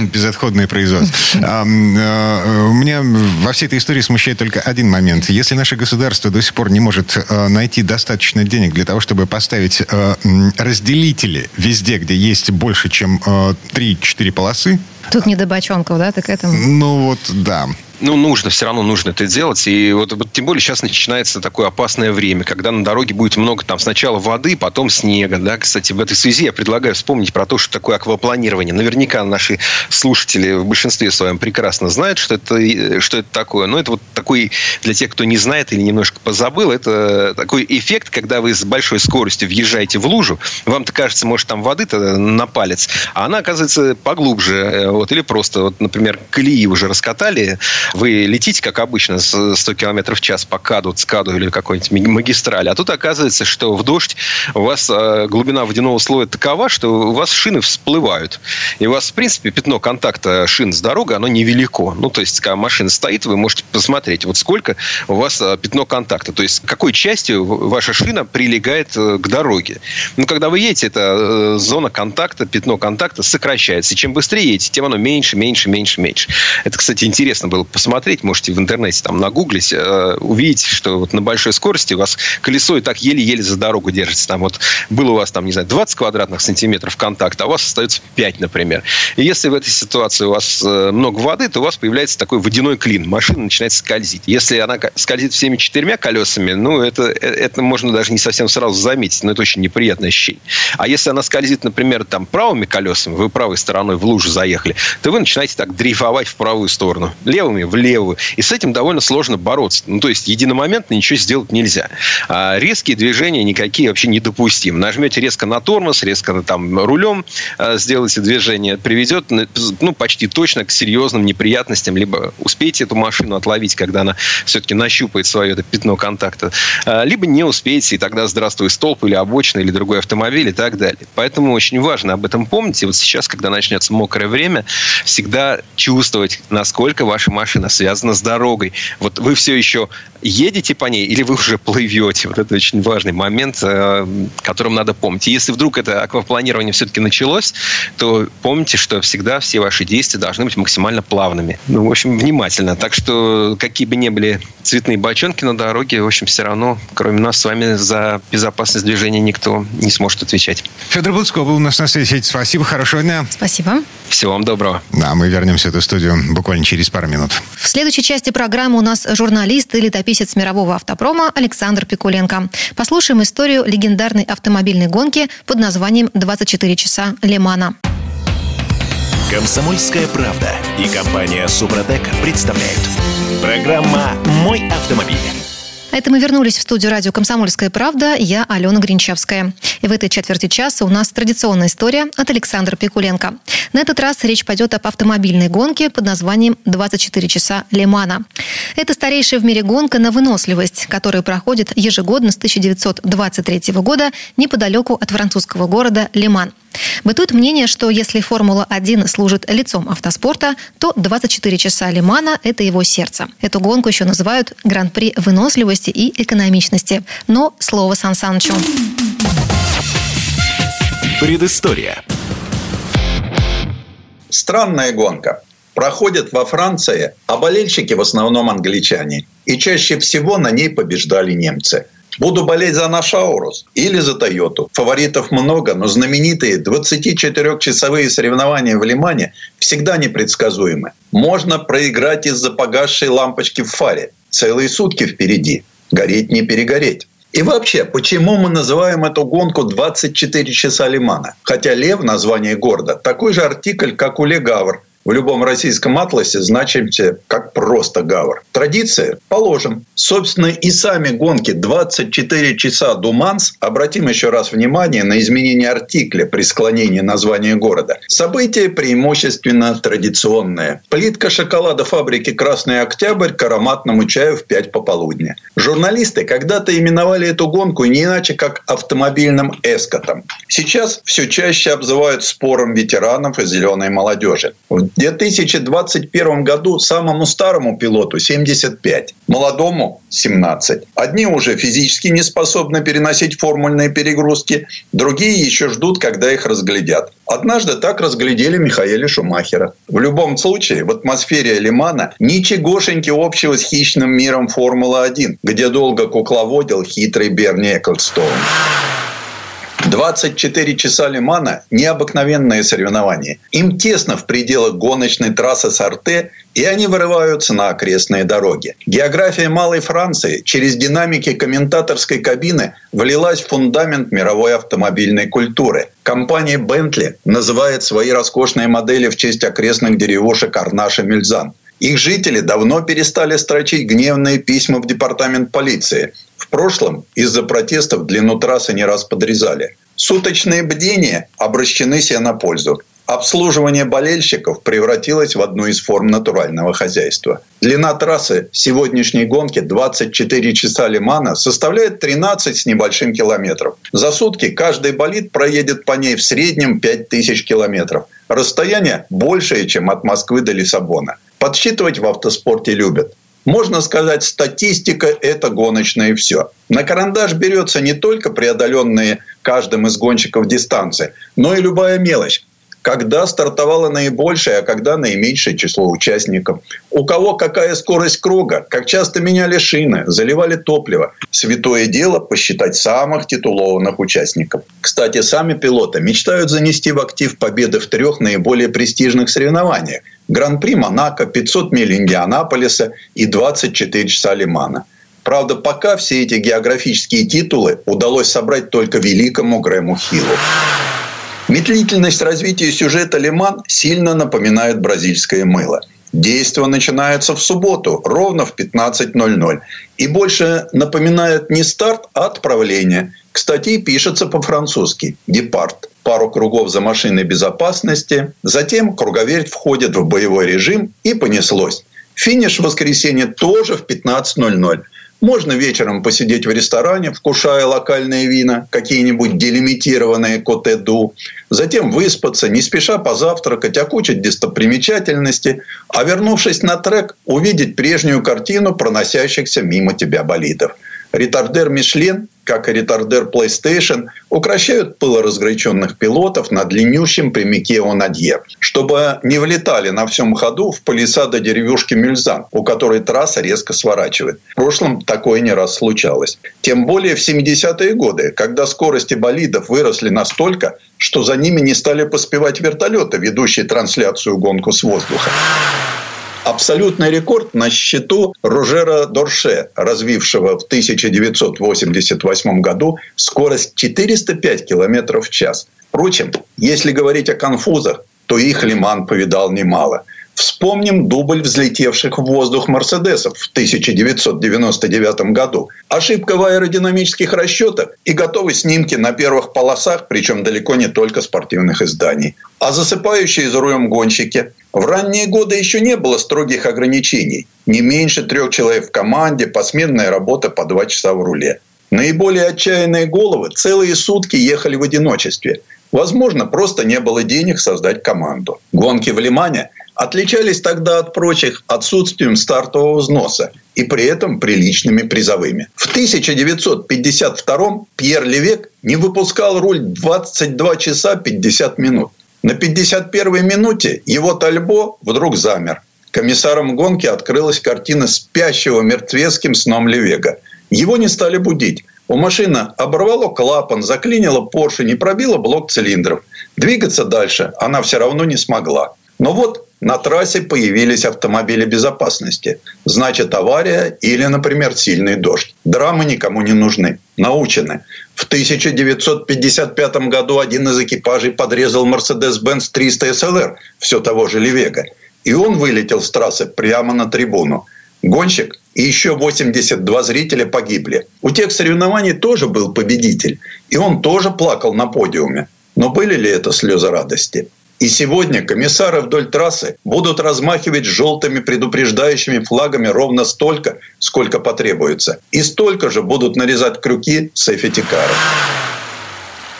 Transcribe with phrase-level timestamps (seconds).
[0.05, 1.39] Безотходное производство.
[1.43, 5.29] А, меня во всей этой истории смущает только один момент.
[5.29, 9.81] Если наше государство до сих пор не может найти достаточно денег для того, чтобы поставить
[10.57, 14.79] разделители везде, где есть больше чем э, 3-4 полосы.
[15.11, 16.53] Тут не до бочонков, да, так этому?
[16.53, 17.67] Ну вот, да
[18.01, 19.67] ну, нужно, все равно нужно это делать.
[19.67, 23.63] И вот, вот тем более сейчас начинается такое опасное время, когда на дороге будет много
[23.63, 25.37] там сначала воды, потом снега.
[25.37, 25.57] Да?
[25.57, 28.73] Кстати, в этой связи я предлагаю вспомнить про то, что такое аквапланирование.
[28.73, 33.67] Наверняка наши слушатели в большинстве своем прекрасно знают, что это, что это такое.
[33.67, 34.51] Но это вот такой,
[34.83, 38.99] для тех, кто не знает или немножко позабыл, это такой эффект, когда вы с большой
[38.99, 44.89] скоростью въезжаете в лужу, вам-то кажется, может, там воды-то на палец, а она оказывается поглубже.
[44.95, 47.59] Э, вот, или просто, вот, например, колеи уже раскатали,
[47.93, 52.69] вы летите, как обычно, с 100 км в час по КАДу, ЦКАДу или какой-нибудь магистрали.
[52.69, 54.15] А тут оказывается, что в дождь
[54.53, 58.39] у вас э, глубина водяного слоя такова, что у вас шины всплывают.
[58.79, 61.93] И у вас, в принципе, пятно контакта шин с дорогой, оно невелико.
[61.97, 64.75] Ну, то есть, когда машина стоит, вы можете посмотреть, вот сколько
[65.07, 66.31] у вас э, пятно контакта.
[66.31, 69.79] То есть, какой частью ваша шина прилегает э, к дороге.
[70.17, 73.93] Ну, когда вы едете, эта зона контакта, пятно контакта сокращается.
[73.93, 76.29] И чем быстрее едете, тем оно меньше, меньше, меньше, меньше.
[76.63, 81.21] Это, кстати, интересно было посмотреть, можете в интернете там нагуглить, э, увидите, что вот на
[81.21, 84.27] большой скорости у вас колесо и так еле-еле за дорогу держится.
[84.27, 87.63] Там вот было у вас там, не знаю, 20 квадратных сантиметров контакта, а у вас
[87.63, 88.83] остается 5, например.
[89.15, 92.39] И если в этой ситуации у вас э, много воды, то у вас появляется такой
[92.39, 93.07] водяной клин.
[93.07, 94.23] Машина начинает скользить.
[94.25, 98.79] Если она скользит всеми четырьмя колесами, ну, это, э, это можно даже не совсем сразу
[98.79, 100.41] заметить, но это очень неприятное ощущение.
[100.77, 105.11] А если она скользит, например, там правыми колесами, вы правой стороной в лужу заехали, то
[105.11, 107.13] вы начинаете так дрейфовать в правую сторону.
[107.25, 108.17] Левыми в левую.
[108.37, 109.83] И с этим довольно сложно бороться.
[109.87, 111.89] Ну, то есть, единомоментно ничего сделать нельзя.
[112.27, 114.79] А резкие движения никакие вообще недопустимы.
[114.79, 117.25] Нажмете резко на тормоз, резко там рулем
[117.57, 121.97] а, сделаете движение, приведет ну, почти точно к серьезным неприятностям.
[121.97, 126.51] Либо успеете эту машину отловить, когда она все-таки нащупает свое это пятно контакта,
[126.85, 130.77] а, либо не успеете, и тогда здравствуй столб или обочина, или другой автомобиль и так
[130.77, 131.07] далее.
[131.15, 132.81] Поэтому очень важно об этом помнить.
[132.83, 134.64] И вот сейчас, когда начнется мокрое время,
[135.03, 138.73] всегда чувствовать, насколько ваша машина связана с дорогой.
[138.99, 139.89] Вот вы все еще
[140.21, 142.27] едете по ней или вы уже плывете?
[142.27, 144.07] Вот это очень важный момент, э,
[144.41, 145.27] которым надо помнить.
[145.27, 147.53] И если вдруг это аквапланирование все-таки началось,
[147.97, 151.59] то помните, что всегда все ваши действия должны быть максимально плавными.
[151.67, 152.75] Ну, в общем, внимательно.
[152.75, 157.19] Так что, какие бы ни были цветные бочонки на дороге, в общем, все равно, кроме
[157.19, 160.63] нас с вами, за безопасность движения никто не сможет отвечать.
[160.89, 162.21] Федор Буцко был у нас на связи.
[162.21, 163.25] Спасибо, хорошего дня.
[163.29, 163.83] Спасибо.
[164.09, 164.81] Всего вам доброго.
[164.93, 167.31] Да, мы вернемся в эту студию буквально через пару минут.
[167.55, 172.47] В следующей части программы у нас журналист и летописец мирового автопрома Александр Пикуленко.
[172.75, 177.75] Послушаем историю легендарной автомобильной гонки под названием «24 часа Лимана».
[179.29, 182.79] Комсомольская правда и компания Супротек представляют.
[183.41, 185.44] Программа «Мой автомобиль».
[185.95, 188.15] Это мы вернулись в студию радио «Комсомольская правда».
[188.15, 189.53] Я Алена Гринчевская.
[189.79, 193.35] И в этой четверти часа у нас традиционная история от Александра Пикуленко.
[193.71, 198.25] На этот раз речь пойдет об автомобильной гонке под названием «24 часа Лимана».
[198.75, 205.11] Это старейшая в мире гонка на выносливость, которая проходит ежегодно с 1923 года неподалеку от
[205.11, 206.51] французского города Лиман–
[207.03, 213.27] Бытует мнение, что если Формула-1 служит лицом автоспорта, то 24 часа Лимана– это его сердце.
[213.41, 217.03] Эту гонку еще называют Гран-при выносливости и экономичности.
[217.27, 218.53] Но слово Сан Санычу.
[221.19, 222.03] Предыстория.
[224.29, 225.41] Странная гонка.
[225.73, 229.25] Проходит во Франции, а болельщики в основном англичане.
[229.45, 231.87] И чаще всего на ней побеждали немцы–
[232.19, 234.69] Буду болеть за наш Аурус или за Тойоту.
[234.73, 240.91] Фаворитов много, но знаменитые 24-часовые соревнования в Лимане всегда непредсказуемы.
[241.11, 244.11] Можно проиграть из-за погасшей лампочки в фаре.
[244.29, 245.63] Целые сутки впереди.
[245.91, 247.07] Гореть не перегореть.
[247.33, 251.35] И вообще, почему мы называем эту гонку 24 часа Лимана?
[251.43, 257.19] Хотя Лев– название города, такой же артикль, как у Легавр, в любом российском атласе значимся
[257.27, 258.43] как просто гавр.
[258.51, 259.19] Традиция?
[259.29, 259.85] Положим.
[259.93, 266.41] Собственно, и сами гонки 24 часа Думанс, обратим еще раз внимание на изменение артикля при
[266.41, 267.99] склонении названия города.
[268.07, 270.81] Событие преимущественно традиционное.
[270.89, 275.35] Плитка шоколада фабрики «Красный Октябрь» к ароматному чаю в 5 пополудни.
[275.55, 280.23] Журналисты когда-то именовали эту гонку не иначе, как автомобильным эскотом.
[280.47, 284.55] Сейчас все чаще обзывают спором ветеранов и зеленой молодежи.
[284.69, 290.83] В 2021 году самому старому пилоту 75, молодому 17.
[290.95, 297.11] Одни уже физически не способны переносить формульные перегрузки, другие еще ждут, когда их разглядят.
[297.27, 299.73] Однажды так разглядели Михаэля Шумахера.
[299.87, 306.83] В любом случае, в атмосфере Лимана ничегошеньки общего с хищным миром Формулы-1, где долго кукловодил
[306.83, 308.29] хитрый Берни Эклстоун.
[309.95, 313.39] 24 часа Лимана– необыкновенное соревнование.
[313.51, 318.75] Им тесно в пределах гоночной трассы Сарте, и они вырываются на окрестные дороги.
[318.85, 325.87] География Малой Франции через динамики комментаторской кабины влилась в фундамент мировой автомобильной культуры.
[326.03, 331.53] Компания Bentley называет свои роскошные модели в честь окрестных деревушек Арнаш и Мельзан.
[331.79, 336.11] Их жители давно перестали строчить гневные письма в департамент полиции–
[336.45, 339.77] в прошлом из-за протестов длину трассы не раз подрезали.
[339.95, 342.81] Суточные бдения обращены себе на пользу.
[343.05, 347.41] Обслуживание болельщиков превратилось в одну из форм натурального хозяйства.
[347.61, 353.75] Длина трассы сегодняшней гонки 24 часа Лимана составляет 13 с небольшим километров.
[353.91, 358.05] За сутки каждый болид проедет по ней в среднем 5000 километров.
[358.27, 361.17] Расстояние большее, чем от Москвы до Лиссабона.
[361.37, 363.13] Подсчитывать в автоспорте любят.
[363.45, 366.49] Можно сказать, статистика– это гоночное все.
[366.67, 372.43] На карандаш берется не только преодоленные каждым из гонщиков дистанции, но и любая мелочь
[372.85, 376.59] когда стартовало наибольшее, а когда наименьшее число участников.
[376.91, 381.13] У кого какая скорость круга, как часто меняли шины, заливали топливо.
[381.31, 384.61] Святое дело посчитать самых титулованных участников.
[384.81, 390.03] Кстати, сами пилоты мечтают занести в актив победы в трех наиболее престижных соревнованиях.
[390.27, 394.85] Гран-при Монако, 500 миль Индианаполиса и 24 часа Лимана.
[395.23, 400.35] Правда, пока все эти географические титулы удалось собрать только великому Грэму Хиллу.
[401.47, 405.81] Медлительность развития сюжета «Лиман» сильно напоминает бразильское мыло.
[406.11, 409.59] Действо начинается в субботу, ровно в 15.00.
[409.97, 413.13] И больше напоминает не старт, а отправление.
[413.31, 415.89] Кстати, пишется по-французски «департ».
[416.05, 418.31] Пару кругов за машиной безопасности.
[418.43, 421.83] Затем круговерть входит в боевой режим и понеслось.
[422.13, 424.83] Финиш в воскресенье тоже в 15.00.
[425.21, 431.15] Можно вечером посидеть в ресторане, вкушая локальные вина, какие-нибудь делимитированные коте-ду,
[431.49, 439.63] затем выспаться, не спеша позавтракать, окучить достопримечательности, а вернувшись на трек, увидеть прежнюю картину проносящихся
[439.63, 440.75] мимо тебя болидов.
[441.15, 449.39] Ретардер Мишлен как и ретардер PlayStation, укращают пылоразгоряченных пилотов на длиннющем прямике Онадье, чтобы не
[449.39, 454.39] влетали на всем ходу в палисады деревушки Мюльзан, у которой трасса резко сворачивает.
[454.51, 456.37] В прошлом такое не раз случалось.
[456.61, 462.03] Тем более в 70-е годы, когда скорости болидов выросли настолько, что за ними не стали
[462.03, 465.31] поспевать вертолеты, ведущие трансляцию гонку с воздуха.
[466.45, 475.67] Абсолютный рекорд на счету Ружера Дорше, развившего в 1988 году скорость 405 км в час.
[475.89, 480.03] Впрочем, если говорить о конфузах, то их Лиман повидал немало.
[480.35, 485.69] Вспомним дубль взлетевших в воздух «Мерседесов» в 1999 году.
[485.87, 491.81] Ошибка в аэродинамических расчетах и готовы снимки на первых полосах, причем далеко не только спортивных
[491.81, 492.35] изданий.
[492.59, 494.51] А засыпающие за рулем гонщики.
[494.73, 497.47] В ранние годы еще не было строгих ограничений.
[497.65, 501.61] Не меньше трех человек в команде, посменная работа по два часа в руле.
[501.91, 505.61] Наиболее отчаянные головы целые сутки ехали в одиночестве.
[505.93, 508.59] Возможно, просто не было денег создать команду.
[508.73, 515.67] Гонки в Лимане отличались тогда от прочих отсутствием стартового взноса и при этом приличными призовыми.
[515.75, 522.11] В 1952 Пьер Левек не выпускал руль 22 часа 50 минут.
[522.43, 525.81] На 51-й минуте его Тальбо вдруг замер.
[526.11, 530.39] Комиссаром гонки открылась картина спящего мертвецким сном Левега.
[530.69, 531.83] Его не стали будить.
[532.07, 536.23] У машины оборвало клапан, заклинило поршень и пробило блок цилиндров.
[536.55, 538.93] Двигаться дальше она все равно не смогла.
[539.25, 542.59] Но вот на трассе появились автомобили безопасности.
[542.85, 545.55] Значит, авария или, например, сильный дождь.
[545.65, 546.99] Драмы никому не нужны.
[547.17, 547.79] Научены.
[548.13, 554.83] В 1955 году один из экипажей подрезал Mercedes-Benz 300 SLR, все того же Левега.
[555.23, 557.65] И он вылетел с трассы прямо на трибуну.
[558.03, 561.07] Гонщик и еще 82 зрителя погибли.
[561.23, 563.39] У тех соревнований тоже был победитель.
[563.71, 565.47] И он тоже плакал на подиуме.
[565.75, 567.47] Но были ли это слезы радости?
[567.79, 575.19] И сегодня комиссары вдоль трассы будут размахивать желтыми предупреждающими флагами ровно столько, сколько потребуется.
[575.31, 578.15] И столько же будут нарезать крюки сейфетикаров.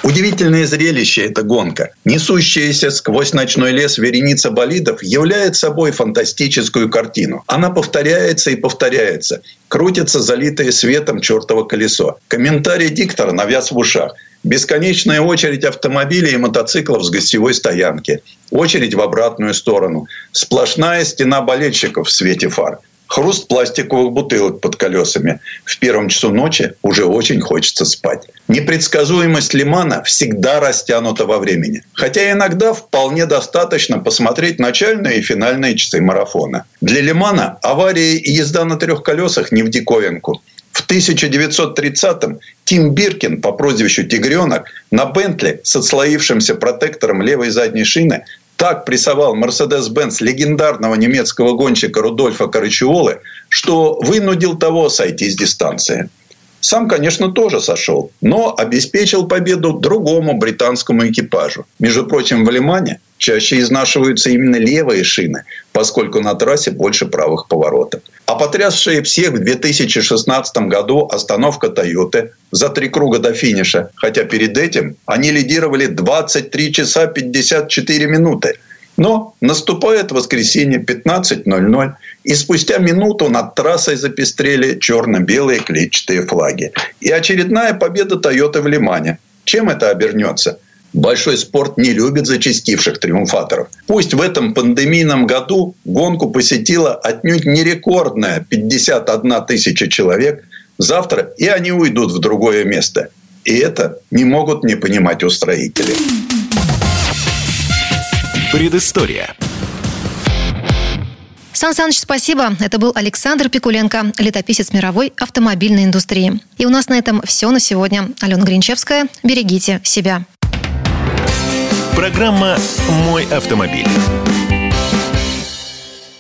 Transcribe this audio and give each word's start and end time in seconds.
Удивительное 0.06 0.68
зрелище 0.68 1.26
эта 1.26 1.42
гонка. 1.42 1.90
Несущаяся 2.06 2.92
сквозь 2.92 3.34
ночной 3.34 3.72
лес 3.72 3.98
вереница 3.98 4.52
болидов 4.52 5.02
является 5.02 5.62
собой 5.62 5.92
фантастическую 5.92 6.92
картину. 6.92 7.44
Она 7.48 7.72
повторяется 7.72 8.52
и 8.52 8.56
повторяется. 8.56 9.42
Крутится 9.68 10.20
залитое 10.20 10.72
светом 10.72 11.22
чертово 11.22 11.64
колесо. 11.64 12.20
Комментарий 12.28 12.90
диктора 12.90 13.32
навяз 13.32 13.72
в 13.72 13.78
ушах. 13.78 14.14
Бесконечная 14.46 15.22
очередь 15.22 15.64
автомобилей 15.64 16.34
и 16.34 16.38
мотоциклов 16.38 17.04
с 17.04 17.10
гостевой 17.10 17.56
стоянки. 17.56 18.22
Очередь 18.52 18.94
в 18.94 19.02
обратную 19.02 19.56
сторону. 19.56 20.06
Сплошная 20.34 21.04
стена 21.04 21.42
болельщиков 21.42 22.08
в 22.08 22.12
свете 22.12 22.50
фар. 22.50 22.78
Хруст 23.08 23.48
пластиковых 23.48 24.14
бутылок 24.14 24.62
под 24.62 24.76
колесами. 24.76 25.40
В 25.64 25.80
первом 25.80 26.10
часу 26.10 26.30
ночи 26.30 26.74
уже 26.84 27.06
очень 27.06 27.42
хочется 27.42 27.86
спать. 27.86 28.28
Непредсказуемость 28.48 29.56
Лимана 29.56 30.04
всегда 30.04 30.60
растянута 30.60 31.26
во 31.26 31.40
времени. 31.40 31.82
Хотя 31.94 32.32
иногда 32.32 32.74
вполне 32.74 33.26
достаточно 33.26 33.98
посмотреть 33.98 34.60
начальные 34.60 35.18
и 35.18 35.24
финальные 35.24 35.76
часы 35.76 36.02
марафона. 36.02 36.66
Для 36.82 37.02
Лимана 37.02 37.58
аварии 37.64 38.18
и 38.18 38.32
езда 38.32 38.64
на 38.64 38.76
трех 38.76 39.02
колесах 39.02 39.52
не 39.52 39.64
в 39.64 39.70
диковинку. 39.70 40.44
В 40.76 40.86
1930-м 40.90 42.40
Тим 42.66 42.94
Биркин 42.94 43.42
по 43.42 43.54
прозвищу 43.54 44.04
«Тигренок» 44.04 44.66
на 44.92 45.06
Бентли 45.06 45.62
с 45.64 45.74
отслоившимся 45.78 46.56
протектором 46.56 47.22
левой 47.22 47.50
задней 47.50 47.86
шины 47.86 48.26
так 48.58 48.84
прессовал 48.84 49.36
Мерседес-Бенц 49.36 50.20
легендарного 50.20 50.96
немецкого 50.96 51.54
гонщика 51.54 52.02
Рудольфа 52.02 52.48
Карачиолы, 52.48 53.22
что 53.48 53.98
вынудил 54.02 54.58
того 54.58 54.90
сойти 54.90 55.30
с 55.30 55.38
дистанции. 55.38 56.10
Сам, 56.66 56.88
конечно, 56.88 57.32
тоже 57.32 57.62
сошел, 57.62 58.10
но 58.22 58.56
обеспечил 58.58 59.28
победу 59.28 59.74
другому 59.74 60.34
британскому 60.34 61.08
экипажу. 61.08 61.68
Между 61.78 62.08
прочим, 62.08 62.44
в 62.44 62.50
Лимане 62.50 63.00
чаще 63.20 63.60
изнашиваются 63.60 64.32
именно 64.32 64.56
левые 64.56 65.04
шины, 65.04 65.44
поскольку 65.74 66.22
на 66.22 66.34
трассе 66.34 66.72
больше 66.72 67.06
правых 67.06 67.48
поворотов. 67.48 68.02
А 68.26 68.34
потрясшая 68.34 69.04
всех 69.04 69.34
в 69.34 69.40
2016 69.44 70.58
году 70.68 71.08
остановка 71.12 71.70
Тойоты 71.70 72.32
за 72.50 72.70
три 72.70 72.90
круга 72.90 73.20
до 73.20 73.34
финиша, 73.34 73.92
хотя 73.94 74.24
перед 74.24 74.58
этим 74.58 74.96
они 75.06 75.30
лидировали 75.30 75.86
23 75.86 76.74
часа 76.74 77.06
54 77.06 78.08
минуты– 78.08 78.56
но 78.98 79.36
наступает 79.42 80.12
воскресенье 80.12 80.80
15.00, 80.80 81.94
и 82.24 82.36
спустя 82.36 82.78
минуту 82.78 83.30
над 83.30 83.56
трассой 83.56 83.96
запестрели 83.96 84.80
черно-белые 84.80 85.60
клетчатые 85.60 86.26
флаги. 86.26 86.72
И 87.00 87.10
очередная 87.10 87.74
победа 87.74 88.18
Тойоты 88.18 88.62
в 88.62 88.68
Лимане. 88.68 89.20
Чем 89.44 89.70
это 89.70 89.90
обернется? 89.90 90.60
Большой 90.94 91.38
спорт 91.38 91.78
не 91.78 91.92
любит 91.92 92.26
зачастивших 92.26 93.00
триумфаторов. 93.00 93.68
Пусть 93.86 94.14
в 94.14 94.22
этом 94.22 94.54
пандемийном 94.54 95.28
году 95.28 95.76
гонку 95.84 96.32
посетила 96.32 96.96
отнюдь 96.96 97.46
не 97.46 97.66
рекордная 97.66 98.46
51 98.50 99.46
тысяча 99.46 99.90
человек, 99.90 100.46
завтра 100.78 101.34
и 101.38 101.48
они 101.48 101.72
уйдут 101.72 102.14
в 102.14 102.20
другое 102.20 102.64
место. 102.64 103.10
И 103.44 103.58
это 103.58 104.00
не 104.10 104.24
могут 104.24 104.64
не 104.64 104.76
понимать 104.76 105.22
устроители. 105.22 105.94
Предыстория. 108.52 109.36
Сан 111.54 111.74
Саныч, 111.74 112.00
спасибо. 112.00 112.56
Это 112.60 112.78
был 112.78 112.92
Александр 112.96 113.50
Пикуленко, 113.50 114.12
летописец 114.18 114.72
мировой 114.72 115.14
автомобильной 115.18 115.86
индустрии. 115.86 116.40
И 116.58 116.66
у 116.66 116.70
нас 116.70 116.88
на 116.90 116.98
этом 116.98 117.22
все 117.26 117.50
на 117.52 117.60
сегодня. 117.60 118.10
Алена 118.22 118.44
Гринчевская. 118.44 119.08
Берегите 119.24 119.82
себя. 119.84 120.26
Программа 121.96 122.58
«Мой 123.06 123.26
автомобиль». 123.26 123.88